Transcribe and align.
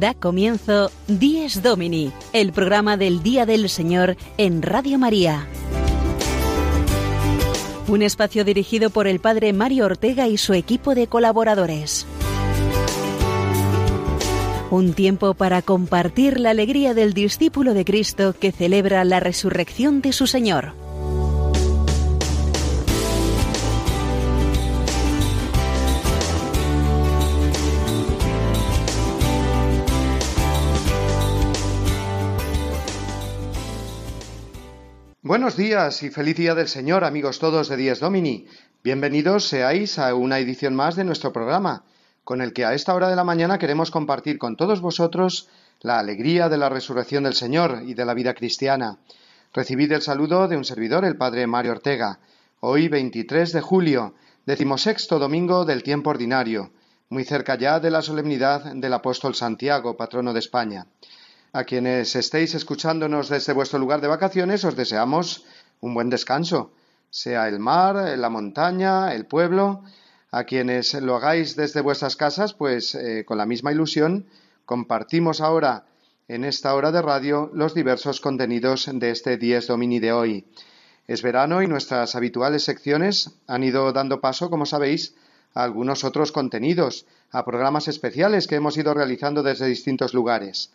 Da 0.00 0.12
comienzo 0.12 0.90
Dies 1.08 1.62
Domini, 1.62 2.12
el 2.34 2.52
programa 2.52 2.98
del 2.98 3.22
Día 3.22 3.46
del 3.46 3.70
Señor 3.70 4.18
en 4.36 4.60
Radio 4.60 4.98
María. 4.98 5.46
Un 7.88 8.02
espacio 8.02 8.44
dirigido 8.44 8.90
por 8.90 9.06
el 9.06 9.20
Padre 9.20 9.54
Mario 9.54 9.86
Ortega 9.86 10.28
y 10.28 10.36
su 10.36 10.52
equipo 10.52 10.94
de 10.94 11.06
colaboradores. 11.06 12.06
Un 14.70 14.92
tiempo 14.92 15.32
para 15.32 15.62
compartir 15.62 16.40
la 16.40 16.50
alegría 16.50 16.92
del 16.92 17.14
discípulo 17.14 17.72
de 17.72 17.86
Cristo 17.86 18.34
que 18.38 18.52
celebra 18.52 19.02
la 19.04 19.20
resurrección 19.20 20.02
de 20.02 20.12
su 20.12 20.26
Señor. 20.26 20.85
Buenos 35.26 35.56
días 35.56 36.04
y 36.04 36.10
feliz 36.10 36.36
día 36.36 36.54
del 36.54 36.68
Señor, 36.68 37.02
amigos 37.02 37.40
todos 37.40 37.68
de 37.68 37.76
Dies 37.76 37.98
Domini. 37.98 38.46
Bienvenidos 38.84 39.48
seáis 39.48 39.98
a 39.98 40.14
una 40.14 40.38
edición 40.38 40.76
más 40.76 40.94
de 40.94 41.02
nuestro 41.02 41.32
programa, 41.32 41.82
con 42.22 42.40
el 42.40 42.52
que 42.52 42.64
a 42.64 42.74
esta 42.74 42.94
hora 42.94 43.08
de 43.08 43.16
la 43.16 43.24
mañana 43.24 43.58
queremos 43.58 43.90
compartir 43.90 44.38
con 44.38 44.56
todos 44.56 44.80
vosotros 44.80 45.48
la 45.80 45.98
alegría 45.98 46.48
de 46.48 46.58
la 46.58 46.68
resurrección 46.68 47.24
del 47.24 47.34
Señor 47.34 47.82
y 47.84 47.94
de 47.94 48.04
la 48.04 48.14
vida 48.14 48.34
cristiana. 48.34 48.98
Recibid 49.52 49.90
el 49.90 50.02
saludo 50.02 50.46
de 50.46 50.56
un 50.56 50.64
servidor, 50.64 51.04
el 51.04 51.16
Padre 51.16 51.48
Mario 51.48 51.72
Ortega. 51.72 52.20
Hoy, 52.60 52.86
23 52.86 53.50
de 53.50 53.60
julio, 53.60 54.14
decimosexto 54.46 55.18
domingo 55.18 55.64
del 55.64 55.82
tiempo 55.82 56.10
ordinario, 56.10 56.70
muy 57.08 57.24
cerca 57.24 57.58
ya 57.58 57.80
de 57.80 57.90
la 57.90 58.02
solemnidad 58.02 58.76
del 58.76 58.92
apóstol 58.92 59.34
Santiago, 59.34 59.96
patrono 59.96 60.32
de 60.32 60.38
España. 60.38 60.86
A 61.52 61.64
quienes 61.64 62.14
estéis 62.16 62.54
escuchándonos 62.54 63.28
desde 63.28 63.52
vuestro 63.52 63.78
lugar 63.78 64.00
de 64.00 64.08
vacaciones, 64.08 64.64
os 64.64 64.76
deseamos 64.76 65.44
un 65.80 65.94
buen 65.94 66.10
descanso, 66.10 66.72
sea 67.10 67.48
el 67.48 67.58
mar, 67.58 67.96
la 68.18 68.28
montaña, 68.30 69.14
el 69.14 69.26
pueblo. 69.26 69.82
A 70.30 70.44
quienes 70.44 70.92
lo 70.94 71.16
hagáis 71.16 71.56
desde 71.56 71.80
vuestras 71.80 72.16
casas, 72.16 72.52
pues 72.52 72.94
eh, 72.94 73.24
con 73.24 73.38
la 73.38 73.46
misma 73.46 73.72
ilusión, 73.72 74.26
compartimos 74.66 75.40
ahora 75.40 75.86
en 76.28 76.44
esta 76.44 76.74
hora 76.74 76.90
de 76.90 77.00
radio 77.00 77.50
los 77.54 77.72
diversos 77.72 78.20
contenidos 78.20 78.90
de 78.92 79.10
este 79.10 79.38
Dies 79.38 79.68
Domini 79.68 80.00
de 80.00 80.12
hoy. 80.12 80.44
Es 81.06 81.22
verano 81.22 81.62
y 81.62 81.68
nuestras 81.68 82.16
habituales 82.16 82.64
secciones 82.64 83.30
han 83.46 83.62
ido 83.62 83.92
dando 83.92 84.20
paso, 84.20 84.50
como 84.50 84.66
sabéis, 84.66 85.14
a 85.54 85.62
algunos 85.62 86.02
otros 86.02 86.32
contenidos, 86.32 87.06
a 87.30 87.44
programas 87.44 87.86
especiales 87.86 88.46
que 88.48 88.56
hemos 88.56 88.76
ido 88.76 88.92
realizando 88.92 89.42
desde 89.42 89.66
distintos 89.66 90.14
lugares. 90.14 90.72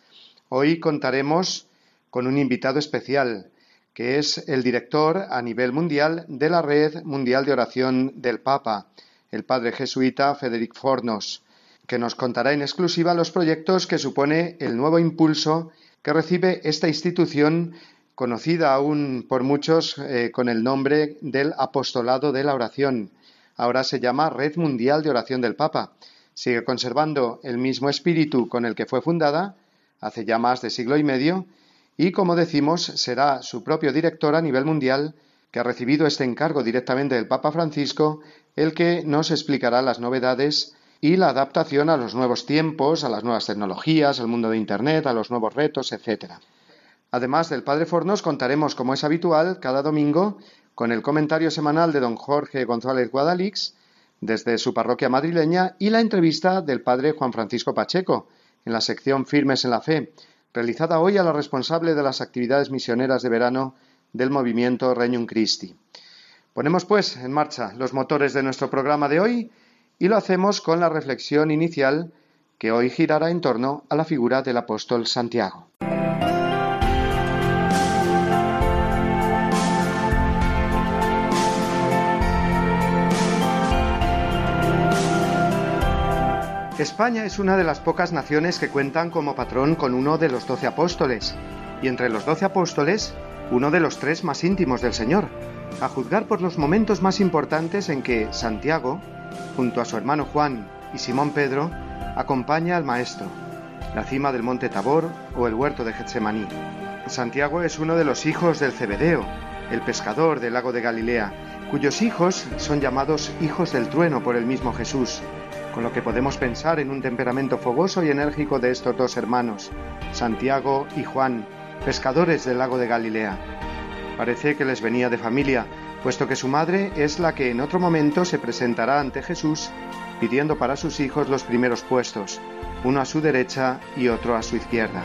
Hoy 0.54 0.80
contaremos 0.80 1.66
con 2.10 2.26
un 2.26 2.36
invitado 2.36 2.78
especial, 2.78 3.50
que 3.94 4.18
es 4.18 4.36
el 4.48 4.62
director 4.62 5.24
a 5.30 5.40
nivel 5.40 5.72
mundial 5.72 6.26
de 6.28 6.50
la 6.50 6.60
Red 6.60 7.04
Mundial 7.04 7.46
de 7.46 7.52
Oración 7.52 8.20
del 8.20 8.38
Papa, 8.38 8.88
el 9.30 9.46
padre 9.46 9.72
jesuita 9.72 10.34
Federic 10.34 10.74
Fornos, 10.74 11.42
que 11.86 11.98
nos 11.98 12.14
contará 12.14 12.52
en 12.52 12.60
exclusiva 12.60 13.14
los 13.14 13.30
proyectos 13.30 13.86
que 13.86 13.96
supone 13.96 14.58
el 14.60 14.76
nuevo 14.76 14.98
impulso 14.98 15.70
que 16.02 16.12
recibe 16.12 16.60
esta 16.64 16.86
institución 16.86 17.72
conocida 18.14 18.74
aún 18.74 19.24
por 19.26 19.44
muchos 19.44 19.96
eh, 19.96 20.32
con 20.34 20.50
el 20.50 20.62
nombre 20.62 21.16
del 21.22 21.54
Apostolado 21.56 22.30
de 22.30 22.44
la 22.44 22.54
Oración. 22.54 23.10
Ahora 23.56 23.84
se 23.84 24.00
llama 24.00 24.28
Red 24.28 24.56
Mundial 24.56 25.02
de 25.02 25.08
Oración 25.08 25.40
del 25.40 25.56
Papa. 25.56 25.94
Sigue 26.34 26.62
conservando 26.62 27.40
el 27.42 27.56
mismo 27.56 27.88
espíritu 27.88 28.50
con 28.50 28.66
el 28.66 28.74
que 28.74 28.84
fue 28.84 29.00
fundada, 29.00 29.56
hace 30.02 30.26
ya 30.26 30.38
más 30.38 30.60
de 30.60 30.68
siglo 30.68 30.98
y 30.98 31.04
medio, 31.04 31.46
y, 31.96 32.12
como 32.12 32.36
decimos, 32.36 32.82
será 32.82 33.40
su 33.40 33.62
propio 33.64 33.92
director 33.92 34.34
a 34.34 34.42
nivel 34.42 34.66
mundial, 34.66 35.14
que 35.50 35.60
ha 35.60 35.62
recibido 35.62 36.06
este 36.06 36.24
encargo 36.24 36.62
directamente 36.62 37.14
del 37.14 37.28
Papa 37.28 37.52
Francisco, 37.52 38.20
el 38.56 38.74
que 38.74 39.02
nos 39.04 39.30
explicará 39.30 39.80
las 39.80 40.00
novedades 40.00 40.74
y 41.00 41.16
la 41.16 41.28
adaptación 41.28 41.88
a 41.88 41.96
los 41.96 42.14
nuevos 42.14 42.46
tiempos, 42.46 43.04
a 43.04 43.08
las 43.08 43.22
nuevas 43.22 43.46
tecnologías, 43.46 44.18
al 44.20 44.28
mundo 44.28 44.50
de 44.50 44.56
Internet, 44.56 45.06
a 45.06 45.12
los 45.12 45.30
nuevos 45.30 45.54
retos, 45.54 45.92
etc. 45.92 46.32
Además 47.10 47.48
del 47.48 47.62
Padre 47.62 47.86
Fornos, 47.86 48.22
contaremos, 48.22 48.74
como 48.74 48.94
es 48.94 49.04
habitual, 49.04 49.60
cada 49.60 49.82
domingo 49.82 50.38
con 50.74 50.90
el 50.90 51.02
comentario 51.02 51.50
semanal 51.50 51.92
de 51.92 52.00
don 52.00 52.16
Jorge 52.16 52.64
González 52.64 53.10
Guadalix, 53.10 53.74
desde 54.20 54.58
su 54.58 54.72
parroquia 54.72 55.08
madrileña, 55.08 55.76
y 55.78 55.90
la 55.90 56.00
entrevista 56.00 56.62
del 56.62 56.80
Padre 56.80 57.12
Juan 57.12 57.32
Francisco 57.32 57.74
Pacheco, 57.74 58.28
en 58.64 58.72
la 58.72 58.80
sección 58.80 59.26
Firmes 59.26 59.64
en 59.64 59.70
la 59.70 59.80
Fe, 59.80 60.12
realizada 60.52 61.00
hoy 61.00 61.18
a 61.18 61.22
la 61.22 61.32
responsable 61.32 61.94
de 61.94 62.02
las 62.02 62.20
actividades 62.20 62.70
misioneras 62.70 63.22
de 63.22 63.28
verano 63.28 63.74
del 64.12 64.30
movimiento 64.30 64.94
Regnum 64.94 65.26
Christi. 65.26 65.74
Ponemos 66.52 66.84
pues 66.84 67.16
en 67.16 67.32
marcha 67.32 67.72
los 67.76 67.94
motores 67.94 68.34
de 68.34 68.42
nuestro 68.42 68.68
programa 68.68 69.08
de 69.08 69.20
hoy 69.20 69.50
y 69.98 70.08
lo 70.08 70.16
hacemos 70.16 70.60
con 70.60 70.80
la 70.80 70.88
reflexión 70.88 71.50
inicial 71.50 72.12
que 72.58 72.72
hoy 72.72 72.90
girará 72.90 73.30
en 73.30 73.40
torno 73.40 73.84
a 73.88 73.96
la 73.96 74.04
figura 74.04 74.42
del 74.42 74.58
apóstol 74.58 75.06
Santiago. 75.06 75.68
España 86.82 87.24
es 87.24 87.38
una 87.38 87.56
de 87.56 87.62
las 87.62 87.78
pocas 87.78 88.12
naciones 88.12 88.58
que 88.58 88.68
cuentan 88.68 89.10
como 89.10 89.36
patrón 89.36 89.76
con 89.76 89.94
uno 89.94 90.18
de 90.18 90.28
los 90.28 90.48
doce 90.48 90.66
apóstoles, 90.66 91.32
y 91.80 91.86
entre 91.86 92.08
los 92.08 92.26
doce 92.26 92.44
apóstoles, 92.44 93.14
uno 93.52 93.70
de 93.70 93.78
los 93.78 93.98
tres 93.98 94.24
más 94.24 94.42
íntimos 94.42 94.82
del 94.82 94.92
Señor, 94.92 95.28
a 95.80 95.88
juzgar 95.88 96.24
por 96.24 96.40
los 96.40 96.58
momentos 96.58 97.00
más 97.00 97.20
importantes 97.20 97.88
en 97.88 98.02
que 98.02 98.26
Santiago, 98.32 99.00
junto 99.56 99.80
a 99.80 99.84
su 99.84 99.96
hermano 99.96 100.24
Juan 100.24 100.66
y 100.92 100.98
Simón 100.98 101.30
Pedro, 101.30 101.70
acompaña 102.16 102.76
al 102.76 102.84
Maestro, 102.84 103.26
la 103.94 104.02
cima 104.02 104.32
del 104.32 104.42
monte 104.42 104.68
Tabor 104.68 105.04
o 105.36 105.46
el 105.46 105.54
huerto 105.54 105.84
de 105.84 105.92
Getsemaní. 105.92 106.48
Santiago 107.06 107.62
es 107.62 107.78
uno 107.78 107.94
de 107.94 108.04
los 108.04 108.26
hijos 108.26 108.58
del 108.58 108.72
Cebedeo, 108.72 109.24
el 109.70 109.82
pescador 109.82 110.40
del 110.40 110.54
lago 110.54 110.72
de 110.72 110.80
Galilea, 110.80 111.32
cuyos 111.70 112.02
hijos 112.02 112.44
son 112.56 112.80
llamados 112.80 113.30
hijos 113.40 113.72
del 113.72 113.88
trueno 113.88 114.20
por 114.24 114.34
el 114.34 114.46
mismo 114.46 114.72
Jesús, 114.72 115.22
con 115.72 115.82
lo 115.82 115.92
que 115.92 116.02
podemos 116.02 116.36
pensar 116.36 116.78
en 116.80 116.90
un 116.90 117.02
temperamento 117.02 117.58
fogoso 117.58 118.02
y 118.02 118.10
enérgico 118.10 118.58
de 118.58 118.70
estos 118.70 118.96
dos 118.96 119.16
hermanos, 119.16 119.70
Santiago 120.12 120.86
y 120.96 121.04
Juan, 121.04 121.46
pescadores 121.84 122.44
del 122.44 122.58
lago 122.58 122.78
de 122.78 122.86
Galilea. 122.86 123.38
Parece 124.16 124.56
que 124.56 124.64
les 124.64 124.80
venía 124.80 125.08
de 125.08 125.18
familia, 125.18 125.66
puesto 126.02 126.28
que 126.28 126.36
su 126.36 126.48
madre 126.48 126.92
es 126.96 127.18
la 127.18 127.34
que 127.34 127.50
en 127.50 127.60
otro 127.60 127.80
momento 127.80 128.24
se 128.24 128.38
presentará 128.38 129.00
ante 129.00 129.22
Jesús 129.22 129.70
pidiendo 130.20 130.56
para 130.56 130.76
sus 130.76 131.00
hijos 131.00 131.28
los 131.28 131.42
primeros 131.42 131.82
puestos, 131.82 132.40
uno 132.84 133.00
a 133.00 133.04
su 133.04 133.20
derecha 133.20 133.80
y 133.96 134.06
otro 134.06 134.36
a 134.36 134.42
su 134.42 134.54
izquierda. 134.54 135.02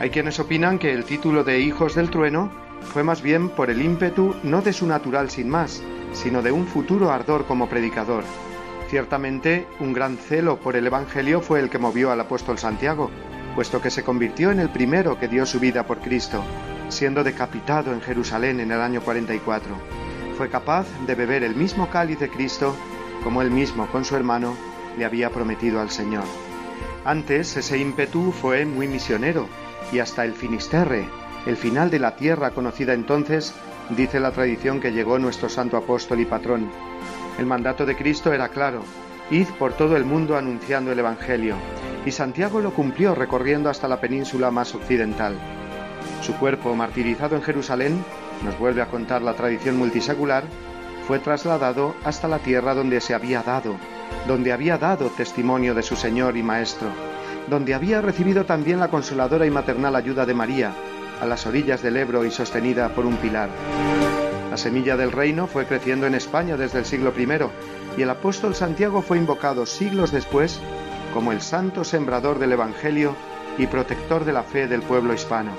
Hay 0.00 0.10
quienes 0.10 0.38
opinan 0.38 0.78
que 0.78 0.92
el 0.92 1.04
título 1.04 1.44
de 1.44 1.60
Hijos 1.60 1.94
del 1.94 2.10
Trueno 2.10 2.50
fue 2.82 3.04
más 3.04 3.22
bien 3.22 3.48
por 3.48 3.70
el 3.70 3.80
ímpetu 3.80 4.34
no 4.42 4.60
de 4.60 4.74
su 4.74 4.86
natural 4.86 5.30
sin 5.30 5.48
más, 5.48 5.82
sino 6.12 6.42
de 6.42 6.52
un 6.52 6.66
futuro 6.66 7.10
ardor 7.10 7.46
como 7.46 7.70
predicador, 7.70 8.24
Ciertamente, 8.92 9.66
un 9.80 9.94
gran 9.94 10.18
celo 10.18 10.58
por 10.58 10.76
el 10.76 10.86
Evangelio 10.86 11.40
fue 11.40 11.60
el 11.60 11.70
que 11.70 11.78
movió 11.78 12.10
al 12.10 12.20
apóstol 12.20 12.58
Santiago, 12.58 13.10
puesto 13.54 13.80
que 13.80 13.88
se 13.88 14.04
convirtió 14.04 14.50
en 14.50 14.60
el 14.60 14.68
primero 14.68 15.18
que 15.18 15.28
dio 15.28 15.46
su 15.46 15.58
vida 15.58 15.86
por 15.86 16.00
Cristo, 16.00 16.44
siendo 16.90 17.24
decapitado 17.24 17.94
en 17.94 18.02
Jerusalén 18.02 18.60
en 18.60 18.70
el 18.70 18.82
año 18.82 19.00
44. 19.00 19.74
Fue 20.36 20.50
capaz 20.50 20.86
de 21.06 21.14
beber 21.14 21.42
el 21.42 21.56
mismo 21.56 21.88
cáliz 21.88 22.18
de 22.18 22.28
Cristo 22.28 22.76
como 23.24 23.40
él 23.40 23.50
mismo 23.50 23.86
con 23.86 24.04
su 24.04 24.14
hermano 24.14 24.54
le 24.98 25.06
había 25.06 25.30
prometido 25.30 25.80
al 25.80 25.88
Señor. 25.88 26.24
Antes 27.06 27.56
ese 27.56 27.78
ímpetu 27.78 28.30
fue 28.30 28.66
muy 28.66 28.88
misionero 28.88 29.48
y 29.90 30.00
hasta 30.00 30.26
el 30.26 30.34
Finisterre, 30.34 31.08
el 31.46 31.56
final 31.56 31.90
de 31.90 31.98
la 31.98 32.14
tierra 32.16 32.50
conocida 32.50 32.92
entonces, 32.92 33.54
dice 33.96 34.20
la 34.20 34.32
tradición 34.32 34.80
que 34.80 34.92
llegó 34.92 35.18
nuestro 35.18 35.48
santo 35.48 35.78
apóstol 35.78 36.20
y 36.20 36.26
patrón. 36.26 36.70
El 37.38 37.46
mandato 37.46 37.86
de 37.86 37.96
Cristo 37.96 38.32
era 38.32 38.48
claro, 38.48 38.82
id 39.30 39.48
por 39.58 39.72
todo 39.72 39.96
el 39.96 40.04
mundo 40.04 40.36
anunciando 40.36 40.92
el 40.92 40.98
Evangelio, 40.98 41.56
y 42.04 42.10
Santiago 42.10 42.60
lo 42.60 42.72
cumplió 42.72 43.14
recorriendo 43.14 43.70
hasta 43.70 43.88
la 43.88 44.00
península 44.00 44.50
más 44.50 44.74
occidental. 44.74 45.38
Su 46.20 46.34
cuerpo, 46.34 46.74
martirizado 46.74 47.36
en 47.36 47.42
Jerusalén, 47.42 48.04
nos 48.44 48.58
vuelve 48.58 48.82
a 48.82 48.86
contar 48.86 49.22
la 49.22 49.34
tradición 49.34 49.76
multisecular, 49.76 50.44
fue 51.06 51.18
trasladado 51.18 51.94
hasta 52.04 52.28
la 52.28 52.38
tierra 52.38 52.74
donde 52.74 53.00
se 53.00 53.14
había 53.14 53.42
dado, 53.42 53.76
donde 54.26 54.52
había 54.52 54.78
dado 54.78 55.08
testimonio 55.08 55.74
de 55.74 55.82
su 55.82 55.96
Señor 55.96 56.36
y 56.36 56.42
Maestro, 56.42 56.88
donde 57.48 57.74
había 57.74 58.00
recibido 58.00 58.44
también 58.44 58.78
la 58.78 58.88
consoladora 58.88 59.46
y 59.46 59.50
maternal 59.50 59.96
ayuda 59.96 60.26
de 60.26 60.34
María, 60.34 60.72
a 61.20 61.26
las 61.26 61.46
orillas 61.46 61.82
del 61.82 61.96
Ebro 61.96 62.24
y 62.24 62.30
sostenida 62.30 62.88
por 62.90 63.06
un 63.06 63.16
pilar. 63.16 63.48
La 64.52 64.58
semilla 64.58 64.98
del 64.98 65.12
reino 65.12 65.46
fue 65.46 65.64
creciendo 65.64 66.06
en 66.06 66.14
España 66.14 66.58
desde 66.58 66.78
el 66.78 66.84
siglo 66.84 67.14
I 67.16 67.26
y 67.96 68.02
el 68.02 68.10
apóstol 68.10 68.54
Santiago 68.54 69.00
fue 69.00 69.16
invocado 69.16 69.64
siglos 69.64 70.12
después 70.12 70.60
como 71.14 71.32
el 71.32 71.40
santo 71.40 71.84
sembrador 71.84 72.38
del 72.38 72.52
Evangelio 72.52 73.16
y 73.56 73.66
protector 73.66 74.26
de 74.26 74.34
la 74.34 74.42
fe 74.42 74.68
del 74.68 74.82
pueblo 74.82 75.14
hispano. 75.14 75.52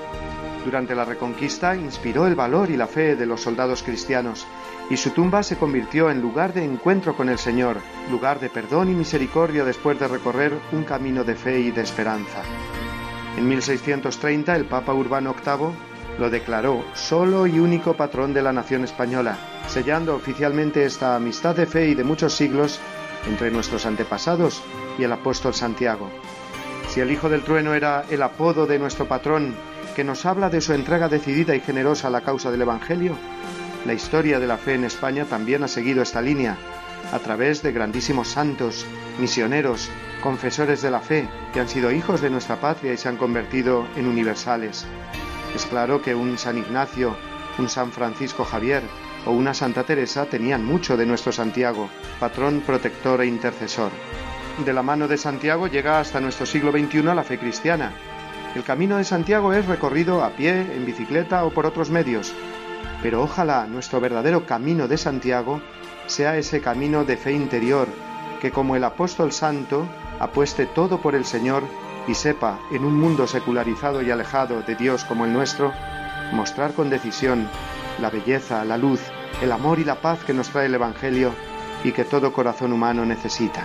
Durante 0.64 0.94
la 0.94 1.04
Reconquista 1.04 1.74
inspiró 1.74 2.28
el 2.28 2.36
valor 2.36 2.70
y 2.70 2.76
la 2.76 2.86
fe 2.86 3.16
de 3.16 3.26
los 3.26 3.40
soldados 3.40 3.82
cristianos 3.82 4.46
y 4.88 4.96
su 4.96 5.10
tumba 5.10 5.42
se 5.42 5.56
convirtió 5.56 6.08
en 6.08 6.22
lugar 6.22 6.52
de 6.54 6.62
encuentro 6.62 7.16
con 7.16 7.28
el 7.28 7.38
Señor, 7.38 7.78
lugar 8.12 8.38
de 8.38 8.48
perdón 8.48 8.92
y 8.92 8.94
misericordia 8.94 9.64
después 9.64 9.98
de 9.98 10.06
recorrer 10.06 10.52
un 10.70 10.84
camino 10.84 11.24
de 11.24 11.34
fe 11.34 11.58
y 11.58 11.72
de 11.72 11.82
esperanza. 11.82 12.42
En 13.36 13.48
1630 13.48 14.54
el 14.54 14.66
Papa 14.66 14.94
Urbano 14.94 15.34
VIII 15.34 15.93
lo 16.18 16.30
declaró 16.30 16.84
solo 16.94 17.46
y 17.46 17.58
único 17.58 17.94
patrón 17.94 18.34
de 18.34 18.42
la 18.42 18.52
nación 18.52 18.84
española, 18.84 19.36
sellando 19.68 20.14
oficialmente 20.14 20.84
esta 20.84 21.16
amistad 21.16 21.56
de 21.56 21.66
fe 21.66 21.88
y 21.88 21.94
de 21.94 22.04
muchos 22.04 22.34
siglos 22.34 22.80
entre 23.26 23.50
nuestros 23.50 23.86
antepasados 23.86 24.62
y 24.98 25.04
el 25.04 25.12
apóstol 25.12 25.54
Santiago. 25.54 26.10
Si 26.88 27.00
el 27.00 27.10
Hijo 27.10 27.28
del 27.28 27.42
Trueno 27.42 27.74
era 27.74 28.04
el 28.10 28.22
apodo 28.22 28.66
de 28.66 28.78
nuestro 28.78 29.06
patrón 29.06 29.54
que 29.96 30.04
nos 30.04 30.26
habla 30.26 30.50
de 30.50 30.60
su 30.60 30.72
entrega 30.72 31.08
decidida 31.08 31.54
y 31.54 31.60
generosa 31.60 32.08
a 32.08 32.10
la 32.10 32.20
causa 32.20 32.50
del 32.50 32.62
Evangelio, 32.62 33.16
la 33.86 33.94
historia 33.94 34.40
de 34.40 34.46
la 34.46 34.56
fe 34.56 34.74
en 34.74 34.84
España 34.84 35.24
también 35.24 35.62
ha 35.62 35.68
seguido 35.68 36.02
esta 36.02 36.22
línea, 36.22 36.56
a 37.12 37.18
través 37.18 37.62
de 37.62 37.72
grandísimos 37.72 38.28
santos, 38.28 38.86
misioneros, 39.18 39.90
confesores 40.22 40.82
de 40.82 40.90
la 40.90 41.00
fe, 41.00 41.28
que 41.52 41.60
han 41.60 41.68
sido 41.68 41.92
hijos 41.92 42.20
de 42.20 42.30
nuestra 42.30 42.56
patria 42.56 42.92
y 42.92 42.96
se 42.96 43.08
han 43.08 43.16
convertido 43.16 43.86
en 43.96 44.08
universales. 44.08 44.86
Es 45.54 45.66
claro 45.66 46.02
que 46.02 46.14
un 46.14 46.36
San 46.38 46.58
Ignacio, 46.58 47.16
un 47.58 47.68
San 47.68 47.92
Francisco 47.92 48.44
Javier 48.44 48.82
o 49.26 49.30
una 49.30 49.54
Santa 49.54 49.84
Teresa 49.84 50.26
tenían 50.26 50.64
mucho 50.64 50.96
de 50.96 51.06
nuestro 51.06 51.32
Santiago, 51.32 51.88
patrón 52.18 52.62
protector 52.66 53.20
e 53.22 53.26
intercesor. 53.26 53.90
De 54.64 54.72
la 54.72 54.82
mano 54.82 55.08
de 55.08 55.16
Santiago 55.16 55.66
llega 55.66 56.00
hasta 56.00 56.20
nuestro 56.20 56.46
siglo 56.46 56.72
XXI 56.72 57.02
la 57.02 57.24
fe 57.24 57.38
cristiana, 57.38 57.92
el 58.54 58.62
camino 58.62 58.98
de 58.98 59.04
Santiago 59.04 59.52
es 59.52 59.66
recorrido 59.66 60.22
a 60.22 60.30
pie, 60.30 60.60
en 60.60 60.86
bicicleta 60.86 61.44
o 61.44 61.50
por 61.50 61.66
otros 61.66 61.90
medios, 61.90 62.32
pero 63.02 63.20
ojalá 63.20 63.66
nuestro 63.66 64.00
verdadero 64.00 64.46
camino 64.46 64.86
de 64.86 64.96
Santiago 64.96 65.60
sea 66.06 66.36
ese 66.36 66.60
camino 66.60 67.04
de 67.04 67.16
fe 67.16 67.32
interior, 67.32 67.88
que 68.40 68.52
como 68.52 68.76
el 68.76 68.84
apóstol 68.84 69.32
santo 69.32 69.88
apueste 70.20 70.66
todo 70.66 71.02
por 71.02 71.16
el 71.16 71.24
Señor 71.24 71.64
y 72.06 72.14
sepa, 72.14 72.58
en 72.70 72.84
un 72.84 72.98
mundo 72.98 73.26
secularizado 73.26 74.02
y 74.02 74.10
alejado 74.10 74.62
de 74.62 74.74
Dios 74.74 75.04
como 75.04 75.24
el 75.24 75.32
nuestro, 75.32 75.72
mostrar 76.32 76.74
con 76.74 76.90
decisión 76.90 77.48
la 78.00 78.10
belleza, 78.10 78.64
la 78.64 78.76
luz, 78.76 79.00
el 79.42 79.52
amor 79.52 79.78
y 79.78 79.84
la 79.84 80.00
paz 80.00 80.24
que 80.24 80.34
nos 80.34 80.50
trae 80.50 80.66
el 80.66 80.74
Evangelio 80.74 81.32
y 81.82 81.92
que 81.92 82.04
todo 82.04 82.32
corazón 82.32 82.72
humano 82.72 83.04
necesita. 83.04 83.64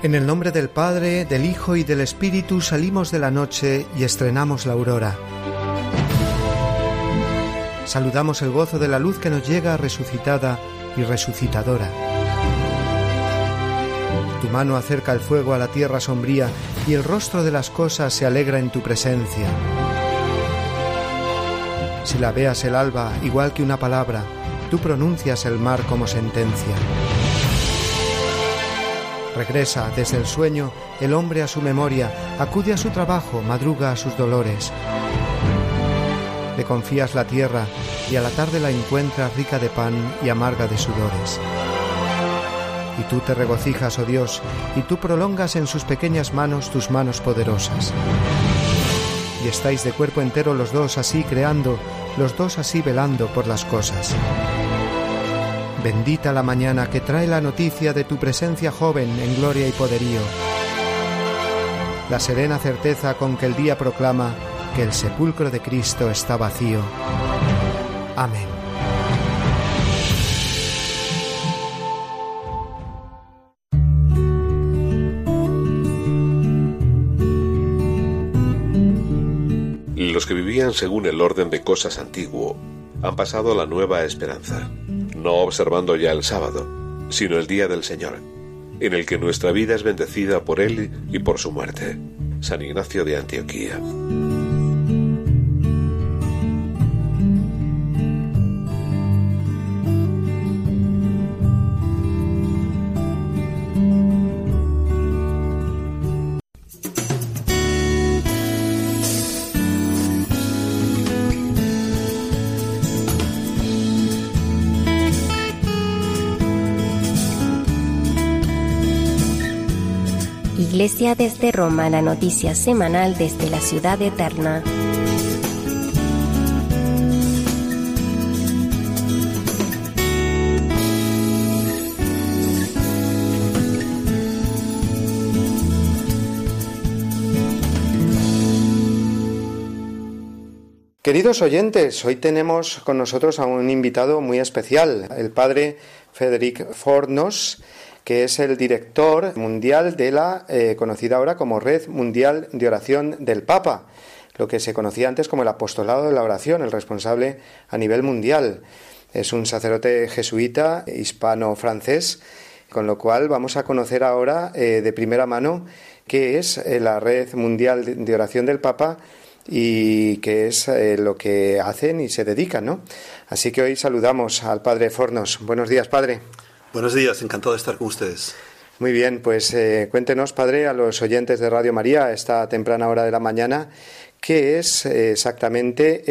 En 0.00 0.14
el 0.14 0.26
nombre 0.26 0.52
del 0.52 0.70
Padre, 0.70 1.24
del 1.24 1.44
Hijo 1.44 1.74
y 1.74 1.82
del 1.82 2.00
Espíritu 2.00 2.60
salimos 2.60 3.10
de 3.10 3.18
la 3.18 3.32
noche 3.32 3.84
y 3.96 4.04
estrenamos 4.04 4.64
la 4.64 4.74
aurora. 4.74 5.16
Saludamos 7.84 8.40
el 8.42 8.52
gozo 8.52 8.78
de 8.78 8.86
la 8.86 9.00
luz 9.00 9.18
que 9.18 9.28
nos 9.28 9.48
llega 9.48 9.76
resucitada 9.76 10.60
y 10.96 11.02
resucitadora. 11.02 11.90
Tu 14.40 14.48
mano 14.50 14.76
acerca 14.76 15.12
el 15.12 15.18
fuego 15.18 15.52
a 15.52 15.58
la 15.58 15.66
tierra 15.66 15.98
sombría 15.98 16.48
y 16.86 16.94
el 16.94 17.02
rostro 17.02 17.42
de 17.42 17.50
las 17.50 17.68
cosas 17.68 18.14
se 18.14 18.24
alegra 18.24 18.60
en 18.60 18.70
tu 18.70 18.80
presencia. 18.82 19.48
Si 22.04 22.18
la 22.18 22.30
veas 22.30 22.62
el 22.62 22.76
alba 22.76 23.12
igual 23.24 23.52
que 23.52 23.64
una 23.64 23.78
palabra, 23.78 24.22
tú 24.70 24.78
pronuncias 24.78 25.44
el 25.44 25.58
mar 25.58 25.82
como 25.88 26.06
sentencia. 26.06 26.76
Regresa 29.38 29.88
desde 29.94 30.16
el 30.16 30.26
sueño 30.26 30.72
el 31.00 31.14
hombre 31.14 31.42
a 31.42 31.46
su 31.46 31.62
memoria, 31.62 32.12
acude 32.40 32.72
a 32.72 32.76
su 32.76 32.90
trabajo, 32.90 33.40
madruga 33.40 33.92
a 33.92 33.96
sus 33.96 34.16
dolores. 34.16 34.72
Le 36.56 36.64
confías 36.64 37.14
la 37.14 37.24
tierra 37.24 37.64
y 38.10 38.16
a 38.16 38.20
la 38.20 38.30
tarde 38.30 38.58
la 38.58 38.72
encuentras 38.72 39.36
rica 39.36 39.60
de 39.60 39.68
pan 39.68 39.94
y 40.24 40.28
amarga 40.28 40.66
de 40.66 40.76
sudores. 40.76 41.38
Y 42.98 43.02
tú 43.02 43.20
te 43.20 43.32
regocijas, 43.32 44.00
oh 44.00 44.04
Dios, 44.04 44.42
y 44.74 44.80
tú 44.80 44.96
prolongas 44.96 45.54
en 45.54 45.68
sus 45.68 45.84
pequeñas 45.84 46.34
manos 46.34 46.70
tus 46.70 46.90
manos 46.90 47.20
poderosas. 47.20 47.94
Y 49.44 49.46
estáis 49.46 49.84
de 49.84 49.92
cuerpo 49.92 50.20
entero 50.20 50.52
los 50.52 50.72
dos 50.72 50.98
así 50.98 51.22
creando, 51.22 51.78
los 52.16 52.36
dos 52.36 52.58
así 52.58 52.82
velando 52.82 53.28
por 53.28 53.46
las 53.46 53.64
cosas. 53.64 54.16
Bendita 55.82 56.32
la 56.32 56.42
mañana 56.42 56.90
que 56.90 57.00
trae 57.00 57.28
la 57.28 57.40
noticia 57.40 57.92
de 57.92 58.02
tu 58.02 58.16
presencia 58.16 58.72
joven 58.72 59.08
en 59.20 59.36
gloria 59.36 59.68
y 59.68 59.70
poderío. 59.70 60.20
La 62.10 62.18
serena 62.18 62.58
certeza 62.58 63.14
con 63.14 63.36
que 63.36 63.46
el 63.46 63.54
día 63.54 63.78
proclama 63.78 64.34
que 64.74 64.82
el 64.82 64.92
sepulcro 64.92 65.50
de 65.52 65.60
Cristo 65.60 66.10
está 66.10 66.36
vacío. 66.36 66.80
Amén. 68.16 68.48
Los 79.94 80.26
que 80.26 80.34
vivían 80.34 80.72
según 80.72 81.06
el 81.06 81.20
orden 81.20 81.50
de 81.50 81.62
cosas 81.62 81.98
antiguo 81.98 82.56
han 83.00 83.14
pasado 83.14 83.52
a 83.52 83.54
la 83.54 83.66
nueva 83.66 84.02
esperanza 84.02 84.68
no 85.22 85.34
observando 85.34 85.96
ya 85.96 86.12
el 86.12 86.22
sábado, 86.22 86.66
sino 87.10 87.38
el 87.38 87.46
día 87.46 87.68
del 87.68 87.84
Señor, 87.84 88.18
en 88.80 88.94
el 88.94 89.06
que 89.06 89.18
nuestra 89.18 89.52
vida 89.52 89.74
es 89.74 89.82
bendecida 89.82 90.44
por 90.44 90.60
Él 90.60 90.90
y 91.10 91.18
por 91.18 91.38
su 91.38 91.52
muerte. 91.52 91.98
San 92.40 92.62
Ignacio 92.62 93.04
de 93.04 93.16
Antioquía. 93.16 93.80
Iglesia 120.78 121.16
desde 121.16 121.50
Roma, 121.50 121.90
la 121.90 122.02
noticia 122.02 122.54
semanal 122.54 123.18
desde 123.18 123.50
la 123.50 123.58
ciudad 123.58 124.00
eterna. 124.00 124.62
Queridos 141.02 141.42
oyentes, 141.42 142.04
hoy 142.04 142.14
tenemos 142.14 142.78
con 142.84 142.98
nosotros 142.98 143.40
a 143.40 143.46
un 143.46 143.68
invitado 143.68 144.20
muy 144.20 144.38
especial, 144.38 145.08
el 145.16 145.32
padre 145.32 145.78
Federic 146.12 146.72
Fornos, 146.72 147.64
que 148.08 148.24
es 148.24 148.38
el 148.38 148.56
director 148.56 149.36
mundial 149.36 149.94
de 149.94 150.10
la 150.10 150.46
eh, 150.48 150.76
conocida 150.78 151.16
ahora 151.16 151.36
como 151.36 151.60
Red 151.60 151.88
Mundial 151.88 152.48
de 152.52 152.66
Oración 152.66 153.16
del 153.18 153.42
Papa, 153.42 153.84
lo 154.38 154.48
que 154.48 154.60
se 154.60 154.72
conocía 154.72 155.10
antes 155.10 155.28
como 155.28 155.42
el 155.42 155.48
Apostolado 155.48 156.06
de 156.06 156.12
la 156.14 156.22
Oración, 156.22 156.62
el 156.62 156.72
responsable 156.72 157.36
a 157.68 157.76
nivel 157.76 158.02
mundial. 158.02 158.62
Es 159.12 159.34
un 159.34 159.44
sacerdote 159.44 160.08
jesuita 160.08 160.86
hispano-francés, 160.86 162.22
con 162.70 162.86
lo 162.86 162.96
cual 162.96 163.28
vamos 163.28 163.58
a 163.58 163.64
conocer 163.64 164.02
ahora 164.02 164.52
eh, 164.54 164.80
de 164.82 164.92
primera 164.94 165.26
mano 165.26 165.66
qué 166.06 166.38
es 166.38 166.56
eh, 166.56 166.80
la 166.80 167.00
Red 167.00 167.34
Mundial 167.34 168.06
de 168.06 168.14
Oración 168.14 168.46
del 168.46 168.58
Papa 168.58 168.96
y 169.46 170.16
qué 170.22 170.46
es 170.46 170.66
lo 170.98 171.14
que 171.18 171.60
hacen 171.60 172.00
y 172.00 172.08
se 172.08 172.24
dedican, 172.24 172.64
¿no? 172.64 172.80
Así 173.28 173.52
que 173.52 173.60
hoy 173.60 173.76
saludamos 173.76 174.44
al 174.44 174.62
Padre 174.62 174.88
Fornos. 174.88 175.40
Buenos 175.42 175.68
días, 175.68 175.88
Padre. 175.88 176.20
Buenos 176.72 176.92
días, 176.92 177.22
encantado 177.22 177.52
de 177.52 177.58
estar 177.58 177.78
con 177.78 177.86
ustedes. 177.86 178.34
Muy 178.78 178.92
bien, 178.92 179.22
pues 179.22 179.54
eh, 179.54 179.88
cuéntenos, 179.90 180.34
Padre, 180.34 180.68
a 180.68 180.74
los 180.74 181.00
oyentes 181.00 181.40
de 181.40 181.48
Radio 181.48 181.72
María 181.72 182.04
a 182.04 182.12
esta 182.12 182.48
temprana 182.48 182.88
hora 182.88 183.04
de 183.04 183.10
la 183.10 183.20
mañana, 183.20 183.70
qué 184.20 184.58
es 184.58 184.84
eh, 184.84 185.12
exactamente 185.12 186.04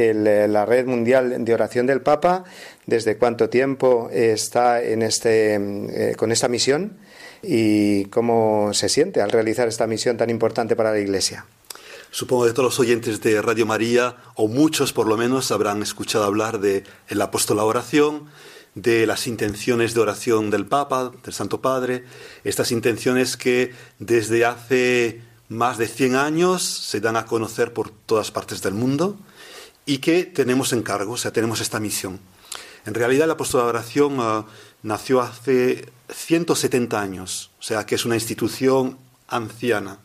la 0.49 0.65
Red 0.65 0.87
Mundial 0.87 1.45
de 1.45 1.53
Oración 1.53 1.85
del 1.85 2.01
Papa, 2.01 2.43
desde 2.87 3.17
cuánto 3.17 3.49
tiempo 3.49 4.09
está 4.11 4.83
en 4.83 5.03
este, 5.03 6.15
con 6.17 6.31
esta 6.31 6.47
misión 6.47 6.97
y 7.43 8.05
cómo 8.05 8.73
se 8.73 8.89
siente 8.89 9.21
al 9.21 9.29
realizar 9.29 9.67
esta 9.67 9.85
misión 9.85 10.17
tan 10.17 10.29
importante 10.31 10.75
para 10.75 10.91
la 10.91 10.99
Iglesia. 10.99 11.45
Supongo 12.09 12.45
que 12.45 12.53
todos 12.53 12.65
los 12.65 12.79
oyentes 12.79 13.21
de 13.21 13.41
Radio 13.41 13.65
María, 13.65 14.15
o 14.35 14.47
muchos 14.47 14.91
por 14.91 15.07
lo 15.07 15.17
menos, 15.17 15.51
habrán 15.51 15.83
escuchado 15.83 16.23
hablar 16.23 16.59
de 16.59 16.83
el 17.09 17.21
apóstol 17.21 17.59
oración, 17.59 18.27
de 18.77 19.07
las 19.07 19.25
intenciones 19.25 19.95
de 19.95 20.01
oración 20.01 20.51
del 20.51 20.67
Papa, 20.67 21.11
del 21.23 21.33
Santo 21.33 21.61
Padre, 21.61 22.03
estas 22.43 22.71
intenciones 22.71 23.35
que 23.35 23.73
desde 23.97 24.45
hace 24.45 25.21
más 25.49 25.79
de 25.79 25.87
100 25.87 26.15
años 26.15 26.61
se 26.61 26.99
dan 26.99 27.15
a 27.15 27.25
conocer 27.25 27.73
por 27.73 27.89
todas 27.89 28.29
partes 28.29 28.61
del 28.61 28.75
mundo 28.75 29.17
y 29.87 29.97
que 29.97 30.25
tenemos 30.25 30.73
encargo, 30.73 31.13
o 31.13 31.17
sea, 31.17 31.33
tenemos 31.33 31.59
esta 31.59 31.79
misión. 31.79 32.19
En 32.85 32.93
realidad 32.93 33.25
el 33.25 33.31
apóstol 33.31 33.61
de 33.61 33.67
oración 33.67 34.17
ah, 34.19 34.45
nació 34.83 35.21
hace 35.21 35.89
170 36.13 37.01
años, 37.01 37.49
o 37.59 37.63
sea 37.63 37.85
que 37.87 37.95
es 37.95 38.05
una 38.05 38.15
institución 38.15 38.99
anciana. 39.27 39.97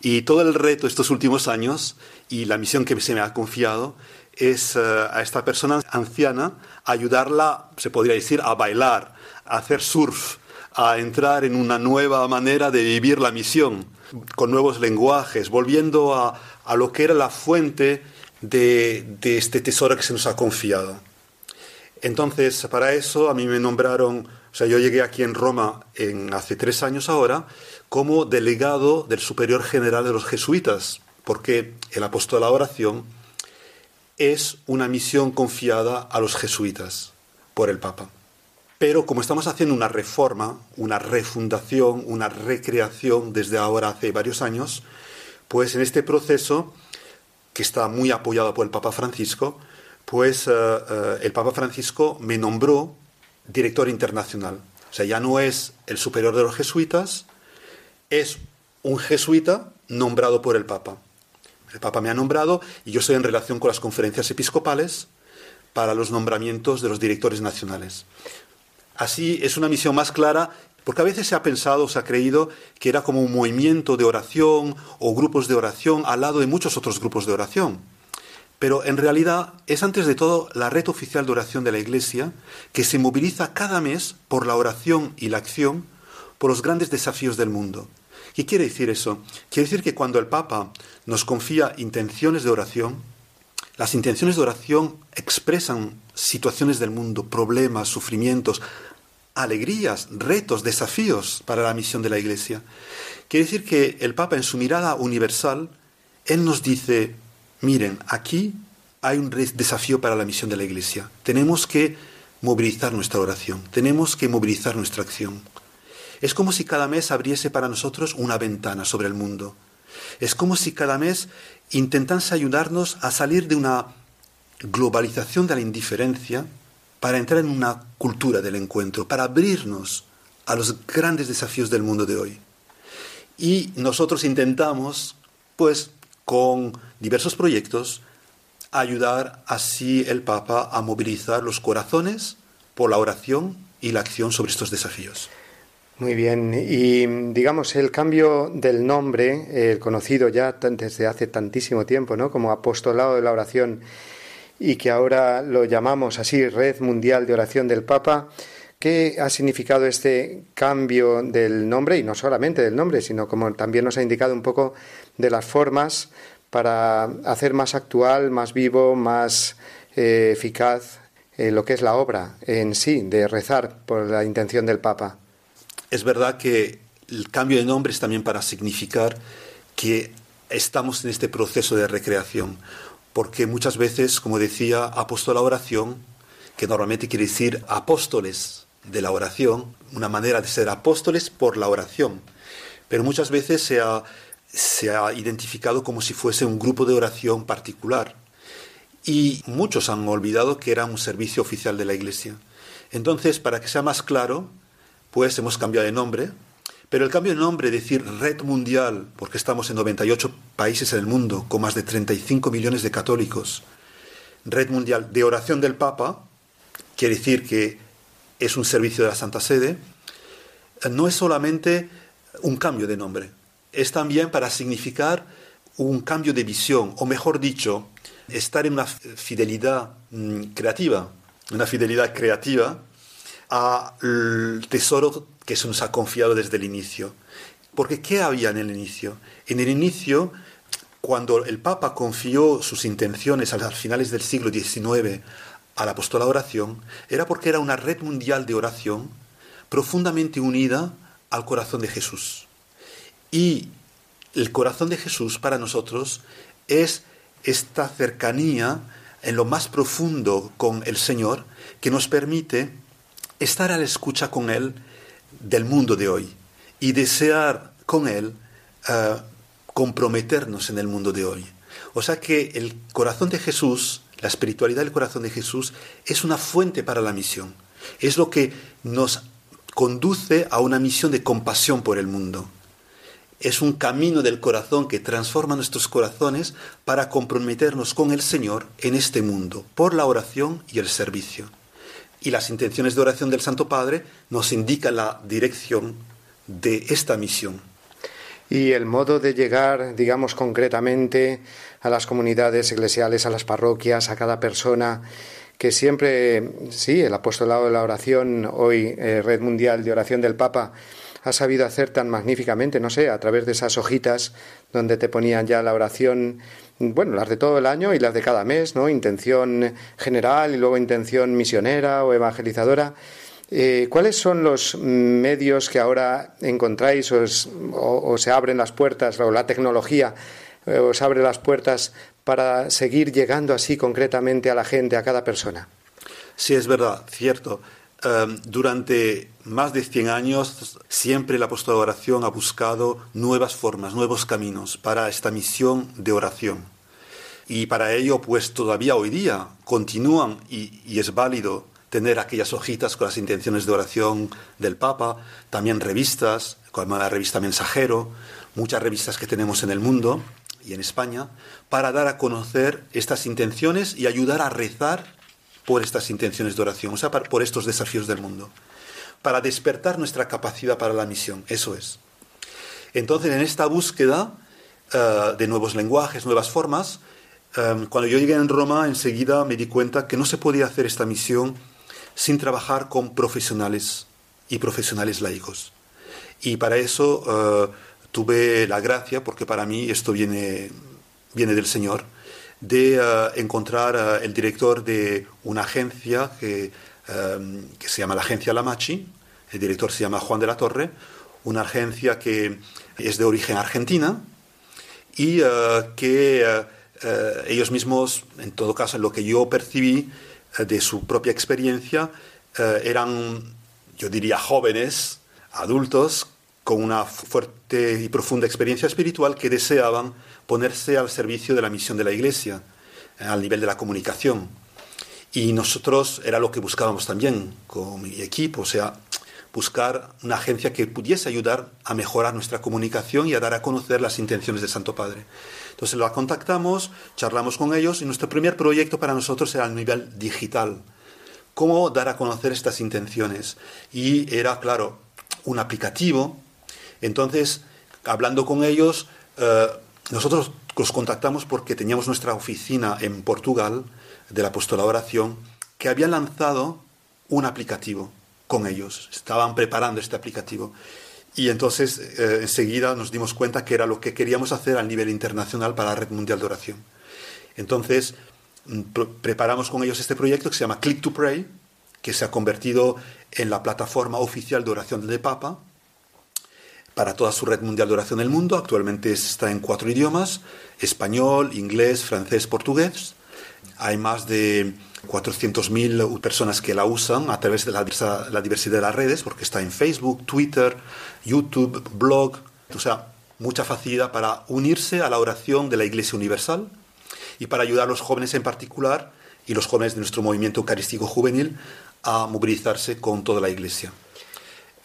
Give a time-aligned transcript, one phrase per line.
[0.00, 1.96] Y todo el reto estos últimos años
[2.30, 3.94] y la misión que se me ha confiado
[4.36, 6.52] es eh, a esta persona anciana
[6.84, 9.14] ayudarla, se podría decir, a bailar,
[9.44, 10.36] a hacer surf,
[10.74, 13.86] a entrar en una nueva manera de vivir la misión,
[14.36, 18.02] con nuevos lenguajes, volviendo a, a lo que era la fuente
[18.40, 21.00] de, de este tesoro que se nos ha confiado.
[22.02, 26.34] Entonces, para eso a mí me nombraron, o sea, yo llegué aquí en Roma en,
[26.34, 27.46] hace tres años ahora,
[27.88, 33.04] como delegado del superior general de los jesuitas, porque el apóstol de la oración
[34.18, 37.12] es una misión confiada a los jesuitas
[37.54, 38.08] por el Papa.
[38.78, 44.82] Pero como estamos haciendo una reforma, una refundación, una recreación desde ahora hace varios años,
[45.48, 46.72] pues en este proceso,
[47.52, 49.58] que está muy apoyado por el Papa Francisco,
[50.04, 52.94] pues eh, eh, el Papa Francisco me nombró
[53.46, 54.60] director internacional.
[54.90, 57.26] O sea, ya no es el superior de los jesuitas,
[58.10, 58.38] es
[58.82, 60.98] un jesuita nombrado por el Papa.
[61.74, 65.08] El Papa me ha nombrado y yo estoy en relación con las conferencias episcopales
[65.72, 68.06] para los nombramientos de los directores nacionales.
[68.94, 70.50] Así es una misión más clara,
[70.84, 74.04] porque a veces se ha pensado, se ha creído que era como un movimiento de
[74.04, 77.80] oración o grupos de oración al lado de muchos otros grupos de oración.
[78.60, 82.32] Pero en realidad es antes de todo la red oficial de oración de la Iglesia
[82.72, 85.86] que se moviliza cada mes por la oración y la acción
[86.38, 87.88] por los grandes desafíos del mundo.
[88.34, 89.22] ¿Qué quiere decir eso?
[89.48, 90.72] Quiere decir que cuando el Papa
[91.06, 93.00] nos confía intenciones de oración,
[93.76, 98.60] las intenciones de oración expresan situaciones del mundo, problemas, sufrimientos,
[99.34, 102.62] alegrías, retos, desafíos para la misión de la Iglesia.
[103.28, 105.70] Quiere decir que el Papa en su mirada universal,
[106.24, 107.14] Él nos dice,
[107.60, 108.54] miren, aquí
[109.00, 111.10] hay un desafío para la misión de la Iglesia.
[111.22, 111.96] Tenemos que
[112.40, 115.40] movilizar nuestra oración, tenemos que movilizar nuestra acción.
[116.20, 119.56] Es como si cada mes abriese para nosotros una ventana sobre el mundo.
[120.20, 121.28] Es como si cada mes
[121.70, 123.86] intentase ayudarnos a salir de una
[124.60, 126.46] globalización de la indiferencia
[127.00, 130.04] para entrar en una cultura del encuentro, para abrirnos
[130.46, 132.38] a los grandes desafíos del mundo de hoy.
[133.36, 135.16] Y nosotros intentamos,
[135.56, 135.90] pues,
[136.24, 138.00] con diversos proyectos,
[138.70, 142.36] ayudar así el Papa a movilizar los corazones
[142.74, 145.28] por la oración y la acción sobre estos desafíos.
[145.96, 152.16] Muy bien, y digamos el cambio del nombre, el conocido ya desde hace tantísimo tiempo,
[152.16, 152.32] ¿no?
[152.32, 153.80] Como apostolado de la oración
[154.58, 158.28] y que ahora lo llamamos así Red Mundial de Oración del Papa,
[158.80, 163.84] ¿qué ha significado este cambio del nombre y no solamente del nombre, sino como también
[163.84, 164.74] nos ha indicado un poco
[165.16, 166.10] de las formas
[166.50, 169.56] para hacer más actual, más vivo, más
[169.94, 170.98] eh, eficaz
[171.36, 175.18] eh, lo que es la obra en sí de rezar por la intención del Papa?
[175.94, 179.16] Es verdad que el cambio de nombre es también para significar
[179.76, 180.10] que
[180.50, 182.58] estamos en este proceso de recreación,
[183.12, 185.98] porque muchas veces, como decía, apóstol la oración,
[186.56, 191.68] que normalmente quiere decir apóstoles de la oración, una manera de ser apóstoles por la
[191.68, 192.20] oración,
[192.88, 194.02] pero muchas veces se ha,
[194.52, 198.16] se ha identificado como si fuese un grupo de oración particular.
[199.04, 202.34] Y muchos han olvidado que era un servicio oficial de la Iglesia.
[202.90, 204.50] Entonces, para que sea más claro,
[205.14, 206.30] pues hemos cambiado de nombre,
[206.88, 211.06] pero el cambio de nombre, decir red mundial, porque estamos en 98 países en el
[211.06, 213.62] mundo, con más de 35 millones de católicos,
[214.44, 216.24] Red Mundial de Oración del Papa,
[216.96, 217.78] quiere decir que
[218.40, 219.78] es un servicio de la Santa Sede,
[220.90, 221.88] no es solamente
[222.42, 223.30] un cambio de nombre,
[223.72, 225.26] es también para significar
[225.76, 227.86] un cambio de visión, o mejor dicho,
[228.26, 231.08] estar en una fidelidad mm, creativa,
[231.52, 232.80] una fidelidad creativa
[233.54, 237.14] al tesoro que se nos ha confiado desde el inicio.
[237.76, 239.16] Porque ¿qué había en el inicio?
[239.46, 240.32] En el inicio,
[241.00, 245.20] cuando el Papa confió sus intenciones a las finales del siglo XIX
[245.76, 249.08] al apostolado oración, era porque era una red mundial de oración
[249.68, 250.92] profundamente unida
[251.30, 252.48] al corazón de Jesús.
[253.30, 253.68] Y
[254.34, 256.22] el corazón de Jesús para nosotros
[256.66, 257.04] es
[257.44, 258.80] esta cercanía
[259.22, 261.44] en lo más profundo con el Señor
[261.80, 262.82] que nos permite
[263.44, 264.74] estar a la escucha con Él
[265.40, 266.34] del mundo de hoy
[266.80, 268.34] y desear con Él
[268.88, 269.16] eh,
[269.72, 271.46] comprometernos en el mundo de hoy.
[271.94, 275.72] O sea que el corazón de Jesús, la espiritualidad del corazón de Jesús,
[276.06, 277.54] es una fuente para la misión.
[278.00, 279.22] Es lo que nos
[279.74, 282.48] conduce a una misión de compasión por el mundo.
[283.40, 288.94] Es un camino del corazón que transforma nuestros corazones para comprometernos con el Señor en
[288.94, 291.50] este mundo, por la oración y el servicio.
[292.24, 295.94] Y las intenciones de oración del Santo Padre nos indican la dirección
[296.46, 297.60] de esta misión.
[298.48, 301.40] Y el modo de llegar, digamos concretamente,
[301.82, 305.02] a las comunidades eclesiales, a las parroquias, a cada persona,
[305.58, 310.34] que siempre, sí, el apostolado de la oración, hoy eh, Red Mundial de Oración del
[310.34, 310.72] Papa,
[311.24, 314.32] ha sabido hacer tan magníficamente, no sé, a través de esas hojitas
[314.72, 316.40] donde te ponían ya la oración,
[316.78, 318.88] bueno, las de todo el año y las de cada mes, ¿no?
[318.88, 322.94] Intención general y luego intención misionera o evangelizadora.
[323.50, 329.46] Eh, ¿Cuáles son los medios que ahora encontráis o, se abren las puertas, o la
[329.46, 330.14] tecnología
[330.66, 331.92] eh, os abre las puertas
[332.24, 335.68] para seguir llegando así concretamente a la gente, a cada persona?
[336.36, 337.60] Sí, es verdad, cierto.
[338.04, 343.94] Em, durante más de 100 años siempre el apóstol de oración ha buscado nuevas formas,
[343.94, 346.66] nuevos caminos para esta misión de oración.
[347.48, 353.06] Y para ello, pues todavía hoy día continúan y, es válido tener aquellas hojitas con
[353.06, 355.16] las intenciones de oración del Papa,
[355.48, 358.10] también revistas, como la revista Mensajero,
[358.54, 360.22] muchas revistas que tenemos en el mundo
[360.66, 361.28] y en España,
[361.70, 365.13] para dar a conocer estas intenciones y ayudar a rezar
[365.64, 368.50] por estas intenciones de oración, o sea, por estos desafíos del mundo,
[369.22, 371.98] para despertar nuestra capacidad para la misión, eso es.
[372.92, 374.34] Entonces, en esta búsqueda
[374.92, 377.00] eh, de nuevos lenguajes, nuevas formas,
[377.56, 380.86] eh, cuando yo llegué en Roma, enseguida me di cuenta que no se podía hacer
[380.86, 381.56] esta misión
[382.14, 384.06] sin trabajar con profesionales
[384.48, 385.72] y profesionales laicos.
[386.42, 387.74] Y para eso eh,
[388.12, 390.70] tuve la gracia, porque para mí esto viene,
[391.32, 392.04] viene del Señor,
[392.68, 396.72] de eh, encontrar uh, el director de una agencia que,
[397.08, 399.06] um, que, se llama la Agencia Lamachi,
[399.52, 400.90] el director se llama Juan de la Torre,
[401.44, 402.58] una agencia que
[402.96, 404.20] es de origen argentina
[405.16, 406.64] y uh, que
[407.48, 410.10] ellos mismos, en todo caso, en lo que yo percibí
[410.56, 412.10] de su propia experiencia,
[412.56, 413.42] eran,
[413.98, 415.20] yo diría, jóvenes,
[415.52, 416.28] adultos,
[416.64, 420.14] con una fuerte y profunda experiencia espiritual que deseaban
[420.46, 422.62] ponerse al servicio de la misión de la Iglesia,
[423.20, 424.48] eh, al nivel de la comunicación.
[425.32, 428.94] Y nosotros era lo que buscábamos también con mi equipo, o sea,
[429.52, 434.00] buscar una agencia que pudiese ayudar a mejorar nuestra comunicación y a dar a conocer
[434.00, 435.26] las intenciones del Santo Padre.
[435.70, 440.18] Entonces la contactamos, charlamos con ellos y nuestro primer proyecto para nosotros era a nivel
[440.18, 440.82] digital.
[441.54, 443.56] ¿Cómo dar a conocer estas intenciones?
[443.92, 444.98] Y era, claro,
[445.44, 446.36] un aplicativo.
[447.04, 447.60] Entonces,
[448.06, 449.66] hablando con ellos, eh,
[450.10, 453.84] nosotros los contactamos porque teníamos nuestra oficina en Portugal
[454.30, 455.36] de la apostolado oración
[455.76, 456.78] que había lanzado
[457.28, 458.10] un aplicativo
[458.46, 459.10] con ellos.
[459.12, 460.72] Estaban preparando este aplicativo.
[461.36, 465.10] Y entonces eh, enseguida nos dimos cuenta que era lo que queríamos hacer a nivel
[465.10, 466.76] internacional para la Red Mundial de Oración.
[467.56, 468.14] Entonces
[468.64, 468.80] mm,
[469.20, 471.46] preparamos con ellos este proyecto que se llama Click to Pray,
[472.00, 472.96] que se ha convertido
[473.30, 475.58] en la plataforma oficial de oración del Papa
[476.94, 478.56] para toda su red mundial de oración del mundo.
[478.56, 480.40] Actualmente está en cuatro idiomas,
[480.80, 483.14] español, inglés, francés, portugués.
[483.78, 484.74] Hay más de
[485.08, 489.60] 400.000 personas que la usan a través de la, diversidad de las redes, porque está
[489.60, 490.76] en Facebook, Twitter,
[491.24, 492.38] YouTube, blog.
[492.74, 496.68] O sea, mucha facilidad para unirse a la oración de la Iglesia Universal
[497.38, 499.12] y para ayudar a los jóvenes en particular
[499.46, 501.58] y los jóvenes de nuestro movimiento eucarístico juvenil
[502.02, 503.92] a movilizarse con toda la Iglesia.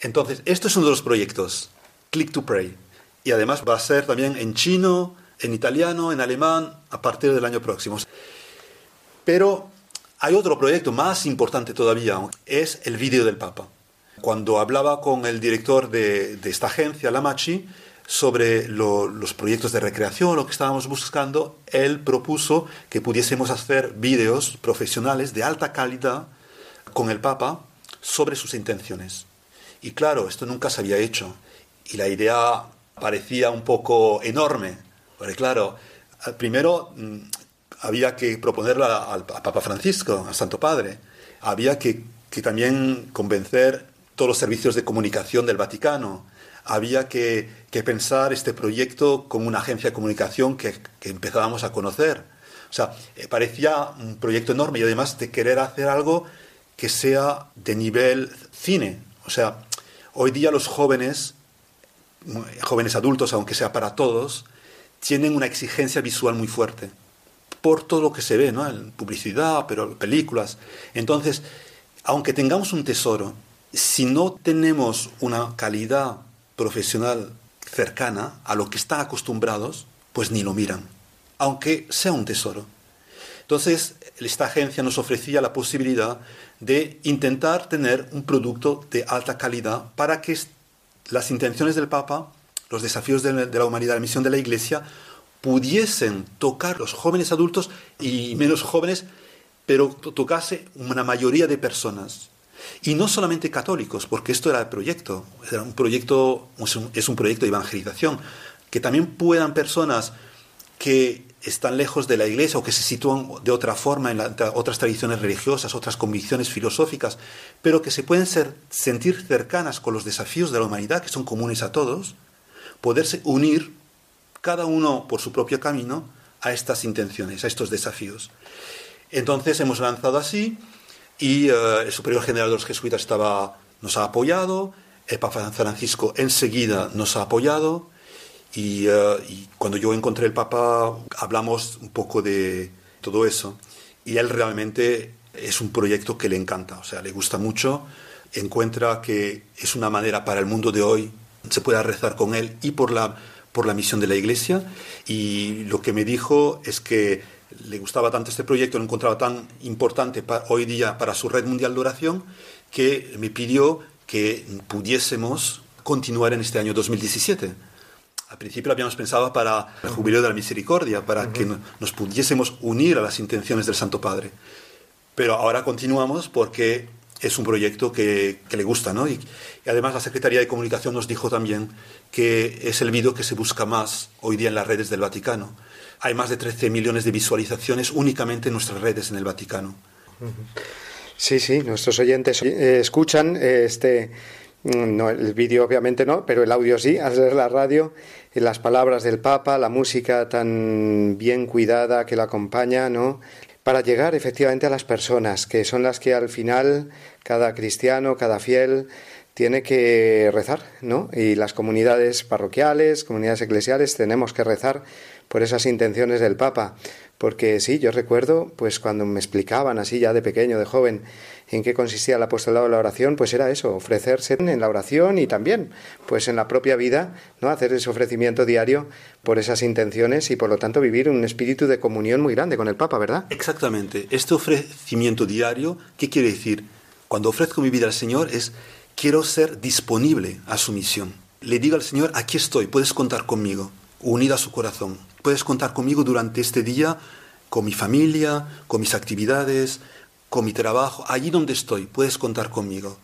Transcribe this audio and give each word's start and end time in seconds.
Entonces, 0.00 0.42
esto 0.44 0.68
es 0.68 0.76
uno 0.76 0.86
de 0.86 0.92
los 0.92 1.02
proyectos. 1.02 1.70
Click 2.10 2.32
to 2.32 2.42
Pray. 2.42 2.76
Y 3.22 3.30
además 3.30 3.62
va 3.66 3.76
a 3.76 3.80
ser 3.80 4.04
también 4.06 4.36
en 4.36 4.54
chino, 4.54 5.14
en 5.38 5.54
italiano, 5.54 6.12
en 6.12 6.20
alemán, 6.20 6.76
a 6.90 7.00
partir 7.00 7.32
del 7.32 7.44
año 7.44 7.60
próximo. 7.62 7.98
Pero 9.24 9.70
hay 10.18 10.34
otro 10.34 10.58
proyecto 10.58 10.90
más 10.90 11.24
importante 11.24 11.72
todavía, 11.72 12.20
es 12.46 12.80
el 12.84 12.96
vídeo 12.96 13.24
del 13.24 13.36
Papa. 13.36 13.68
Cuando 14.20 14.58
hablaba 14.58 15.00
con 15.00 15.24
el 15.24 15.38
director 15.40 15.88
de, 15.88 16.38
esta 16.44 16.66
agencia, 16.66 17.10
Lamachi, 17.10 17.68
sobre 18.06 18.66
los 18.66 19.32
proyectos 19.34 19.70
de 19.70 19.78
recreación, 19.78 20.34
lo 20.34 20.46
que 20.46 20.52
estábamos 20.52 20.88
buscando, 20.88 21.56
él 21.68 22.00
propuso 22.00 22.66
que 22.88 23.00
pudiésemos 23.00 23.50
hacer 23.50 23.94
vídeos 23.96 24.56
profesionales 24.60 25.32
de 25.32 25.44
alta 25.44 25.72
calidad 25.72 26.26
con 26.92 27.08
el 27.08 27.20
Papa 27.20 27.60
sobre 28.00 28.34
sus 28.34 28.54
intenciones. 28.54 29.26
Y 29.80 29.92
claro, 29.92 30.28
esto 30.28 30.44
nunca 30.44 30.70
se 30.70 30.80
había 30.80 30.98
hecho. 30.98 31.36
Y 31.92 31.96
la 31.96 32.08
idea 32.08 32.64
parecía 33.00 33.50
un 33.50 33.62
poco 33.62 34.22
enorme. 34.22 34.78
Porque 35.18 35.34
claro, 35.34 35.76
primero 36.38 36.92
mm, 36.96 37.18
había 37.80 38.16
que 38.16 38.38
proponerla 38.38 39.04
al, 39.12 39.26
Papa 39.26 39.60
Francisco, 39.60 40.24
al 40.26 40.34
Santo 40.34 40.60
Padre. 40.60 40.98
Había 41.40 41.78
que, 41.78 42.04
también 42.42 43.10
convencer 43.12 43.86
todos 44.14 44.28
los 44.28 44.38
servicios 44.38 44.74
de 44.74 44.84
comunicación 44.84 45.46
del 45.46 45.56
Vaticano. 45.56 46.26
Había 46.64 47.08
que, 47.08 47.48
pensar 47.84 48.32
este 48.32 48.52
proyecto 48.52 49.26
como 49.28 49.48
una 49.48 49.58
agencia 49.58 49.90
de 49.90 49.94
comunicación 49.94 50.56
que, 50.56 50.74
que 51.00 51.08
empezábamos 51.08 51.64
a 51.64 51.72
conocer. 51.72 52.22
O 52.70 52.72
sea, 52.72 52.94
eh, 53.16 53.26
parecía 53.26 53.90
un 53.98 54.16
proyecto 54.16 54.52
enorme 54.52 54.78
y 54.78 54.82
además 54.82 55.18
de 55.18 55.30
querer 55.30 55.58
hacer 55.58 55.88
algo 55.88 56.24
que 56.76 56.88
sea 56.88 57.46
de 57.56 57.74
nivel 57.74 58.30
cine. 58.52 59.00
O 59.26 59.30
sea, 59.30 59.58
hoy 60.14 60.30
día 60.30 60.50
los 60.50 60.68
jóvenes, 60.68 61.34
jóvenes 62.62 62.96
adultos, 62.96 63.32
aunque 63.32 63.54
sea 63.54 63.72
para 63.72 63.94
todos, 63.94 64.44
tienen 65.00 65.34
una 65.34 65.46
exigencia 65.46 66.00
visual 66.00 66.34
muy 66.34 66.46
fuerte 66.46 66.90
por 67.60 67.82
todo 67.82 68.00
lo 68.00 68.12
que 68.12 68.22
se 68.22 68.36
ve, 68.36 68.52
¿no? 68.52 68.66
En 68.66 68.90
publicidad, 68.92 69.66
pero 69.66 69.98
películas. 69.98 70.58
Entonces, 70.94 71.42
aunque 72.04 72.32
tengamos 72.32 72.72
un 72.72 72.84
tesoro, 72.84 73.34
si 73.72 74.04
no 74.04 74.38
tenemos 74.42 75.10
una 75.20 75.54
calidad 75.56 76.16
profesional 76.56 77.32
cercana 77.60 78.40
a 78.44 78.54
lo 78.54 78.70
que 78.70 78.78
están 78.78 79.00
acostumbrados, 79.00 79.86
pues 80.12 80.30
ni 80.30 80.42
lo 80.42 80.54
miran, 80.54 80.88
aunque 81.38 81.86
sea 81.90 82.12
un 82.12 82.24
tesoro. 82.24 82.66
Entonces, 83.42 83.94
esta 84.18 84.46
agencia 84.46 84.82
nos 84.82 84.98
ofrecía 84.98 85.40
la 85.40 85.52
posibilidad 85.52 86.20
de 86.60 87.00
intentar 87.02 87.68
tener 87.68 88.08
un 88.12 88.22
producto 88.22 88.84
de 88.90 89.04
alta 89.08 89.38
calidad 89.38 89.86
para 89.96 90.20
que 90.20 90.38
las 91.10 91.30
intenciones 91.30 91.74
del 91.74 91.88
Papa, 91.88 92.32
los 92.70 92.82
desafíos 92.82 93.22
de 93.22 93.46
la 93.46 93.64
humanidad, 93.64 93.94
la 93.94 94.00
misión 94.00 94.22
de 94.22 94.30
la 94.30 94.38
Iglesia, 94.38 94.82
pudiesen 95.40 96.24
tocar 96.38 96.78
los 96.78 96.92
jóvenes 96.92 97.32
adultos 97.32 97.70
y 97.98 98.34
menos 98.36 98.62
jóvenes, 98.62 99.04
pero 99.66 99.88
tocase 99.88 100.66
una 100.74 101.04
mayoría 101.04 101.46
de 101.46 101.58
personas. 101.58 102.30
Y 102.82 102.94
no 102.94 103.08
solamente 103.08 103.50
católicos, 103.50 104.06
porque 104.06 104.32
esto 104.32 104.50
era 104.50 104.60
el 104.60 104.68
proyecto, 104.68 105.24
era 105.50 105.62
un 105.62 105.72
proyecto, 105.72 106.48
es 106.92 107.08
un 107.08 107.16
proyecto 107.16 107.46
de 107.46 107.48
evangelización, 107.48 108.18
que 108.68 108.80
también 108.80 109.06
puedan 109.06 109.54
personas 109.54 110.12
que 110.78 111.29
están 111.42 111.76
lejos 111.76 112.06
de 112.06 112.16
la 112.16 112.26
iglesia 112.26 112.58
o 112.58 112.62
que 112.62 112.72
se 112.72 112.82
sitúan 112.82 113.32
de 113.42 113.50
otra 113.50 113.74
forma 113.74 114.10
en 114.10 114.20
otras 114.54 114.78
tradiciones 114.78 115.20
religiosas, 115.20 115.74
otras 115.74 115.96
convicciones 115.96 116.50
filosóficas, 116.50 117.18
pero 117.62 117.80
que 117.80 117.90
se 117.90 118.02
pueden 118.02 118.26
ser, 118.26 118.54
sentir 118.68 119.24
cercanas 119.26 119.80
con 119.80 119.94
los 119.94 120.04
desafíos 120.04 120.50
de 120.50 120.58
la 120.58 120.66
humanidad, 120.66 121.02
que 121.02 121.08
son 121.08 121.24
comunes 121.24 121.62
a 121.62 121.72
todos, 121.72 122.14
poderse 122.80 123.20
unir 123.24 123.72
cada 124.40 124.66
uno 124.66 125.06
por 125.08 125.20
su 125.20 125.32
propio 125.32 125.60
camino 125.60 126.04
a 126.40 126.52
estas 126.52 126.84
intenciones, 126.84 127.44
a 127.44 127.46
estos 127.46 127.70
desafíos. 127.70 128.30
Entonces 129.10 129.60
hemos 129.60 129.80
lanzado 129.80 130.18
así 130.18 130.58
y 131.18 131.48
eh, 131.48 131.54
el 131.84 131.92
Superior 131.92 132.22
General 132.22 132.48
de 132.48 132.54
los 132.54 132.64
Jesuitas 132.64 133.00
estaba, 133.00 133.58
nos 133.80 133.96
ha 133.96 134.04
apoyado, 134.04 134.72
el 135.08 135.18
Papa 135.18 135.50
Francisco 135.50 136.14
enseguida 136.16 136.90
nos 136.94 137.16
ha 137.16 137.22
apoyado 137.22 137.89
y, 138.54 138.86
eh, 138.86 139.16
y, 139.28 139.48
cuando 139.58 139.76
yo 139.76 139.92
encontré 139.94 140.26
el 140.26 140.32
Papa 140.32 140.96
hablamos 141.18 141.78
un 141.80 141.90
poco 141.90 142.22
de 142.22 142.70
todo 143.00 143.26
eso. 143.26 143.56
Y 144.04 144.16
él 144.16 144.28
realmente 144.28 145.14
es 145.34 145.60
un 145.60 145.70
proyecto 145.70 146.18
que 146.18 146.28
le 146.28 146.36
encanta, 146.36 146.78
o 146.78 146.84
sea, 146.84 147.02
le 147.02 147.12
gusta 147.12 147.38
mucho, 147.38 147.86
encuentra 148.32 149.00
que 149.00 149.44
es 149.56 149.74
una 149.74 149.90
manera 149.90 150.24
para 150.24 150.40
el 150.40 150.46
mundo 150.46 150.72
de 150.72 150.82
hoy, 150.82 151.10
se 151.48 151.60
pueda 151.60 151.82
rezar 151.82 152.16
con 152.16 152.34
él 152.34 152.56
y 152.62 152.72
por 152.72 152.90
la 152.90 153.16
por 153.52 153.66
la 153.66 153.74
misión 153.74 154.00
de 154.00 154.06
la 154.06 154.14
Iglesia. 154.14 154.62
Y 155.06 155.64
lo 155.64 155.82
que 155.82 155.92
me 155.92 156.04
dijo 156.04 156.60
es 156.64 156.80
que 156.80 157.22
le 157.64 157.78
gustaba 157.78 158.10
tanto 158.10 158.30
este 158.30 158.44
proyecto, 158.44 158.78
lo 158.78 158.84
encontraba 158.84 159.18
tan 159.18 159.48
importante 159.62 160.22
hoy 160.48 160.64
día 160.64 160.98
para 160.98 161.14
su 161.14 161.28
red 161.28 161.44
mundial 161.44 161.74
de 161.74 161.80
oración, 161.80 162.24
que 162.70 163.14
me 163.18 163.30
pidió 163.30 163.80
que 164.06 164.44
pudiésemos 164.68 165.62
continuar 165.82 166.32
en 166.32 166.40
este 166.40 166.58
año 166.58 166.74
2017. 166.74 167.54
Al 168.30 168.38
principio 168.38 168.68
lo 168.68 168.74
habíamos 168.74 168.94
pensado 168.94 169.32
para 169.32 169.66
el 169.82 169.90
jubileo 169.90 170.22
de 170.22 170.28
la 170.28 170.34
misericordia, 170.34 171.04
para 171.04 171.32
que 171.32 171.44
nos 171.80 171.92
pudiésemos 171.92 172.54
unir 172.60 172.96
a 172.96 173.02
las 173.02 173.18
intenciones 173.18 173.66
del 173.66 173.74
Santo 173.74 174.00
Padre. 174.00 174.30
Pero 175.16 175.34
ahora 175.34 175.64
continuamos 175.64 176.28
porque 176.28 176.88
es 177.20 177.38
un 177.38 177.44
proyecto 177.44 177.90
que, 177.90 178.38
le 178.48 178.62
gusta, 178.62 178.92
¿no? 178.92 179.08
Y, 179.08 179.18
además 179.66 179.94
la 179.94 180.00
Secretaría 180.00 180.38
de 180.38 180.46
Comunicación 180.46 180.94
nos 180.94 181.08
dijo 181.08 181.28
también 181.28 181.70
que 182.12 182.60
es 182.62 182.80
el 182.82 182.92
vídeo 182.92 183.14
que 183.14 183.24
se 183.24 183.34
busca 183.34 183.66
más 183.66 184.10
hoy 184.20 184.36
día 184.36 184.48
en 184.48 184.54
las 184.54 184.68
redes 184.68 184.90
del 184.90 185.00
Vaticano. 185.00 185.56
Hay 185.98 186.14
más 186.14 186.30
de 186.30 186.36
13 186.36 186.70
millones 186.70 187.02
de 187.02 187.10
visualizaciones 187.10 187.90
únicamente 187.90 188.48
en 188.48 188.52
nuestras 188.52 188.80
redes 188.80 189.10
en 189.10 189.16
el 189.16 189.24
Vaticano. 189.24 189.74
Sí, 191.16 191.40
sí, 191.40 191.64
nuestros 191.64 191.98
oyentes 191.98 192.42
eh, 192.42 192.78
escuchan 192.78 193.34
eh, 193.34 193.64
este, 193.64 194.12
no, 194.64 195.10
el 195.10 195.34
vídeo 195.34 195.64
obviamente 195.64 196.04
no, 196.04 196.26
pero 196.26 196.42
el 196.42 196.52
audio 196.52 196.78
sí, 196.78 196.98
al 196.98 197.14
ser 197.14 197.34
la 197.34 197.48
radio, 197.48 197.92
las 198.34 198.58
palabras 198.58 199.02
del 199.02 199.18
Papa, 199.18 199.58
la 199.58 199.68
música 199.68 200.28
tan 200.28 201.16
bien 201.18 201.46
cuidada 201.46 202.06
que 202.06 202.16
la 202.16 202.24
acompaña, 202.24 202.90
¿no? 202.90 203.20
para 203.62 203.82
llegar 203.82 204.14
efectivamente 204.14 204.66
a 204.66 204.70
las 204.70 204.84
personas, 204.84 205.46
que 205.46 205.64
son 205.64 205.82
las 205.82 206.00
que 206.00 206.14
al 206.14 206.28
final 206.28 206.90
cada 207.22 207.54
cristiano, 207.54 208.16
cada 208.16 208.40
fiel 208.40 208.88
tiene 209.34 209.62
que 209.62 210.30
rezar, 210.32 210.60
¿no? 210.80 211.08
Y 211.12 211.34
las 211.34 211.52
comunidades 211.52 212.24
parroquiales, 212.24 213.04
comunidades 213.04 213.42
eclesiales, 213.42 213.96
tenemos 213.96 214.32
que 214.32 214.44
rezar 214.44 214.82
por 215.28 215.42
esas 215.42 215.66
intenciones 215.66 216.20
del 216.20 216.36
Papa. 216.36 216.74
Porque 217.16 217.60
sí, 217.60 217.78
yo 217.78 217.90
recuerdo, 217.92 218.50
pues 218.56 218.80
cuando 218.80 219.04
me 219.04 219.20
explicaban 219.20 219.78
así 219.78 219.98
ya 220.00 220.12
de 220.12 220.22
pequeño, 220.22 220.58
de 220.58 220.64
joven, 220.64 221.02
en 221.50 221.62
qué 221.62 221.74
consistía 221.74 222.16
el 222.16 222.22
apostolado 222.22 222.66
de 222.66 222.72
la 222.72 222.78
oración, 222.78 223.16
pues 223.16 223.34
era 223.34 223.50
eso, 223.50 223.74
ofrecerse 223.74 224.36
en 224.38 224.60
la 224.60 224.68
oración 224.68 225.18
y 225.18 225.26
también, 225.26 225.70
pues 226.06 226.28
en 226.28 226.36
la 226.36 226.46
propia 226.46 226.76
vida, 226.76 227.16
¿no? 227.40 227.48
Hacer 227.48 227.72
ese 227.72 227.90
ofrecimiento 227.90 228.46
diario 228.46 228.86
por 229.24 229.38
esas 229.38 229.62
intenciones 229.62 230.30
y 230.30 230.36
por 230.36 230.48
lo 230.48 230.58
tanto 230.58 230.80
vivir 230.80 231.08
un 231.08 231.24
espíritu 231.24 231.66
de 231.66 231.80
comunión 231.80 232.20
muy 232.20 232.34
grande 232.34 232.56
con 232.56 232.68
el 232.68 232.76
Papa, 232.76 232.98
¿verdad? 232.98 233.26
Exactamente. 233.30 234.06
Este 234.10 234.34
ofrecimiento 234.34 235.26
diario, 235.26 235.76
¿qué 235.96 236.08
quiere 236.08 236.28
decir? 236.28 236.64
Cuando 237.08 237.30
ofrezco 237.30 237.60
mi 237.60 237.70
vida 237.70 237.86
al 237.86 237.92
Señor 237.92 238.28
es 238.32 238.52
quiero 238.94 239.24
ser 239.24 239.60
disponible 239.60 240.40
a 240.46 240.56
su 240.56 240.72
misión. 240.72 241.12
Le 241.40 241.58
digo 241.58 241.74
al 241.74 241.82
Señor, 241.82 242.12
aquí 242.14 242.36
estoy, 242.36 242.68
puedes 242.68 242.92
contar 242.92 243.26
conmigo, 243.26 243.72
unido 244.00 244.34
a 244.34 244.38
su 244.38 244.52
corazón. 244.52 244.98
Puedes 245.22 245.42
contar 245.42 245.72
conmigo 245.72 246.04
durante 246.04 246.40
este 246.40 246.62
día, 246.62 246.98
con 247.48 247.64
mi 247.64 247.72
familia, 247.72 248.46
con 248.68 248.80
mis 248.80 248.94
actividades, 248.94 249.80
con 250.30 250.46
mi 250.46 250.54
trabajo, 250.54 251.04
allí 251.08 251.28
donde 251.28 251.52
estoy, 251.52 251.84
puedes 251.84 252.16
contar 252.16 252.48
conmigo. 252.48 252.96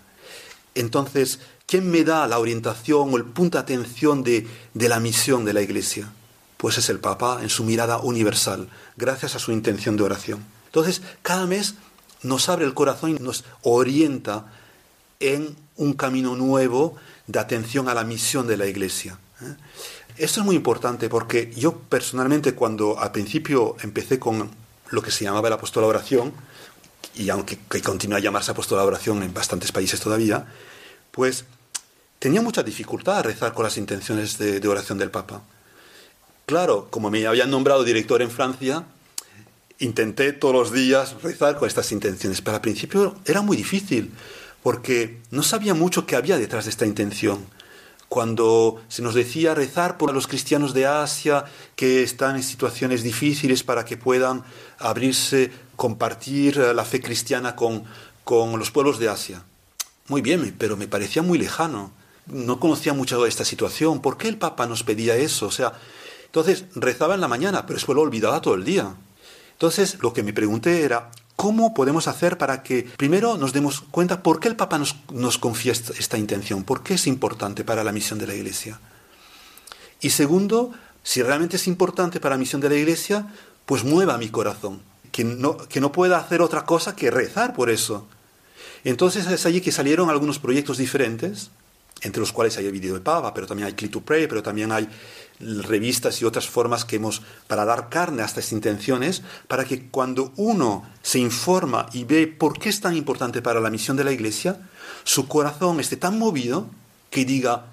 Entonces, 0.74 1.40
¿quién 1.66 1.90
me 1.90 2.04
da 2.04 2.26
la 2.26 2.38
orientación 2.38 3.12
o 3.12 3.16
el 3.16 3.24
punto 3.24 3.58
de 3.58 3.62
atención 3.62 4.22
de, 4.22 4.46
de 4.72 4.88
la 4.88 5.00
misión 5.00 5.44
de 5.44 5.52
la 5.52 5.60
Iglesia? 5.60 6.10
Pues 6.56 6.78
es 6.78 6.88
el 6.88 7.00
Papa 7.00 7.40
en 7.42 7.50
su 7.50 7.64
mirada 7.64 7.98
universal, 7.98 8.70
gracias 8.96 9.34
a 9.34 9.38
su 9.38 9.52
intención 9.52 9.96
de 9.96 10.04
oración. 10.04 10.44
Entonces, 10.66 11.02
cada 11.22 11.46
mes 11.46 11.74
nos 12.22 12.48
abre 12.48 12.64
el 12.64 12.74
corazón 12.74 13.10
y 13.10 13.14
nos 13.14 13.44
orienta 13.62 14.46
en 15.20 15.56
un 15.76 15.94
camino 15.94 16.36
nuevo 16.36 16.96
de 17.26 17.38
atención 17.38 17.88
a 17.88 17.94
la 17.94 18.04
misión 18.04 18.46
de 18.46 18.56
la 18.56 18.66
Iglesia. 18.66 19.18
¿eh? 19.42 19.54
Esto 20.16 20.40
es 20.40 20.46
muy 20.46 20.56
importante 20.56 21.08
porque 21.08 21.52
yo 21.56 21.72
personalmente 21.74 22.54
cuando 22.54 22.98
al 22.98 23.12
principio 23.12 23.76
empecé 23.82 24.18
con 24.18 24.50
lo 24.90 25.02
que 25.02 25.10
se 25.10 25.24
llamaba 25.24 25.48
el 25.48 25.54
apostolado 25.54 25.90
oración, 25.90 26.32
y 27.16 27.30
aunque 27.30 27.58
continúa 27.82 28.18
a 28.18 28.20
llamarse 28.20 28.50
apostolado 28.50 28.88
oración 28.88 29.22
en 29.22 29.32
bastantes 29.32 29.72
países 29.72 30.00
todavía, 30.00 30.46
pues 31.10 31.44
tenía 32.18 32.42
mucha 32.42 32.62
dificultad 32.62 33.18
a 33.18 33.22
rezar 33.22 33.54
con 33.54 33.64
las 33.64 33.76
intenciones 33.76 34.38
de, 34.38 34.60
de 34.60 34.68
oración 34.68 34.98
del 34.98 35.10
Papa. 35.10 35.42
Claro, 36.44 36.88
como 36.90 37.10
me 37.10 37.26
habían 37.26 37.50
nombrado 37.50 37.84
director 37.84 38.22
en 38.22 38.30
Francia, 38.30 38.84
intenté 39.78 40.32
todos 40.32 40.54
los 40.54 40.72
días 40.72 41.22
rezar 41.22 41.56
con 41.58 41.68
estas 41.68 41.90
intenciones, 41.90 42.40
pero 42.42 42.56
al 42.56 42.62
principio 42.62 43.16
era 43.24 43.40
muy 43.40 43.56
difícil, 43.56 44.12
porque 44.62 45.18
no 45.30 45.42
sabía 45.42 45.74
mucho 45.74 46.06
qué 46.06 46.16
había 46.16 46.38
detrás 46.38 46.64
de 46.64 46.70
esta 46.70 46.86
intención 46.86 47.46
cuando 48.08 48.80
se 48.88 49.02
nos 49.02 49.14
decía 49.14 49.54
rezar 49.54 49.98
por 49.98 50.12
los 50.14 50.26
cristianos 50.26 50.74
de 50.74 50.86
Asia 50.86 51.44
que 51.74 52.02
están 52.02 52.36
en 52.36 52.42
situaciones 52.42 53.02
difíciles 53.02 53.62
para 53.62 53.84
que 53.84 53.96
puedan 53.96 54.44
abrirse, 54.78 55.50
compartir 55.76 56.56
la 56.56 56.84
fe 56.84 57.00
cristiana 57.00 57.54
con, 57.54 57.84
con 58.24 58.58
los 58.58 58.70
pueblos 58.70 58.98
de 58.98 59.08
Asia. 59.08 59.44
Muy 60.08 60.22
bien, 60.22 60.54
pero 60.58 60.76
me 60.76 60.88
parecía 60.88 61.22
muy 61.22 61.38
lejano. 61.38 61.92
No 62.26 62.58
conocía 62.58 62.92
mucho 62.92 63.22
de 63.22 63.28
esta 63.28 63.44
situación. 63.44 64.00
¿Por 64.00 64.16
qué 64.16 64.28
el 64.28 64.38
Papa 64.38 64.66
nos 64.66 64.82
pedía 64.82 65.16
eso? 65.16 65.46
O 65.46 65.50
sea, 65.50 65.72
entonces 66.26 66.64
rezaba 66.74 67.14
en 67.14 67.20
la 67.20 67.28
mañana, 67.28 67.66
pero 67.66 67.76
después 67.76 67.96
lo 67.96 68.02
olvidaba 68.02 68.40
todo 68.40 68.54
el 68.54 68.64
día. 68.64 68.94
Entonces 69.52 69.98
lo 70.02 70.12
que 70.12 70.22
me 70.22 70.34
pregunté 70.34 70.82
era, 70.82 71.10
¿cómo 71.34 71.72
podemos 71.72 72.08
hacer 72.08 72.36
para 72.36 72.62
que 72.62 72.82
primero 72.96 73.38
nos 73.38 73.52
demos 73.52 73.80
cuenta 73.90 74.22
por 74.22 74.38
qué 74.38 74.48
el 74.48 74.56
Papa 74.56 74.78
nos, 74.78 74.96
nos 75.10 75.38
confía 75.38 75.72
esta, 75.72 76.18
intención? 76.18 76.62
¿Por 76.62 76.82
qué 76.82 76.94
es 76.94 77.06
importante 77.06 77.64
para 77.64 77.84
la 77.84 77.92
misión 77.92 78.18
de 78.18 78.26
la 78.26 78.34
Iglesia? 78.34 78.78
Y 80.00 80.10
segundo, 80.10 80.72
si 81.02 81.22
realmente 81.22 81.56
es 81.56 81.66
importante 81.66 82.20
para 82.20 82.34
la 82.34 82.38
misión 82.38 82.60
de 82.60 82.68
la 82.68 82.76
Iglesia, 82.76 83.32
pues 83.64 83.82
mueva 83.82 84.18
mi 84.18 84.28
corazón, 84.28 84.82
que 85.16 85.24
no, 85.24 85.56
que 85.56 85.80
no 85.80 85.92
pueda 85.92 86.18
hacer 86.18 86.42
otra 86.42 86.66
cosa 86.66 86.94
que 86.94 87.10
rezar 87.10 87.54
por 87.54 87.70
eso. 87.70 88.06
Entonces 88.84 89.26
es 89.26 89.46
allí 89.46 89.62
que 89.62 89.72
salieron 89.72 90.10
algunos 90.10 90.38
proyectos 90.38 90.76
diferentes, 90.76 91.50
entre 92.02 92.20
los 92.20 92.32
cuales 92.32 92.58
hay 92.58 92.66
el 92.66 92.72
vídeo 92.72 92.92
de 92.92 93.00
Papa, 93.00 93.32
pero 93.32 93.46
también 93.46 93.66
hay 93.66 93.72
Click 93.72 93.92
to 93.92 94.02
Pray, 94.02 94.26
pero 94.26 94.42
también 94.42 94.72
hay 94.72 94.86
revistas 95.40 96.20
y 96.20 96.26
otras 96.26 96.46
formas 96.46 96.84
que 96.84 96.96
hemos 96.96 97.22
para 97.46 97.64
dar 97.64 97.88
carne 97.88 98.20
a 98.20 98.26
estas 98.26 98.52
intenciones, 98.52 99.22
para 99.48 99.64
que 99.64 99.88
cuando 99.88 100.34
uno 100.36 100.86
se 101.00 101.18
informa 101.18 101.86
y 101.94 102.04
ve 102.04 102.26
por 102.26 102.58
qué 102.58 102.68
es 102.68 102.82
tan 102.82 102.94
importante 102.94 103.40
para 103.40 103.60
la 103.60 103.70
misión 103.70 103.96
de 103.96 104.04
la 104.04 104.12
Iglesia, 104.12 104.68
su 105.04 105.28
corazón 105.28 105.80
esté 105.80 105.96
tan 105.96 106.18
movido 106.18 106.68
que 107.08 107.24
diga, 107.24 107.72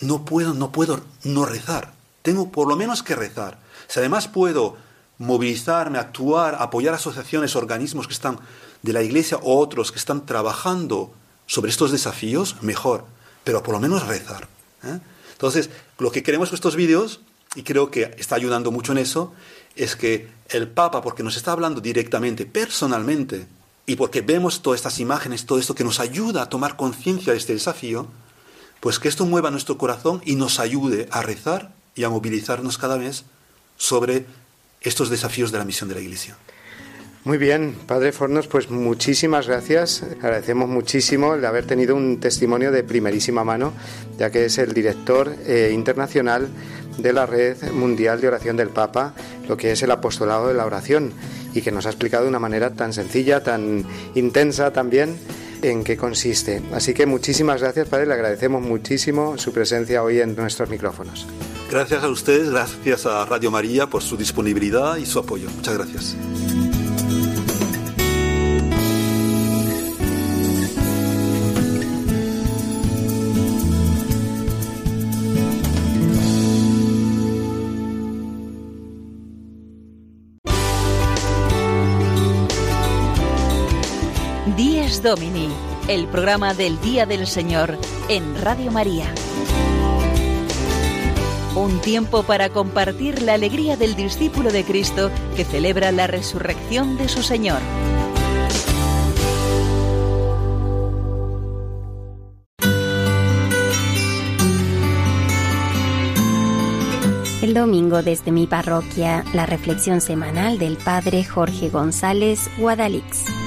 no 0.00 0.26
puedo, 0.26 0.52
no 0.52 0.72
puedo 0.72 1.00
no 1.24 1.46
rezar, 1.46 1.94
tengo 2.20 2.52
por 2.52 2.68
lo 2.68 2.76
menos 2.76 3.02
que 3.02 3.16
rezar. 3.16 3.64
Si 3.88 3.98
además 3.98 4.28
puedo 4.28 4.76
movilizarme, 5.18 5.98
actuar, 5.98 6.56
apoyar 6.58 6.94
asociaciones, 6.94 7.56
organismos 7.56 8.06
que 8.06 8.12
están 8.12 8.38
de 8.82 8.92
la 8.92 9.02
Iglesia 9.02 9.38
o 9.38 9.58
otros 9.58 9.92
que 9.92 9.98
están 9.98 10.26
trabajando 10.26 11.12
sobre 11.46 11.70
estos 11.70 11.92
desafíos, 11.92 12.56
mejor, 12.62 13.04
pero 13.44 13.62
por 13.62 13.74
lo 13.74 13.80
menos 13.80 14.06
rezar. 14.06 14.48
¿eh? 14.84 14.98
Entonces, 15.32 15.70
lo 15.98 16.10
que 16.10 16.22
queremos 16.22 16.50
con 16.50 16.56
estos 16.56 16.76
vídeos, 16.76 17.20
y 17.54 17.62
creo 17.62 17.90
que 17.90 18.14
está 18.18 18.34
ayudando 18.34 18.70
mucho 18.70 18.92
en 18.92 18.98
eso, 18.98 19.32
es 19.74 19.96
que 19.96 20.28
el 20.48 20.68
Papa, 20.68 21.02
porque 21.02 21.22
nos 21.22 21.36
está 21.36 21.52
hablando 21.52 21.80
directamente, 21.80 22.46
personalmente, 22.46 23.46
y 23.86 23.96
porque 23.96 24.20
vemos 24.20 24.62
todas 24.62 24.80
estas 24.80 24.98
imágenes, 24.98 25.46
todo 25.46 25.58
esto 25.58 25.74
que 25.74 25.84
nos 25.84 26.00
ayuda 26.00 26.42
a 26.42 26.48
tomar 26.48 26.76
conciencia 26.76 27.32
de 27.32 27.38
este 27.38 27.52
desafío, 27.52 28.08
pues 28.80 28.98
que 28.98 29.08
esto 29.08 29.24
mueva 29.24 29.50
nuestro 29.50 29.78
corazón 29.78 30.20
y 30.24 30.34
nos 30.34 30.58
ayude 30.58 31.08
a 31.10 31.22
rezar 31.22 31.72
y 31.94 32.04
a 32.04 32.10
movilizarnos 32.10 32.78
cada 32.78 32.96
vez 32.96 33.24
sobre 33.76 34.26
estos 34.80 35.10
desafíos 35.10 35.52
de 35.52 35.58
la 35.58 35.64
misión 35.64 35.88
de 35.88 35.96
la 35.96 36.00
Iglesia. 36.00 36.36
Muy 37.26 37.38
bien, 37.38 37.74
Padre 37.88 38.12
Fornos, 38.12 38.46
pues 38.46 38.70
muchísimas 38.70 39.48
gracias. 39.48 40.04
Agradecemos 40.22 40.68
muchísimo 40.68 41.34
el 41.34 41.44
haber 41.44 41.66
tenido 41.66 41.96
un 41.96 42.20
testimonio 42.20 42.70
de 42.70 42.84
primerísima 42.84 43.42
mano, 43.42 43.72
ya 44.16 44.30
que 44.30 44.44
es 44.44 44.58
el 44.58 44.72
director 44.72 45.34
eh, 45.44 45.72
internacional 45.74 46.48
de 46.98 47.12
la 47.12 47.26
Red 47.26 47.72
Mundial 47.72 48.20
de 48.20 48.28
Oración 48.28 48.56
del 48.56 48.68
Papa, 48.68 49.12
lo 49.48 49.56
que 49.56 49.72
es 49.72 49.82
el 49.82 49.90
apostolado 49.90 50.46
de 50.46 50.54
la 50.54 50.66
oración, 50.66 51.12
y 51.52 51.62
que 51.62 51.72
nos 51.72 51.86
ha 51.86 51.88
explicado 51.88 52.22
de 52.22 52.28
una 52.28 52.38
manera 52.38 52.74
tan 52.74 52.92
sencilla, 52.92 53.42
tan 53.42 53.84
intensa 54.14 54.72
también, 54.72 55.18
en 55.62 55.84
qué 55.84 55.96
consiste. 55.96 56.62
Así 56.72 56.94
que 56.94 57.06
muchísimas 57.06 57.60
gracias, 57.60 57.88
Padre, 57.88 58.06
le 58.06 58.14
agradecemos 58.14 58.62
muchísimo 58.62 59.38
su 59.38 59.52
presencia 59.52 60.02
hoy 60.02 60.20
en 60.20 60.34
nuestros 60.36 60.68
micrófonos. 60.68 61.26
Gracias 61.70 62.02
a 62.02 62.08
ustedes, 62.08 62.50
gracias 62.50 63.06
a 63.06 63.24
Radio 63.24 63.50
María 63.50 63.88
por 63.88 64.02
su 64.02 64.16
disponibilidad 64.16 64.96
y 64.96 65.06
su 65.06 65.18
apoyo. 65.18 65.48
Muchas 65.50 65.74
gracias. 65.74 66.16
Domini, 85.06 85.45
el 85.88 86.08
programa 86.08 86.52
del 86.52 86.80
Día 86.80 87.06
del 87.06 87.26
Señor 87.26 87.78
en 88.08 88.40
Radio 88.42 88.72
María. 88.72 89.06
Un 91.54 91.80
tiempo 91.80 92.24
para 92.24 92.48
compartir 92.48 93.22
la 93.22 93.34
alegría 93.34 93.76
del 93.76 93.94
discípulo 93.94 94.50
de 94.50 94.64
Cristo 94.64 95.10
que 95.36 95.44
celebra 95.44 95.92
la 95.92 96.08
resurrección 96.08 96.96
de 96.98 97.08
su 97.08 97.22
Señor. 97.22 97.60
El 107.42 107.54
domingo 107.54 108.02
desde 108.02 108.32
mi 108.32 108.48
parroquia, 108.48 109.24
la 109.32 109.46
reflexión 109.46 110.00
semanal 110.00 110.58
del 110.58 110.76
Padre 110.78 111.24
Jorge 111.24 111.68
González 111.68 112.50
Guadalix. 112.58 113.45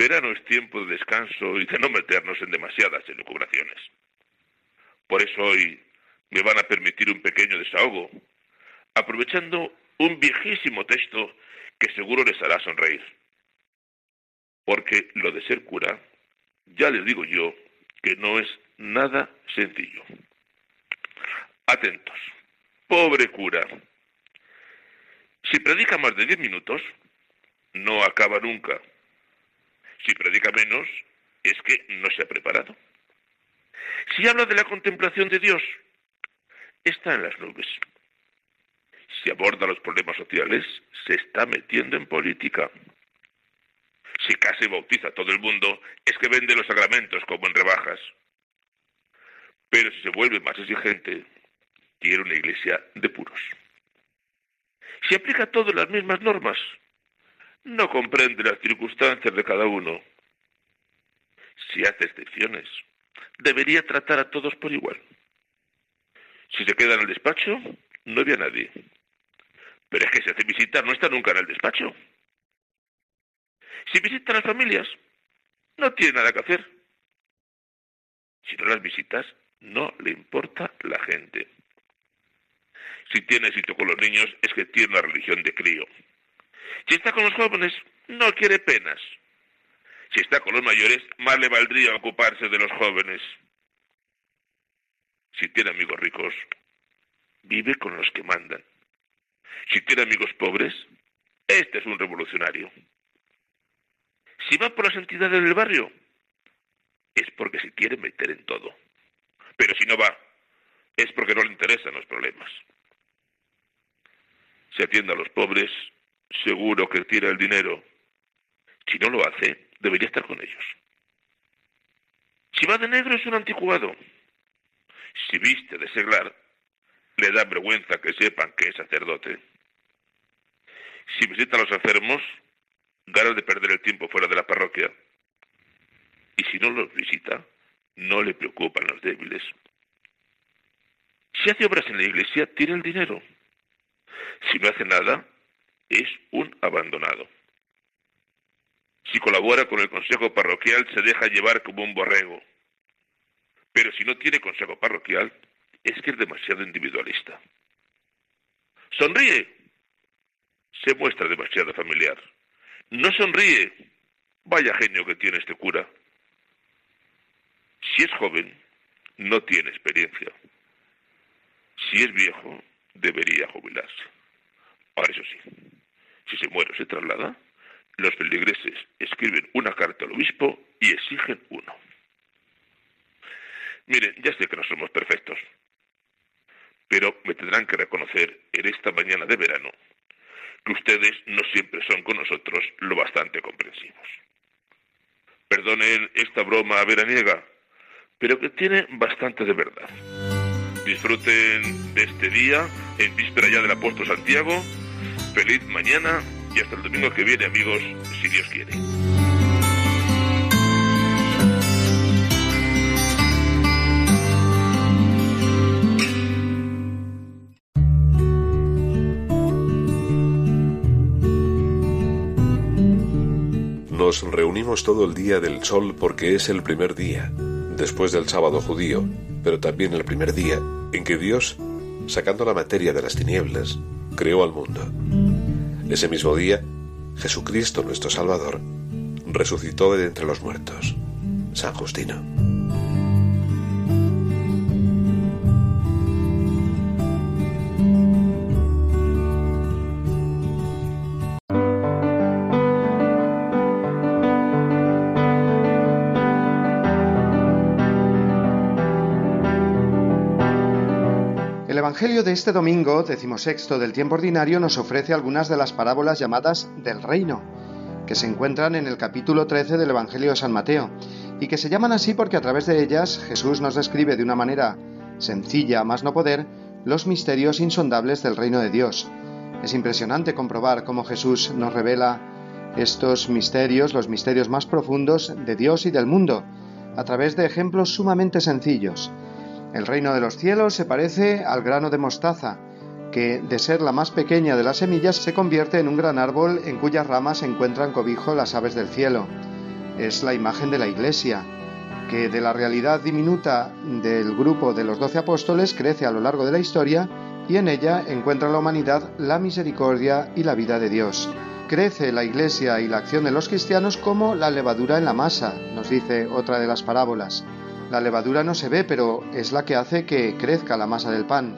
Verano 0.00 0.32
es 0.32 0.42
tiempo 0.46 0.80
de 0.80 0.96
descanso 0.96 1.60
y 1.60 1.66
de 1.66 1.78
no 1.78 1.90
meternos 1.90 2.40
en 2.40 2.50
demasiadas 2.50 3.06
elucubraciones. 3.06 3.76
Por 5.06 5.20
eso 5.20 5.42
hoy 5.42 5.78
me 6.30 6.40
van 6.40 6.58
a 6.58 6.62
permitir 6.62 7.10
un 7.10 7.20
pequeño 7.20 7.58
desahogo, 7.58 8.08
aprovechando 8.94 9.70
un 9.98 10.18
viejísimo 10.18 10.86
texto 10.86 11.36
que 11.78 11.92
seguro 11.92 12.24
les 12.24 12.40
hará 12.40 12.58
sonreír. 12.60 13.02
Porque 14.64 15.10
lo 15.16 15.32
de 15.32 15.42
ser 15.42 15.64
cura, 15.64 16.00
ya 16.64 16.88
les 16.88 17.04
digo 17.04 17.26
yo 17.26 17.54
que 18.02 18.16
no 18.16 18.38
es 18.38 18.48
nada 18.78 19.28
sencillo. 19.54 20.02
Atentos. 21.66 22.18
Pobre 22.86 23.28
cura, 23.28 23.60
si 25.52 25.60
predica 25.60 25.98
más 25.98 26.16
de 26.16 26.24
diez 26.24 26.38
minutos, 26.38 26.80
no 27.74 28.02
acaba 28.02 28.40
nunca. 28.40 28.80
Si 30.04 30.14
predica 30.14 30.50
menos, 30.52 30.88
es 31.42 31.60
que 31.62 31.84
no 31.88 32.08
se 32.10 32.22
ha 32.22 32.28
preparado. 32.28 32.76
Si 34.16 34.26
habla 34.26 34.44
de 34.46 34.54
la 34.54 34.64
contemplación 34.64 35.28
de 35.28 35.38
Dios, 35.38 35.62
está 36.84 37.14
en 37.14 37.22
las 37.22 37.38
nubes. 37.38 37.66
Si 39.22 39.30
aborda 39.30 39.66
los 39.66 39.80
problemas 39.80 40.16
sociales, 40.16 40.64
se 41.06 41.14
está 41.14 41.46
metiendo 41.46 41.96
en 41.96 42.06
política. 42.06 42.70
Si 44.26 44.34
casi 44.34 44.66
bautiza 44.68 45.08
a 45.08 45.14
todo 45.14 45.30
el 45.32 45.40
mundo, 45.40 45.80
es 46.04 46.16
que 46.18 46.28
vende 46.28 46.54
los 46.54 46.66
sacramentos 46.66 47.22
como 47.26 47.46
en 47.46 47.54
rebajas. 47.54 48.00
Pero 49.68 49.90
si 49.92 50.02
se 50.02 50.10
vuelve 50.10 50.40
más 50.40 50.58
exigente, 50.58 51.24
quiere 52.00 52.22
una 52.22 52.34
iglesia 52.34 52.82
de 52.94 53.08
puros. 53.08 53.40
Si 55.08 55.14
aplica 55.14 55.50
todas 55.50 55.74
las 55.74 55.88
mismas 55.88 56.20
normas, 56.20 56.58
no 57.64 57.88
comprende 57.90 58.42
las 58.42 58.58
circunstancias 58.60 59.34
de 59.34 59.44
cada 59.44 59.66
uno. 59.66 60.00
Si 61.72 61.82
hace 61.82 62.04
excepciones, 62.04 62.68
debería 63.38 63.86
tratar 63.86 64.18
a 64.18 64.30
todos 64.30 64.54
por 64.56 64.72
igual. 64.72 65.00
Si 66.56 66.64
se 66.64 66.74
queda 66.74 66.94
en 66.94 67.00
el 67.00 67.06
despacho, 67.06 67.60
no 68.04 68.24
ve 68.24 68.34
a 68.34 68.38
nadie. 68.38 68.70
Pero 69.88 70.04
es 70.04 70.10
que 70.10 70.22
si 70.22 70.30
hace 70.30 70.46
visitar, 70.46 70.84
no 70.84 70.92
está 70.92 71.08
nunca 71.08 71.32
en 71.32 71.38
el 71.38 71.46
despacho. 71.46 71.94
Si 73.92 74.00
visita 74.00 74.32
a 74.32 74.36
las 74.36 74.44
familias, 74.44 74.88
no 75.76 75.92
tiene 75.94 76.14
nada 76.14 76.32
que 76.32 76.40
hacer. 76.40 76.68
Si 78.48 78.56
no 78.56 78.64
las 78.64 78.82
visitas, 78.82 79.26
no 79.60 79.92
le 80.00 80.10
importa 80.10 80.72
la 80.80 80.98
gente. 81.04 81.48
Si 83.12 83.20
tiene 83.22 83.48
éxito 83.48 83.74
con 83.74 83.88
los 83.88 83.96
niños 83.98 84.26
es 84.42 84.54
que 84.54 84.66
tiene 84.66 84.92
una 84.92 85.02
religión 85.02 85.42
de 85.42 85.54
crío. 85.54 85.84
Si 86.88 86.94
está 86.94 87.12
con 87.12 87.24
los 87.24 87.34
jóvenes, 87.34 87.72
no 88.08 88.32
quiere 88.32 88.58
penas. 88.58 89.00
Si 90.12 90.20
está 90.20 90.40
con 90.40 90.54
los 90.54 90.62
mayores, 90.62 90.98
más 91.18 91.38
le 91.38 91.48
valdría 91.48 91.94
ocuparse 91.94 92.48
de 92.48 92.58
los 92.58 92.70
jóvenes. 92.72 93.20
Si 95.38 95.48
tiene 95.48 95.70
amigos 95.70 95.98
ricos, 96.00 96.34
vive 97.42 97.74
con 97.76 97.96
los 97.96 98.10
que 98.10 98.22
mandan. 98.22 98.62
Si 99.72 99.80
tiene 99.82 100.02
amigos 100.02 100.32
pobres, 100.34 100.74
este 101.46 101.78
es 101.78 101.86
un 101.86 101.98
revolucionario. 101.98 102.70
Si 104.48 104.56
va 104.56 104.70
por 104.70 104.86
las 104.86 104.96
entidades 104.96 105.42
del 105.42 105.54
barrio, 105.54 105.92
es 107.14 107.30
porque 107.36 107.60
se 107.60 107.72
quiere 107.72 107.96
meter 107.96 108.30
en 108.30 108.44
todo. 108.44 108.74
Pero 109.56 109.74
si 109.78 109.86
no 109.86 109.96
va, 109.96 110.16
es 110.96 111.12
porque 111.12 111.34
no 111.34 111.42
le 111.42 111.52
interesan 111.52 111.94
los 111.94 112.06
problemas. 112.06 112.50
Si 114.76 114.82
atiende 114.82 115.12
a 115.12 115.16
los 115.16 115.28
pobres, 115.30 115.70
seguro 116.44 116.88
que 116.88 117.04
tira 117.04 117.28
el 117.28 117.36
dinero. 117.36 117.82
Si 118.86 118.98
no 118.98 119.10
lo 119.10 119.26
hace, 119.26 119.68
debería 119.80 120.08
estar 120.08 120.26
con 120.26 120.40
ellos. 120.40 120.64
Si 122.52 122.66
va 122.66 122.78
de 122.78 122.88
negro 122.88 123.14
es 123.14 123.24
un 123.26 123.34
anticuado. 123.34 123.94
Si 125.28 125.38
viste 125.38 125.78
de 125.78 125.88
seglar, 125.88 126.34
le 127.16 127.30
da 127.30 127.44
vergüenza 127.44 128.00
que 128.00 128.12
sepan 128.14 128.52
que 128.56 128.68
es 128.68 128.76
sacerdote. 128.76 129.38
Si 131.18 131.26
visita 131.26 131.56
a 131.56 131.60
los 131.60 131.72
enfermos, 131.72 132.22
ganas 133.06 133.34
de 133.34 133.42
perder 133.42 133.72
el 133.72 133.80
tiempo 133.80 134.08
fuera 134.08 134.26
de 134.26 134.36
la 134.36 134.46
parroquia. 134.46 134.90
Y 136.36 136.44
si 136.44 136.58
no 136.58 136.70
los 136.70 136.92
visita, 136.94 137.44
no 137.96 138.22
le 138.22 138.34
preocupan 138.34 138.86
los 138.90 139.00
débiles. 139.02 139.42
Si 141.34 141.50
hace 141.50 141.64
obras 141.64 141.86
en 141.86 141.96
la 141.96 142.04
iglesia, 142.04 142.46
tiene 142.54 142.74
el 142.74 142.82
dinero. 142.82 143.22
Si 144.50 144.58
no 144.58 144.68
hace 144.68 144.84
nada, 144.84 145.26
es 145.90 146.08
un 146.30 146.56
abandonado. 146.62 147.28
Si 149.12 149.18
colabora 149.18 149.66
con 149.66 149.80
el 149.80 149.90
consejo 149.90 150.32
parroquial, 150.32 150.86
se 150.94 151.02
deja 151.02 151.26
llevar 151.26 151.62
como 151.62 151.82
un 151.82 151.94
borrego. 151.94 152.40
Pero 153.72 153.92
si 153.92 154.04
no 154.04 154.16
tiene 154.16 154.40
consejo 154.40 154.78
parroquial, 154.78 155.32
es 155.82 156.00
que 156.02 156.12
es 156.12 156.18
demasiado 156.18 156.62
individualista. 156.62 157.40
Sonríe. 158.92 159.48
Se 160.84 160.94
muestra 160.94 161.28
demasiado 161.28 161.74
familiar. 161.74 162.18
No 162.90 163.10
sonríe. 163.12 163.72
Vaya 164.44 164.74
genio 164.74 165.04
que 165.04 165.16
tiene 165.16 165.38
este 165.38 165.54
cura. 165.54 165.88
Si 167.80 168.02
es 168.04 168.10
joven, 168.12 168.58
no 169.16 169.42
tiene 169.42 169.70
experiencia. 169.70 170.32
Si 171.90 172.02
es 172.02 172.12
viejo, 172.12 172.62
debería 172.94 173.48
jubilarse. 173.48 174.04
Ahora 174.96 175.12
eso 175.12 175.22
sí, 175.24 175.79
si 176.30 176.36
se 176.36 176.48
muere 176.48 176.72
o 176.72 176.76
se 176.76 176.86
traslada, 176.86 177.36
los 177.96 178.14
feligreses 178.14 178.74
escriben 178.98 179.48
una 179.54 179.72
carta 179.74 180.04
al 180.04 180.12
obispo 180.12 180.58
y 180.80 180.92
exigen 180.92 181.40
uno. 181.50 181.74
Miren, 183.86 184.14
ya 184.22 184.32
sé 184.38 184.46
que 184.46 184.56
no 184.56 184.64
somos 184.64 184.90
perfectos, 184.90 185.38
pero 186.88 187.20
me 187.24 187.34
tendrán 187.34 187.66
que 187.66 187.76
reconocer 187.76 188.40
en 188.52 188.66
esta 188.66 188.92
mañana 188.92 189.26
de 189.26 189.36
verano 189.36 189.70
que 190.64 190.72
ustedes 190.72 191.12
no 191.26 191.40
siempre 191.52 191.80
son 191.88 192.02
con 192.02 192.16
nosotros 192.16 192.64
lo 192.78 192.96
bastante 192.96 193.40
comprensivos. 193.40 194.08
Perdonen 195.48 196.10
esta 196.14 196.42
broma 196.42 196.84
veraniega, 196.84 197.44
pero 198.18 198.38
que 198.38 198.50
tiene 198.50 198.86
bastante 198.90 199.44
de 199.44 199.52
verdad. 199.52 199.88
Disfruten 200.84 201.94
de 201.94 202.02
este 202.04 202.28
día 202.28 202.66
en 202.98 203.16
víspera 203.16 203.48
ya 203.48 203.62
del 203.62 203.70
apóstol 203.70 204.06
Santiago. 204.06 204.62
Feliz 205.34 205.62
mañana 205.68 206.22
y 206.54 206.60
hasta 206.60 206.74
el 206.76 206.82
domingo 206.82 207.12
que 207.12 207.24
viene, 207.24 207.44
amigos, 207.44 207.82
si 208.20 208.28
Dios 208.28 208.48
quiere. 208.48 208.72
Nos 223.90 224.22
reunimos 224.22 224.82
todo 224.82 225.04
el 225.04 225.14
día 225.14 225.38
del 225.38 225.62
sol 225.62 225.94
porque 225.94 226.34
es 226.34 226.48
el 226.48 226.64
primer 226.64 226.96
día, 226.96 227.30
después 227.76 228.10
del 228.10 228.28
sábado 228.28 228.60
judío, 228.60 229.08
pero 229.44 229.60
también 229.60 229.92
el 229.94 230.04
primer 230.04 230.34
día 230.34 230.58
en 230.92 231.04
que 231.04 231.16
Dios, 231.16 231.56
sacando 232.08 232.44
la 232.44 232.54
materia 232.54 232.92
de 232.92 233.02
las 233.02 233.14
tinieblas, 233.14 233.78
creó 234.14 234.44
al 234.44 234.52
mundo. 234.52 234.80
Ese 235.88 236.08
mismo 236.08 236.36
día, 236.36 236.62
Jesucristo 237.16 237.82
nuestro 237.82 238.10
Salvador 238.10 238.60
resucitó 239.26 239.96
de 239.96 240.06
entre 240.06 240.26
los 240.26 240.40
muertos. 240.40 240.94
San 241.52 241.74
Justino. 241.74 242.59
Evangelio 261.80 262.22
de 262.22 262.32
este 262.32 262.52
domingo, 262.52 263.04
decimosexto 263.04 263.78
del 263.78 263.94
tiempo 263.94 264.16
ordinario, 264.16 264.60
nos 264.60 264.76
ofrece 264.76 265.14
algunas 265.14 265.48
de 265.48 265.56
las 265.56 265.72
parábolas 265.72 266.18
llamadas 266.18 266.68
del 266.84 267.02
reino, 267.02 267.40
que 268.06 268.14
se 268.14 268.26
encuentran 268.26 268.74
en 268.74 268.86
el 268.86 268.98
capítulo 268.98 269.46
13 269.46 269.78
del 269.78 269.88
Evangelio 269.88 270.28
de 270.28 270.36
San 270.36 270.52
Mateo, 270.52 270.90
y 271.40 271.48
que 271.48 271.56
se 271.56 271.70
llaman 271.70 271.92
así 271.92 272.12
porque 272.12 272.36
a 272.36 272.42
través 272.42 272.66
de 272.66 272.82
ellas 272.82 273.18
Jesús 273.26 273.62
nos 273.62 273.76
describe 273.76 274.18
de 274.18 274.22
una 274.22 274.36
manera 274.36 274.76
sencilla, 275.16 275.82
más 275.82 276.04
no 276.04 276.12
poder, 276.12 276.44
los 276.84 277.06
misterios 277.06 277.60
insondables 277.60 278.22
del 278.22 278.36
reino 278.36 278.60
de 278.60 278.68
Dios. 278.68 279.08
Es 279.62 279.72
impresionante 279.72 280.34
comprobar 280.34 280.84
cómo 280.84 281.02
Jesús 281.02 281.50
nos 281.56 281.72
revela 281.72 282.20
estos 282.76 283.30
misterios, 283.30 283.94
los 283.94 284.06
misterios 284.06 284.50
más 284.50 284.66
profundos 284.66 285.34
de 285.46 285.56
Dios 285.56 285.86
y 285.86 285.90
del 285.90 286.04
mundo, 286.04 286.44
a 286.94 287.04
través 287.04 287.36
de 287.36 287.46
ejemplos 287.46 287.94
sumamente 287.94 288.42
sencillos. 288.42 289.10
El 289.72 289.86
reino 289.86 290.12
de 290.12 290.20
los 290.20 290.36
cielos 290.36 290.74
se 290.74 290.84
parece 290.84 291.44
al 291.44 291.62
grano 291.62 291.90
de 291.90 291.98
mostaza, 291.98 292.58
que 293.12 293.40
de 293.40 293.58
ser 293.58 293.80
la 293.80 293.92
más 293.92 294.10
pequeña 294.10 294.56
de 294.56 294.64
las 294.64 294.78
semillas 294.78 295.16
se 295.16 295.34
convierte 295.34 295.78
en 295.78 295.88
un 295.88 295.96
gran 295.96 296.18
árbol 296.18 296.60
en 296.64 296.78
cuyas 296.78 297.06
ramas 297.06 297.42
encuentran 297.42 297.92
cobijo 297.92 298.34
las 298.34 298.54
aves 298.54 298.74
del 298.74 298.88
cielo. 298.88 299.26
Es 299.98 300.22
la 300.22 300.34
imagen 300.34 300.70
de 300.70 300.78
la 300.78 300.86
Iglesia, 300.86 301.44
que 302.10 302.28
de 302.28 302.40
la 302.40 302.52
realidad 302.52 303.00
diminuta 303.00 303.72
del 304.02 304.36
grupo 304.36 304.74
de 304.74 304.84
los 304.84 304.98
doce 304.98 305.18
apóstoles 305.18 305.74
crece 305.74 306.06
a 306.06 306.10
lo 306.10 306.20
largo 306.20 306.44
de 306.44 306.52
la 306.52 306.58
historia 306.58 307.08
y 307.48 307.56
en 307.56 307.68
ella 307.68 308.02
encuentra 308.06 308.48
la 308.48 308.58
humanidad 308.58 309.10
la 309.18 309.38
misericordia 309.38 310.32
y 310.34 310.42
la 310.42 310.54
vida 310.54 310.80
de 310.80 310.88
Dios. 310.88 311.28
Crece 311.68 312.10
la 312.10 312.24
Iglesia 312.24 312.80
y 312.80 312.88
la 312.88 312.98
acción 312.98 313.22
de 313.22 313.30
los 313.30 313.48
cristianos 313.48 313.96
como 313.96 314.34
la 314.34 314.50
levadura 314.50 314.98
en 314.98 315.04
la 315.04 315.12
masa, 315.12 315.54
nos 315.74 315.88
dice 315.88 316.26
otra 316.26 316.58
de 316.58 316.66
las 316.66 316.82
parábolas. 316.82 317.44
La 317.90 318.00
levadura 318.00 318.44
no 318.44 318.54
se 318.54 318.68
ve, 318.68 318.84
pero 318.84 319.24
es 319.34 319.50
la 319.50 319.64
que 319.64 319.74
hace 319.74 320.06
que 320.06 320.36
crezca 320.36 320.76
la 320.76 320.86
masa 320.86 321.10
del 321.10 321.26
pan. 321.26 321.56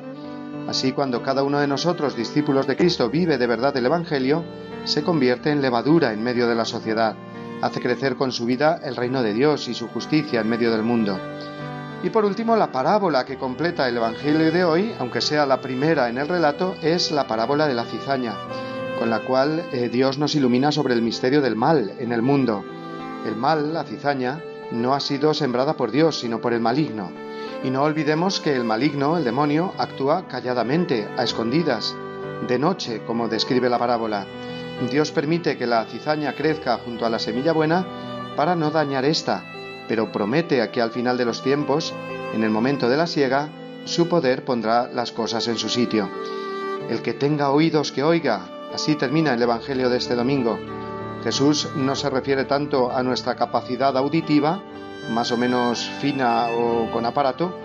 Así, 0.66 0.92
cuando 0.92 1.23
cada 1.23 1.42
uno 1.42 1.61
de 1.61 1.66
nosotros, 1.66 2.16
discípulos 2.16 2.66
de 2.66 2.77
Cristo, 2.77 3.11
vive 3.11 3.37
de 3.37 3.47
verdad 3.47 3.77
el 3.77 3.85
Evangelio, 3.85 4.42
se 4.85 5.03
convierte 5.03 5.51
en 5.51 5.61
levadura 5.61 6.12
en 6.12 6.23
medio 6.23 6.49
de 6.49 6.55
la 6.55 6.64
sociedad, 6.64 7.16
hace 7.61 7.81
crecer 7.81 8.16
con 8.16 8.33
su 8.33 8.47
vida 8.47 8.81
el 8.83 8.97
reino 8.97 9.23
de 9.23 9.35
Dios 9.35 9.68
y 9.68 9.75
su 9.75 9.88
justicia 9.88 10.40
en 10.40 10.49
medio 10.49 10.71
del 10.71 10.83
mundo. 10.83 11.18
Y 12.03 12.09
por 12.09 12.25
último, 12.25 12.57
la 12.57 12.73
parábola 12.73 13.27
que 13.27 13.37
completa 13.37 13.87
el 13.87 13.99
Evangelio 13.99 14.51
de 14.51 14.64
hoy, 14.64 14.95
aunque 14.99 15.21
sea 15.21 15.45
la 15.45 15.61
primera 15.61 16.09
en 16.09 16.16
el 16.16 16.29
relato, 16.29 16.77
es 16.83 17.12
la 17.12 17.27
parábola 17.27 17.68
de 17.68 17.75
la 17.75 17.85
cizaña, 17.85 18.35
con 18.99 19.11
la 19.11 19.21
cual 19.21 19.62
eh, 19.73 19.90
Dios 19.90 20.16
nos 20.16 20.35
ilumina 20.35 20.73
sobre 20.73 20.95
el 20.95 21.03
misterio 21.03 21.42
del 21.42 21.57
mal 21.57 21.92
en 21.99 22.11
el 22.11 22.23
mundo. 22.23 22.64
El 23.27 23.37
mal, 23.37 23.73
la 23.75 23.85
cizaña, 23.85 24.42
no 24.73 24.95
ha 24.95 25.01
sido 25.01 25.35
sembrada 25.35 25.75
por 25.75 25.91
Dios, 25.91 26.19
sino 26.19 26.41
por 26.41 26.53
el 26.53 26.61
maligno. 26.61 27.11
Y 27.63 27.71
no 27.71 27.83
olvidemos 27.83 28.41
que 28.41 28.57
el 28.57 28.65
maligno, 28.65 29.17
el 29.17 29.25
demonio, 29.25 29.73
actúa 29.79 30.27
calladamente, 30.27 31.09
a 31.17 31.23
escondidas, 31.23 31.94
de 32.49 32.59
noche, 32.59 33.03
como 33.07 33.29
describe 33.29 33.69
la 33.69 33.79
parábola. 33.79 34.27
Dios 34.90 35.13
permite 35.13 35.57
que 35.57 35.67
la 35.67 35.85
cizaña 35.85 36.35
crezca 36.35 36.79
junto 36.79 37.07
a 37.07 37.11
la 37.11 37.19
semilla 37.19 37.53
buena 37.53 37.87
para 38.37 38.57
no 38.57 38.71
dañar 38.71 39.05
esta, 39.05 39.44
pero 39.87 40.11
promete 40.11 40.69
que 40.71 40.81
al 40.83 40.90
final 40.90 41.17
de 41.17 41.25
los 41.25 41.42
tiempos, 41.42 41.94
en 42.35 42.42
el 42.42 42.51
momento 42.51 42.88
de 42.88 42.96
la 42.96 43.07
siega, 43.07 43.49
su 43.85 44.09
poder 44.09 44.44
pondrá 44.44 44.88
las 44.92 45.13
cosas 45.13 45.46
en 45.49 45.59
su 45.59 45.69
sitio. 45.69 46.09
El 46.88 47.03
que 47.03 47.13
tenga 47.13 47.51
oídos 47.51 47.92
que 47.92 48.03
oiga, 48.03 48.49
así 48.73 48.96
termina 48.96 49.35
el 49.35 49.42
Evangelio 49.42 49.88
de 49.88 49.99
este 49.99 50.15
domingo. 50.15 50.59
Jesús 51.23 51.69
no 51.77 51.94
se 51.94 52.11
refiere 52.11 52.44
tanto 52.44 52.90
a 52.90 53.03
nuestra 53.03 53.37
capacidad 53.37 53.96
auditiva, 53.96 54.63
más 55.11 55.33
o 55.33 55.37
menos 55.37 55.88
fina 56.00 56.48
o 56.50 56.90
con 56.90 57.07
aparato, 57.07 57.59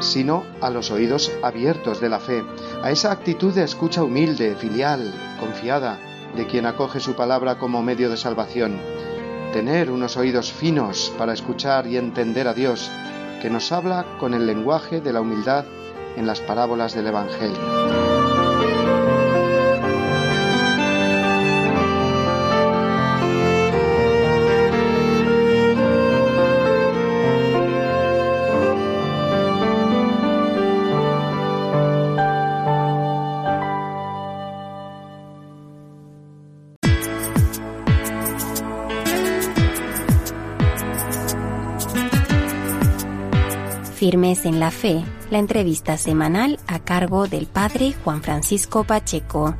sino 0.00 0.44
a 0.60 0.70
los 0.70 0.90
oídos 0.90 1.30
abiertos 1.42 2.00
de 2.00 2.08
la 2.08 2.18
fe, 2.18 2.44
a 2.82 2.90
esa 2.90 3.12
actitud 3.12 3.52
de 3.54 3.64
escucha 3.64 4.02
humilde, 4.02 4.56
filial, 4.56 5.12
confiada, 5.38 5.98
de 6.36 6.46
quien 6.46 6.66
acoge 6.66 7.00
su 7.00 7.14
palabra 7.14 7.58
como 7.58 7.82
medio 7.82 8.10
de 8.10 8.16
salvación. 8.16 8.78
Tener 9.52 9.90
unos 9.90 10.16
oídos 10.16 10.52
finos 10.52 11.12
para 11.18 11.34
escuchar 11.34 11.86
y 11.86 11.96
entender 11.96 12.48
a 12.48 12.54
Dios, 12.54 12.90
que 13.40 13.50
nos 13.50 13.70
habla 13.72 14.06
con 14.18 14.34
el 14.34 14.46
lenguaje 14.46 15.00
de 15.00 15.12
la 15.12 15.20
humildad 15.20 15.64
en 16.16 16.26
las 16.26 16.40
parábolas 16.40 16.94
del 16.94 17.08
Evangelio. 17.08 18.11
Firmes 44.02 44.46
en 44.46 44.58
la 44.58 44.72
Fe, 44.72 45.04
la 45.30 45.38
entrevista 45.38 45.96
semanal 45.96 46.58
a 46.66 46.80
cargo 46.80 47.28
del 47.28 47.46
Padre 47.46 47.94
Juan 48.02 48.20
Francisco 48.20 48.82
Pacheco. 48.82 49.54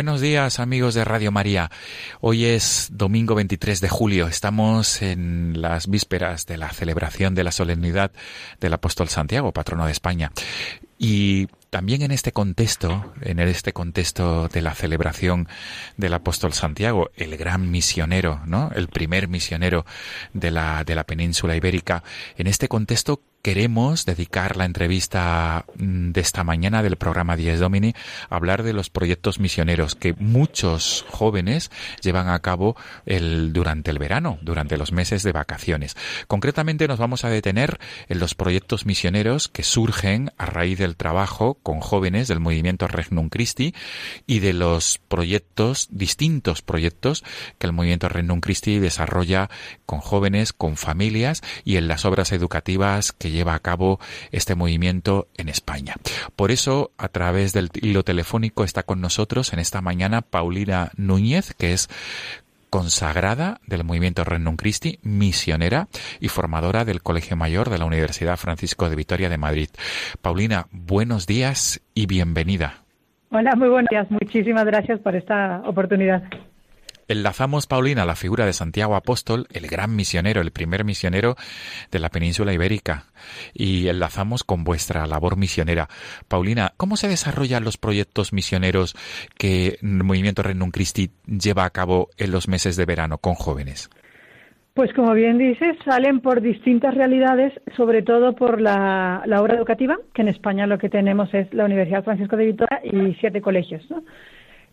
Buenos 0.00 0.22
días 0.22 0.60
amigos 0.60 0.94
de 0.94 1.04
Radio 1.04 1.30
María. 1.30 1.70
Hoy 2.22 2.46
es 2.46 2.88
domingo 2.90 3.34
23 3.34 3.82
de 3.82 3.90
julio. 3.90 4.28
Estamos 4.28 5.02
en 5.02 5.60
las 5.60 5.88
vísperas 5.88 6.46
de 6.46 6.56
la 6.56 6.70
celebración 6.70 7.34
de 7.34 7.44
la 7.44 7.52
solemnidad 7.52 8.10
del 8.60 8.72
apóstol 8.72 9.10
Santiago, 9.10 9.52
patrono 9.52 9.84
de 9.84 9.92
España. 9.92 10.32
Y 10.98 11.48
también 11.68 12.00
en 12.00 12.12
este 12.12 12.32
contexto, 12.32 13.12
en 13.20 13.40
este 13.40 13.74
contexto 13.74 14.48
de 14.48 14.62
la 14.62 14.74
celebración 14.74 15.48
del 15.98 16.14
apóstol 16.14 16.54
Santiago, 16.54 17.10
el 17.14 17.36
gran 17.36 17.70
misionero, 17.70 18.40
¿no? 18.46 18.70
El 18.74 18.88
primer 18.88 19.28
misionero 19.28 19.84
de 20.32 20.50
la, 20.50 20.82
de 20.82 20.94
la 20.94 21.04
península 21.04 21.56
ibérica, 21.56 22.04
en 22.38 22.46
este 22.46 22.68
contexto 22.68 23.20
queremos 23.42 24.04
dedicar 24.04 24.56
la 24.56 24.64
entrevista 24.64 25.64
mm, 25.76 26.12
de 26.12 26.20
esta 26.20 26.44
mañana 26.44 26.82
del 26.82 26.96
programa 26.96 27.36
10 27.36 27.60
Domini 27.60 27.94
a 28.28 28.36
hablar 28.36 28.62
de 28.62 28.72
los 28.72 28.90
proyectos 28.90 29.40
misioneros 29.40 29.94
que 29.94 30.14
muchos 30.18 31.04
jóvenes 31.08 31.70
llevan 32.02 32.28
a 32.28 32.38
cabo 32.40 32.76
durante 33.06 33.90
el 33.90 33.98
verano, 33.98 34.38
durante 34.42 34.76
los 34.76 34.92
meses 34.92 35.22
de 35.22 35.32
vacaciones. 35.32 35.96
Concretamente 36.26 36.88
nos 36.88 36.98
vamos 36.98 37.24
a 37.24 37.30
detener 37.30 37.78
en 38.08 38.18
los 38.18 38.34
proyectos 38.34 38.86
misioneros 38.86 39.48
que 39.48 39.62
surgen 39.62 40.32
a 40.36 40.46
raíz 40.46 40.78
del 40.78 40.96
trabajo 40.96 41.54
con 41.62 41.80
jóvenes 41.80 42.28
del 42.28 42.40
movimiento 42.40 42.88
Regnum 42.88 43.28
Christi 43.28 43.74
y 44.26 44.40
de 44.40 44.52
los 44.52 44.98
proyectos, 45.08 45.88
distintos 45.90 46.62
proyectos 46.62 47.24
que 47.58 47.66
el 47.66 47.72
movimiento 47.72 48.08
Regnum 48.08 48.40
Christi 48.40 48.78
desarrolla 48.78 49.50
con 49.86 50.00
jóvenes, 50.00 50.52
con 50.52 50.76
familias 50.76 51.42
y 51.64 51.76
en 51.76 51.88
las 51.88 52.04
obras 52.04 52.32
educativas 52.32 53.12
que 53.12 53.29
lleva 53.30 53.54
a 53.54 53.60
cabo 53.60 54.00
este 54.32 54.54
movimiento 54.54 55.28
en 55.36 55.48
España. 55.48 55.94
Por 56.36 56.50
eso, 56.50 56.90
a 56.98 57.08
través 57.08 57.52
del 57.52 57.70
hilo 57.74 58.02
telefónico 58.02 58.64
está 58.64 58.82
con 58.82 59.00
nosotros 59.00 59.52
en 59.52 59.58
esta 59.58 59.80
mañana 59.80 60.22
Paulina 60.22 60.90
Núñez, 60.96 61.54
que 61.54 61.72
es 61.72 61.88
consagrada 62.70 63.60
del 63.66 63.84
movimiento 63.84 64.24
Renum 64.24 64.56
Christi, 64.56 65.00
misionera 65.02 65.88
y 66.20 66.28
formadora 66.28 66.84
del 66.84 67.02
Colegio 67.02 67.36
Mayor 67.36 67.68
de 67.68 67.78
la 67.78 67.84
Universidad 67.84 68.36
Francisco 68.36 68.88
de 68.88 68.96
Vitoria 68.96 69.28
de 69.28 69.38
Madrid. 69.38 69.68
Paulina, 70.22 70.66
buenos 70.70 71.26
días 71.26 71.82
y 71.94 72.06
bienvenida. 72.06 72.84
Hola, 73.32 73.54
muy 73.56 73.68
buenos 73.68 73.88
días. 73.90 74.10
Muchísimas 74.10 74.64
gracias 74.64 75.00
por 75.00 75.14
esta 75.14 75.62
oportunidad. 75.66 76.22
Enlazamos, 77.10 77.66
Paulina, 77.66 78.04
la 78.04 78.14
figura 78.14 78.46
de 78.46 78.52
Santiago 78.52 78.94
Apóstol, 78.94 79.48
el 79.52 79.66
gran 79.66 79.96
misionero, 79.96 80.40
el 80.40 80.52
primer 80.52 80.84
misionero 80.84 81.34
de 81.90 81.98
la 81.98 82.08
península 82.08 82.52
ibérica, 82.52 83.06
y 83.52 83.88
enlazamos 83.88 84.44
con 84.44 84.62
vuestra 84.62 85.04
labor 85.08 85.36
misionera. 85.36 85.88
Paulina, 86.28 86.70
¿cómo 86.76 86.96
se 86.96 87.08
desarrollan 87.08 87.64
los 87.64 87.78
proyectos 87.78 88.32
misioneros 88.32 88.94
que 89.36 89.78
el 89.82 90.04
Movimiento 90.04 90.44
Renum 90.44 90.70
Christi 90.70 91.10
lleva 91.26 91.64
a 91.64 91.70
cabo 91.70 92.10
en 92.16 92.30
los 92.30 92.46
meses 92.46 92.76
de 92.76 92.86
verano 92.86 93.18
con 93.18 93.34
jóvenes? 93.34 93.90
Pues 94.74 94.92
como 94.94 95.12
bien 95.12 95.36
dices, 95.36 95.76
salen 95.84 96.20
por 96.20 96.40
distintas 96.40 96.94
realidades, 96.94 97.52
sobre 97.76 98.02
todo 98.02 98.36
por 98.36 98.60
la, 98.60 99.24
obra 99.40 99.56
educativa, 99.56 99.98
que 100.14 100.22
en 100.22 100.28
España 100.28 100.68
lo 100.68 100.78
que 100.78 100.88
tenemos 100.88 101.34
es 101.34 101.52
la 101.52 101.64
Universidad 101.64 102.04
Francisco 102.04 102.36
de 102.36 102.46
Vitoria 102.46 102.80
y 102.84 103.14
siete 103.14 103.40
colegios. 103.40 103.82
¿no? 103.90 104.04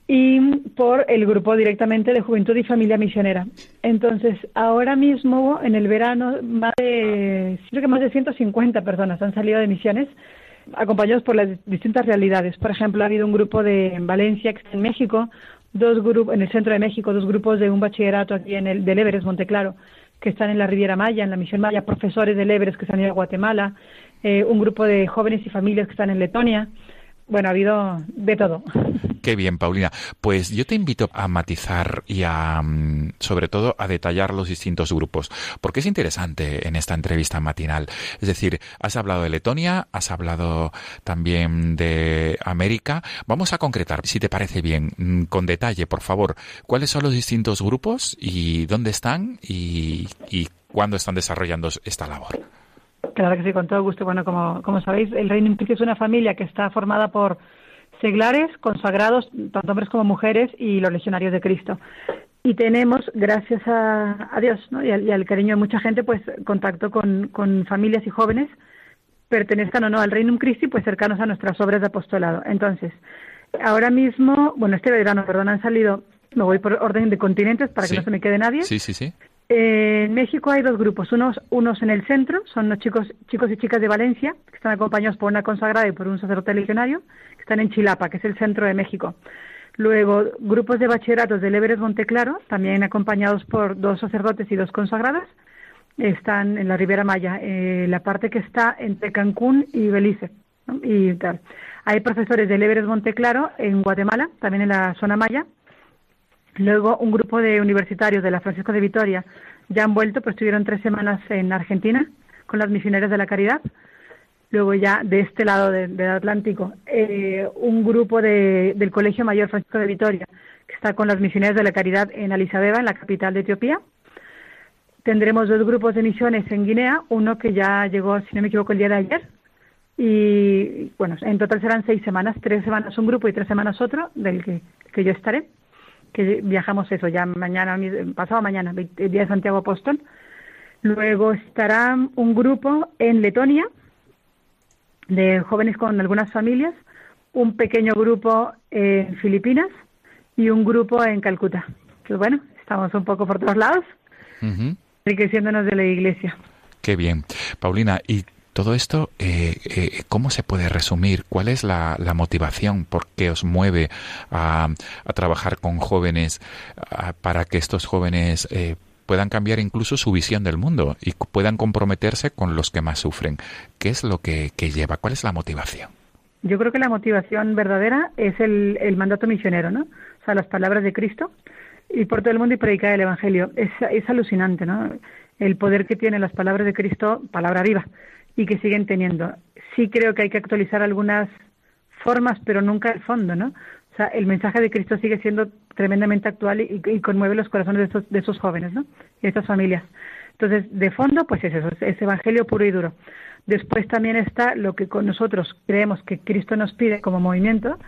Y 0.07 0.39
por 0.75 1.05
el 1.09 1.25
grupo 1.25 1.55
directamente 1.55 2.13
de 2.13 2.21
Juventud 2.21 2.55
y 2.55 2.63
Familia 2.63 2.97
Misionera. 2.97 3.45
Entonces, 3.83 4.37
ahora 4.53 4.95
mismo, 4.95 5.59
en 5.61 5.75
el 5.75 5.87
verano, 5.87 6.37
más 6.41 6.73
de, 6.77 7.59
creo 7.69 7.81
que 7.81 7.87
más 7.87 7.99
de 7.99 8.09
150 8.09 8.81
personas 8.83 9.21
han 9.21 9.33
salido 9.33 9.59
de 9.59 9.67
misiones, 9.67 10.07
acompañados 10.73 11.23
por 11.23 11.35
las 11.35 11.49
distintas 11.65 12.05
realidades. 12.05 12.57
Por 12.57 12.71
ejemplo, 12.71 13.03
ha 13.03 13.07
habido 13.07 13.25
un 13.25 13.33
grupo 13.33 13.63
de 13.63 13.97
Valencia, 13.99 14.53
que 14.53 14.59
está 14.59 14.71
en 14.73 14.81
México, 14.81 15.29
dos 15.73 16.01
grupos 16.01 16.33
en 16.33 16.41
el 16.41 16.51
centro 16.51 16.71
de 16.71 16.79
México, 16.79 17.13
dos 17.13 17.25
grupos 17.25 17.59
de 17.59 17.69
un 17.69 17.79
bachillerato 17.79 18.33
aquí 18.33 18.55
en 18.55 18.67
el 18.67 18.85
del 18.85 18.99
Everest, 18.99 19.25
Monteclaro, 19.25 19.75
que 20.21 20.29
están 20.29 20.49
en 20.49 20.57
la 20.57 20.67
Riviera 20.67 20.95
Maya, 20.95 21.23
en 21.23 21.29
la 21.29 21.37
Misión 21.37 21.61
Maya, 21.61 21.85
profesores 21.85 22.35
del 22.35 22.49
Everest 22.49 22.77
que 22.77 22.85
están 22.85 22.99
en 22.99 23.13
Guatemala, 23.13 23.73
eh, 24.23 24.43
un 24.43 24.59
grupo 24.59 24.83
de 24.85 25.05
jóvenes 25.05 25.45
y 25.45 25.49
familias 25.49 25.87
que 25.87 25.91
están 25.91 26.09
en 26.09 26.19
Letonia. 26.19 26.69
Bueno, 27.27 27.49
ha 27.49 27.51
habido 27.51 28.01
de 28.07 28.35
todo. 28.35 28.63
Qué 29.21 29.35
bien, 29.35 29.57
Paulina. 29.57 29.91
Pues 30.21 30.49
yo 30.51 30.65
te 30.65 30.75
invito 30.75 31.09
a 31.11 31.27
matizar 31.27 32.03
y 32.07 32.23
a, 32.23 32.61
mm, 32.61 33.15
sobre 33.19 33.49
todo, 33.49 33.75
a 33.77 33.87
detallar 33.87 34.33
los 34.33 34.47
distintos 34.47 34.93
grupos, 34.93 35.29
porque 35.59 35.81
es 35.81 35.85
interesante 35.85 36.65
en 36.65 36.77
esta 36.77 36.93
entrevista 36.93 37.41
matinal. 37.41 37.87
Es 38.21 38.27
decir, 38.29 38.61
has 38.79 38.95
hablado 38.95 39.23
de 39.23 39.29
Letonia, 39.29 39.89
has 39.91 40.11
hablado 40.11 40.71
también 41.03 41.75
de 41.75 42.37
América. 42.45 43.03
Vamos 43.25 43.51
a 43.51 43.57
concretar, 43.57 44.07
si 44.07 44.19
te 44.21 44.29
parece 44.29 44.61
bien, 44.61 44.91
mm, 44.95 45.23
con 45.23 45.45
detalle, 45.45 45.87
por 45.87 46.01
favor, 46.01 46.35
cuáles 46.65 46.89
son 46.89 47.03
los 47.03 47.11
distintos 47.11 47.61
grupos 47.61 48.15
y 48.19 48.65
dónde 48.67 48.91
están 48.91 49.39
y, 49.41 50.07
y 50.29 50.47
cuándo 50.71 50.95
están 50.95 51.15
desarrollando 51.15 51.67
esta 51.83 52.07
labor. 52.07 52.39
Claro 53.17 53.35
que 53.35 53.41
sí, 53.41 53.51
con 53.51 53.65
todo 53.65 53.81
gusto. 53.81 54.05
Bueno, 54.05 54.23
como, 54.23 54.61
como 54.61 54.79
sabéis, 54.81 55.11
el 55.11 55.27
Reino 55.27 55.47
Unido 55.47 55.73
es 55.73 55.81
una 55.81 55.95
familia 55.95 56.35
que 56.35 56.43
está 56.43 56.69
formada 56.69 57.07
por 57.07 57.39
seglares, 57.99 58.55
consagrados, 58.59 59.27
tanto 59.51 59.71
hombres 59.71 59.89
como 59.89 60.03
mujeres, 60.03 60.51
y 60.59 60.79
los 60.81 60.91
legionarios 60.91 61.31
de 61.31 61.41
Cristo. 61.41 61.79
Y 62.43 62.53
tenemos, 62.53 63.01
gracias 63.15 63.63
a, 63.65 64.37
Dios 64.39 64.59
y, 64.83 64.91
al, 64.91 65.25
cariño 65.25 65.55
de 65.55 65.59
mucha 65.59 65.79
gente, 65.79 66.03
pues 66.03 66.21
contacto 66.45 66.91
con, 66.91 67.29
con 67.29 67.65
familias 67.65 68.05
y 68.05 68.11
jóvenes, 68.11 68.51
pertenezcan 69.29 69.85
o 69.85 69.89
no 69.89 69.99
al 69.99 70.11
Reino 70.11 70.37
Christi, 70.37 70.67
pues 70.67 70.83
cercanos 70.83 71.19
a 71.19 71.25
nuestras 71.25 71.59
obras 71.59 71.81
de 71.81 71.87
apostolado. 71.87 72.43
Entonces, 72.45 72.93
ahora 73.59 73.89
mismo, 73.89 74.53
bueno, 74.57 74.75
este 74.75 74.91
verano, 74.91 75.25
perdón, 75.25 75.49
han 75.49 75.63
salido, 75.63 76.03
me 76.35 76.43
voy 76.43 76.59
por 76.59 76.73
orden 76.73 77.09
de 77.09 77.17
continentes 77.17 77.71
para 77.71 77.87
que 77.87 77.95
no 77.95 78.03
se 78.03 78.11
me 78.11 78.21
quede 78.21 78.37
nadie. 78.37 78.61
Sí, 78.61 78.77
sí, 78.77 78.93
sí. 78.93 79.11
En 79.49 80.13
México 80.13 80.51
hay 80.51 80.61
dos 80.61 80.77
grupos, 80.77 81.11
unos, 81.13 81.39
unos 81.49 81.81
en 81.81 81.89
el 81.89 82.05
centro, 82.05 82.41
son 82.53 82.67
los 82.67 82.79
chicos, 82.79 83.07
chicos 83.27 83.49
y 83.49 83.55
chicas 83.55 83.79
de 83.79 83.87
Valencia, 83.87 84.35
que 84.49 84.57
están 84.57 84.73
acompañados 84.73 85.15
por 85.17 85.31
una 85.31 85.41
consagrada 85.41 85.87
y 85.87 85.93
por 85.93 86.07
un 86.07 86.19
sacerdote 86.19 86.53
legionario, 86.53 87.01
que 87.35 87.41
están 87.41 87.61
en 87.61 87.69
Chilapa, 87.69 88.09
que 88.09 88.17
es 88.17 88.25
el 88.25 88.37
centro 88.37 88.65
de 88.65 88.73
México. 88.73 89.15
Luego, 89.77 90.25
grupos 90.39 90.79
de 90.79 90.87
bachilleratos 90.87 91.39
del 91.39 91.55
Everest 91.55 91.79
Monteclaro, 91.79 92.39
también 92.47 92.83
acompañados 92.83 93.45
por 93.45 93.79
dos 93.79 94.01
sacerdotes 94.01 94.51
y 94.51 94.55
dos 94.57 94.71
consagradas, 94.71 95.27
están 95.97 96.57
en 96.57 96.67
la 96.67 96.75
Ribera 96.75 97.05
Maya, 97.05 97.39
eh, 97.41 97.85
la 97.87 98.01
parte 98.01 98.29
que 98.29 98.39
está 98.39 98.75
entre 98.77 99.11
Cancún 99.11 99.65
y 99.71 99.87
Belice. 99.87 100.29
Y 100.83 101.13
tal. 101.13 101.39
Hay 101.85 102.01
profesores 102.01 102.49
del 102.49 102.63
Everest 102.63 102.87
Monteclaro 102.87 103.51
en 103.57 103.81
Guatemala, 103.81 104.29
también 104.41 104.63
en 104.63 104.69
la 104.69 104.93
zona 104.95 105.15
Maya, 105.15 105.45
Luego, 106.57 106.97
un 106.97 107.11
grupo 107.11 107.39
de 107.39 107.61
universitarios 107.61 108.23
de 108.23 108.31
la 108.31 108.39
Francisco 108.39 108.71
de 108.71 108.79
Vitoria 108.79 109.23
ya 109.69 109.83
han 109.83 109.93
vuelto, 109.93 110.21
pues 110.21 110.33
estuvieron 110.33 110.63
tres 110.63 110.81
semanas 110.81 111.21
en 111.29 111.53
Argentina 111.53 112.09
con 112.47 112.59
las 112.59 112.69
misioneras 112.69 113.11
de 113.11 113.17
la 113.17 113.27
caridad. 113.27 113.61
Luego 114.49 114.73
ya 114.73 115.01
de 115.03 115.19
este 115.19 115.45
lado 115.45 115.71
del 115.71 116.01
Atlántico, 116.01 116.73
eh, 116.85 117.47
un 117.55 117.83
grupo 117.83 118.21
del 118.21 118.91
Colegio 118.91 119.25
Mayor 119.25 119.49
Francisco 119.49 119.77
de 119.77 119.85
Vitoria, 119.85 120.25
que 120.65 120.73
está 120.73 120.93
con 120.93 121.07
las 121.07 121.19
misioneras 121.19 121.55
de 121.55 121.63
la 121.63 121.73
caridad 121.73 122.09
en 122.13 122.31
Addis 122.31 122.53
en 122.53 122.85
la 122.85 122.93
capital 122.93 123.33
de 123.33 123.41
Etiopía. 123.41 123.79
Tendremos 125.03 125.49
dos 125.49 125.65
grupos 125.65 125.95
de 125.95 126.03
misiones 126.03 126.49
en 126.51 126.65
Guinea, 126.65 127.03
uno 127.09 127.37
que 127.37 127.53
ya 127.53 127.87
llegó, 127.87 128.19
si 128.21 128.35
no 128.35 128.41
me 128.41 128.47
equivoco, 128.47 128.71
el 128.71 128.79
día 128.79 128.89
de 128.89 128.95
ayer. 128.95 129.21
Y 129.97 130.91
bueno, 130.97 131.17
en 131.21 131.37
total 131.37 131.61
serán 131.61 131.85
seis 131.85 132.01
semanas, 132.03 132.35
tres 132.41 132.63
semanas 132.63 132.97
un 132.97 133.07
grupo 133.07 133.27
y 133.27 133.33
tres 133.33 133.47
semanas 133.47 133.79
otro, 133.81 134.09
del 134.15 134.43
que 134.43 135.03
yo 135.03 135.11
estaré 135.11 135.47
que 136.17 136.41
viajamos 136.41 136.91
eso 136.91 137.07
ya 137.07 137.27
mañana, 137.27 137.77
pasado 138.15 138.41
mañana, 138.41 138.73
el 138.75 139.11
día 139.11 139.21
de 139.21 139.27
Santiago 139.27 139.57
Apóstol. 139.57 140.01
Luego 140.81 141.31
estará 141.31 141.95
un 142.15 142.33
grupo 142.33 142.89
en 142.97 143.21
Letonia 143.21 143.67
de 145.09 145.41
jóvenes 145.41 145.77
con 145.77 146.01
algunas 146.01 146.31
familias, 146.31 146.73
un 147.33 147.55
pequeño 147.55 147.93
grupo 147.93 148.51
en 148.71 149.15
Filipinas 149.17 149.67
y 150.35 150.49
un 150.49 150.65
grupo 150.65 151.05
en 151.05 151.21
Calcuta. 151.21 151.67
Que 152.03 152.15
bueno, 152.15 152.39
estamos 152.59 152.91
un 152.95 153.05
poco 153.05 153.27
por 153.27 153.37
todos 153.37 153.55
lados, 153.55 153.85
enriqueciéndonos 155.05 155.67
de 155.67 155.75
la 155.75 155.83
iglesia. 155.83 156.35
Qué 156.81 156.95
bien. 156.95 157.25
Paulina, 157.59 157.99
¿y 158.07 158.23
todo 158.57 158.73
esto, 158.73 159.11
eh, 159.19 159.57
eh, 159.65 160.01
¿cómo 160.09 160.31
se 160.31 160.41
puede 160.41 160.67
resumir? 160.67 161.25
¿Cuál 161.29 161.47
es 161.47 161.63
la, 161.63 161.95
motivación? 162.15 162.85
¿Por 162.85 163.05
qué 163.15 163.29
os 163.29 163.43
mueve 163.43 163.89
a, 164.31 164.69
trabajar 165.13 165.59
con 165.59 165.77
jóvenes 165.77 166.41
para 167.21 167.45
que 167.45 167.59
estos 167.59 167.85
jóvenes 167.85 168.47
eh, 168.49 168.75
puedan 169.05 169.29
cambiar 169.29 169.59
incluso 169.59 169.95
su 169.95 170.11
visión 170.11 170.43
del 170.43 170.57
mundo 170.57 170.97
y 170.99 171.11
puedan 171.31 171.55
comprometerse 171.55 172.31
con 172.31 172.55
los 172.55 172.71
que 172.71 172.81
más 172.81 172.97
sufren. 172.97 173.37
¿Qué 173.77 173.89
es 173.89 174.03
lo 174.03 174.17
que, 174.17 174.49
lleva? 174.57 174.97
¿Cuál 174.97 175.13
es 175.13 175.23
la 175.23 175.31
motivación? 175.33 175.91
Yo 176.41 176.57
creo 176.57 176.71
que 176.71 176.79
la 176.79 176.89
motivación 176.89 177.55
verdadera 177.55 178.09
es 178.17 178.39
el, 178.39 178.97
mandato 178.97 179.27
misionero, 179.27 179.69
¿no? 179.69 179.81
O 179.81 180.25
sea, 180.25 180.33
las 180.33 180.47
palabras 180.47 180.83
de 180.83 180.93
Cristo 180.93 181.29
y 181.91 182.05
por 182.05 182.21
todo 182.21 182.31
el 182.31 182.39
mundo 182.39 182.55
y 182.55 182.57
predicar 182.57 182.93
el 182.93 183.01
Evangelio. 183.01 183.51
Es, 183.55 183.69
es 183.91 184.09
alucinante, 184.09 184.65
¿no? 184.65 184.93
El 185.37 185.57
poder 185.57 185.85
que 185.85 185.95
tienen 185.95 186.21
las 186.21 186.31
palabras 186.31 186.65
de 186.65 186.73
Cristo, 186.73 187.21
palabra 187.31 187.61
viva, 187.61 187.85
y 188.37 188.45
que 188.45 188.57
siguen 188.59 188.85
teniendo. 188.85 189.35
Sí 189.75 189.89
creo 189.89 190.13
que 190.13 190.21
hay 190.21 190.29
que 190.29 190.37
actualizar 190.37 190.81
algunas 190.81 191.27
formas, 192.03 192.39
pero 192.45 192.61
nunca 192.61 192.91
el 192.91 193.01
fondo, 193.01 193.35
¿no? 193.35 193.47
O 193.47 193.95
sea, 193.97 194.05
el 194.07 194.25
mensaje 194.27 194.61
de 194.61 194.69
Cristo 194.69 194.97
sigue 194.99 195.19
siendo 195.19 195.49
tremendamente 195.75 196.29
actual 196.29 196.61
y, 196.61 197.01
conmueve 197.01 197.35
los 197.35 197.49
corazones 197.49 197.79
de 197.79 197.85
esos, 197.85 198.09
de 198.09 198.19
esos 198.19 198.39
jóvenes, 198.39 198.71
¿no? 198.71 198.85
Y 199.19 199.23
de 199.23 199.27
estas 199.29 199.45
familias. 199.45 199.83
Entonces, 200.39 200.65
de 200.71 200.91
fondo, 200.91 201.25
pues 201.25 201.43
es 201.43 201.53
eso, 201.53 201.69
es 201.81 202.01
evangelio 202.01 202.45
puro 202.45 202.63
y 202.63 202.71
duro. 202.71 202.93
Después 203.47 203.87
también 203.87 204.17
está 204.17 204.55
lo 204.55 204.73
que 204.73 204.87
con 204.87 205.07
nosotros 205.07 205.59
creemos 205.65 206.01
que 206.03 206.19
Cristo 206.19 206.55
nos 206.55 206.73
pide 206.73 207.01
como 207.01 207.19
movimiento, 207.19 207.79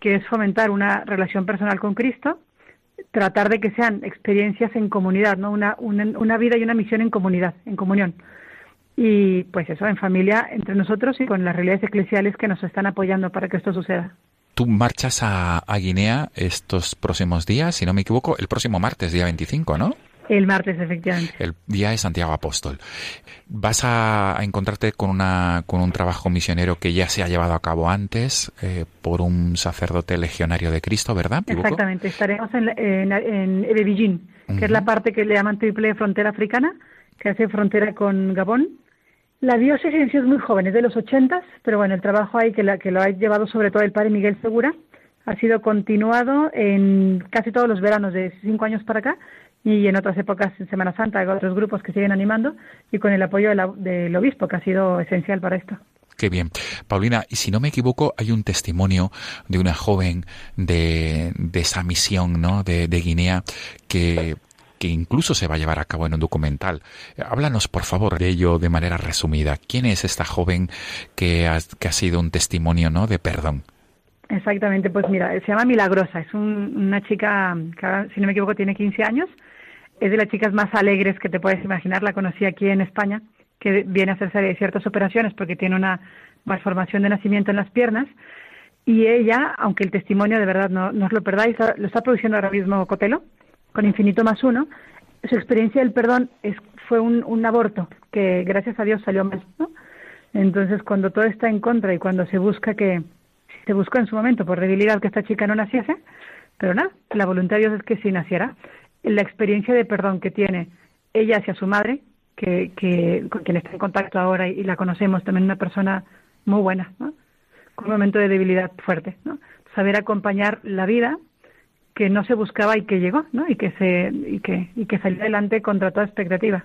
que 0.00 0.16
es 0.16 0.26
fomentar 0.26 0.70
una 0.70 1.04
relación 1.04 1.46
personal 1.46 1.78
con 1.78 1.94
Cristo, 1.94 2.40
tratar 3.12 3.48
de 3.48 3.60
que 3.60 3.70
sean 3.72 4.00
experiencias 4.04 4.74
en 4.74 4.88
comunidad, 4.88 5.36
¿no? 5.36 5.52
Una, 5.52 5.76
una, 5.78 6.38
vida 6.38 6.56
y 6.56 6.64
una 6.64 6.74
misión 6.74 7.02
en 7.02 7.10
comunidad, 7.10 7.54
en 7.66 7.76
comunión. 7.76 8.14
Y 8.96 9.44
pues 9.44 9.68
eso, 9.70 9.86
en 9.86 9.96
familia, 9.96 10.48
entre 10.50 10.74
nosotros 10.74 11.20
y 11.20 11.26
con 11.26 11.44
las 11.44 11.56
realidades 11.56 11.84
eclesiales 11.84 12.36
que 12.36 12.48
nos 12.48 12.62
están 12.62 12.86
apoyando 12.86 13.30
para 13.30 13.48
que 13.48 13.56
esto 13.56 13.72
suceda. 13.72 14.14
Tú 14.54 14.66
marchas 14.66 15.22
a, 15.22 15.58
a 15.58 15.78
Guinea 15.78 16.28
estos 16.34 16.94
próximos 16.94 17.46
días, 17.46 17.74
si 17.76 17.86
no 17.86 17.94
me 17.94 18.02
equivoco, 18.02 18.36
el 18.38 18.48
próximo 18.48 18.78
martes, 18.78 19.12
día 19.12 19.24
25, 19.24 19.78
¿no? 19.78 19.96
El 20.28 20.46
martes, 20.46 20.78
efectivamente. 20.78 21.34
El 21.38 21.54
día 21.66 21.90
de 21.90 21.98
Santiago 21.98 22.32
Apóstol. 22.32 22.78
Vas 23.48 23.82
a, 23.84 24.38
encontrarte 24.40 24.92
con, 24.92 25.10
una, 25.10 25.62
con 25.66 25.80
un 25.80 25.92
trabajo 25.92 26.30
misionero 26.30 26.76
que 26.76 26.92
ya 26.92 27.08
se 27.08 27.22
ha 27.22 27.28
llevado 27.28 27.54
a 27.54 27.60
cabo 27.60 27.90
antes 27.90 28.52
eh, 28.62 28.84
por 29.02 29.20
un 29.20 29.56
sacerdote 29.56 30.16
legionario 30.16 30.70
de 30.70 30.80
Cristo, 30.80 31.14
¿verdad? 31.14 31.42
Exactamente. 31.46 32.08
Estaremos 32.08 32.52
en, 32.54 32.68
en, 32.78 33.12
en 33.12 34.58
que 34.58 34.64
es 34.64 34.70
la 34.70 34.84
parte 34.84 35.12
que 35.12 35.24
le 35.24 35.34
llaman 35.34 35.58
triple 35.58 35.94
frontera 35.94 36.30
africana, 36.30 36.72
que 37.18 37.30
hace 37.30 37.48
frontera 37.48 37.94
con 37.94 38.34
Gabón. 38.34 38.68
La 39.42 39.58
diócesis 39.58 40.14
es 40.14 40.22
muy 40.22 40.38
joven, 40.38 40.68
es 40.68 40.72
de 40.72 40.82
los 40.82 40.96
ochentas, 40.96 41.42
pero 41.64 41.76
bueno, 41.76 41.94
el 41.94 42.00
trabajo 42.00 42.38
ahí 42.38 42.52
que, 42.52 42.62
la, 42.62 42.78
que 42.78 42.92
lo 42.92 43.02
ha 43.02 43.08
llevado 43.08 43.48
sobre 43.48 43.72
todo 43.72 43.82
el 43.82 43.90
padre 43.90 44.08
Miguel 44.08 44.40
Segura 44.40 44.72
ha 45.26 45.34
sido 45.34 45.60
continuado 45.60 46.48
en 46.54 47.24
casi 47.28 47.50
todos 47.50 47.66
los 47.66 47.80
veranos 47.80 48.12
de 48.12 48.32
cinco 48.40 48.66
años 48.66 48.84
para 48.84 49.00
acá 49.00 49.18
y 49.64 49.88
en 49.88 49.96
otras 49.96 50.16
épocas 50.16 50.52
en 50.60 50.70
Semana 50.70 50.94
Santa 50.94 51.18
hay 51.18 51.26
otros 51.26 51.56
grupos 51.56 51.82
que 51.82 51.92
siguen 51.92 52.12
animando 52.12 52.54
y 52.92 53.00
con 53.00 53.12
el 53.12 53.20
apoyo 53.20 53.50
del 53.74 54.14
obispo 54.14 54.46
que 54.46 54.54
ha 54.54 54.62
sido 54.62 55.00
esencial 55.00 55.40
para 55.40 55.56
esto. 55.56 55.76
Qué 56.16 56.28
bien. 56.28 56.50
Paulina, 56.86 57.24
y 57.28 57.34
si 57.34 57.50
no 57.50 57.58
me 57.58 57.66
equivoco, 57.66 58.14
hay 58.16 58.30
un 58.30 58.44
testimonio 58.44 59.10
de 59.48 59.58
una 59.58 59.74
joven 59.74 60.24
de, 60.56 61.32
de 61.36 61.60
esa 61.60 61.82
misión 61.82 62.40
¿no? 62.40 62.62
de, 62.62 62.86
Guinea 62.86 63.42
que, 63.88 64.36
que 64.82 64.88
incluso 64.88 65.32
se 65.32 65.46
va 65.46 65.54
a 65.54 65.58
llevar 65.58 65.78
a 65.78 65.84
cabo 65.84 66.06
en 66.06 66.14
un 66.14 66.18
documental. 66.18 66.82
Háblanos, 67.16 67.68
por 67.68 67.84
favor, 67.84 68.18
de 68.18 68.26
ello 68.26 68.58
de 68.58 68.68
manera 68.68 68.96
resumida. 68.96 69.56
¿Quién 69.56 69.86
es 69.86 70.04
esta 70.04 70.24
joven 70.24 70.70
que 71.14 71.46
ha, 71.46 71.58
que 71.78 71.86
ha 71.86 71.92
sido 71.92 72.18
un 72.18 72.32
testimonio 72.32 72.90
¿no? 72.90 73.06
de 73.06 73.20
perdón? 73.20 73.62
Exactamente, 74.28 74.90
pues 74.90 75.08
mira, 75.08 75.38
se 75.38 75.46
llama 75.46 75.66
Milagrosa, 75.66 76.18
es 76.18 76.34
una 76.34 77.00
chica 77.02 77.56
que 77.78 78.08
si 78.12 78.20
no 78.20 78.26
me 78.26 78.32
equivoco 78.32 78.56
tiene 78.56 78.74
15 78.74 79.04
años 79.04 79.28
es 80.00 80.10
de 80.10 80.16
las 80.16 80.26
chicas 80.26 80.52
más 80.52 80.74
alegres 80.74 81.16
que 81.20 81.28
te 81.28 81.38
puedes 81.38 81.64
imaginar. 81.64 82.02
La 82.02 82.12
conocí 82.12 82.44
aquí 82.44 82.68
en 82.68 82.80
España, 82.80 83.22
que 83.60 83.84
viene 83.86 84.10
a 84.10 84.14
hacerse 84.16 84.56
ciertas 84.56 84.84
operaciones 84.84 85.32
porque 85.34 85.54
tiene 85.54 85.76
una 85.76 86.00
malformación 86.44 87.04
de 87.04 87.08
nacimiento 87.08 87.52
en 87.52 87.56
las 87.56 87.70
piernas. 87.70 88.08
Y 88.84 89.06
ella, 89.06 89.54
aunque 89.58 89.84
el 89.84 89.92
testimonio 89.92 90.40
de 90.40 90.46
verdad 90.46 90.70
no, 90.70 90.88
os 90.88 91.12
lo 91.12 91.22
perdáis, 91.22 91.56
lo 91.76 91.86
está 91.86 92.00
produciendo 92.00 92.36
ahora 92.36 92.50
mismo 92.50 92.84
Cotelo, 92.88 93.22
con 93.72 93.86
Infinito 93.86 94.24
más 94.24 94.42
uno. 94.44 94.68
Su 95.28 95.36
experiencia 95.36 95.80
del 95.80 95.92
perdón 95.92 96.30
fue 96.88 97.00
un, 97.00 97.46
aborto 97.46 97.88
que, 98.10 98.44
gracias 98.44 98.78
a 98.78 98.84
Dios, 98.84 99.02
salió 99.02 99.24
mal. 99.24 99.42
¿no? 99.58 99.70
Entonces, 100.34 100.82
cuando 100.82 101.10
todo 101.10 101.24
está 101.24 101.48
en 101.48 101.60
contra 101.60 101.94
y 101.94 101.98
cuando 101.98 102.26
se 102.26 102.38
busca 102.38 102.74
que, 102.74 103.02
se 103.66 103.72
buscó 103.72 103.98
en 103.98 104.06
su 104.06 104.16
momento 104.16 104.44
por 104.44 104.60
debilidad 104.60 105.00
que 105.00 105.08
esta 105.08 105.22
chica 105.22 105.46
no 105.46 105.54
naciese, 105.54 105.94
pero 106.58 106.74
nada, 106.74 106.90
la 107.10 107.26
voluntad 107.26 107.56
de 107.56 107.68
Dios 107.68 107.74
es 107.74 107.82
que 107.82 107.96
sí 107.98 108.10
naciera 108.10 108.56
la 109.02 109.22
experiencia 109.22 109.74
de 109.74 109.84
perdón 109.84 110.20
que 110.20 110.30
tiene 110.30 110.68
ella 111.12 111.38
hacia 111.38 111.54
su 111.54 111.66
madre, 111.66 112.00
que, 112.36 113.26
con 113.30 113.42
quien 113.42 113.56
está 113.56 113.70
en 113.70 113.78
contacto 113.78 114.18
ahora 114.18 114.48
y, 114.48 114.62
la 114.64 114.76
conocemos, 114.76 115.22
también 115.22 115.44
una 115.44 115.56
persona 115.56 116.04
muy 116.44 116.60
buena, 116.60 116.92
con 117.74 117.86
un 117.86 117.92
momento 117.92 118.18
de 118.18 118.28
debilidad 118.28 118.72
fuerte, 118.84 119.16
saber 119.74 119.96
acompañar 119.96 120.58
la 120.62 120.86
vida 120.86 121.18
que 121.94 122.08
no 122.10 122.24
se 122.24 122.34
buscaba 122.34 122.76
y 122.78 122.82
que 122.82 123.00
llegó, 123.00 123.24
¿no? 123.32 123.48
y 123.48 123.56
que 123.56 123.70
se 123.72 124.10
y 124.12 124.40
que 124.40 124.70
y 124.76 124.86
que 124.86 124.98
salió 124.98 125.20
adelante 125.20 125.62
contra 125.62 125.90
toda 125.90 126.06
expectativa. 126.06 126.64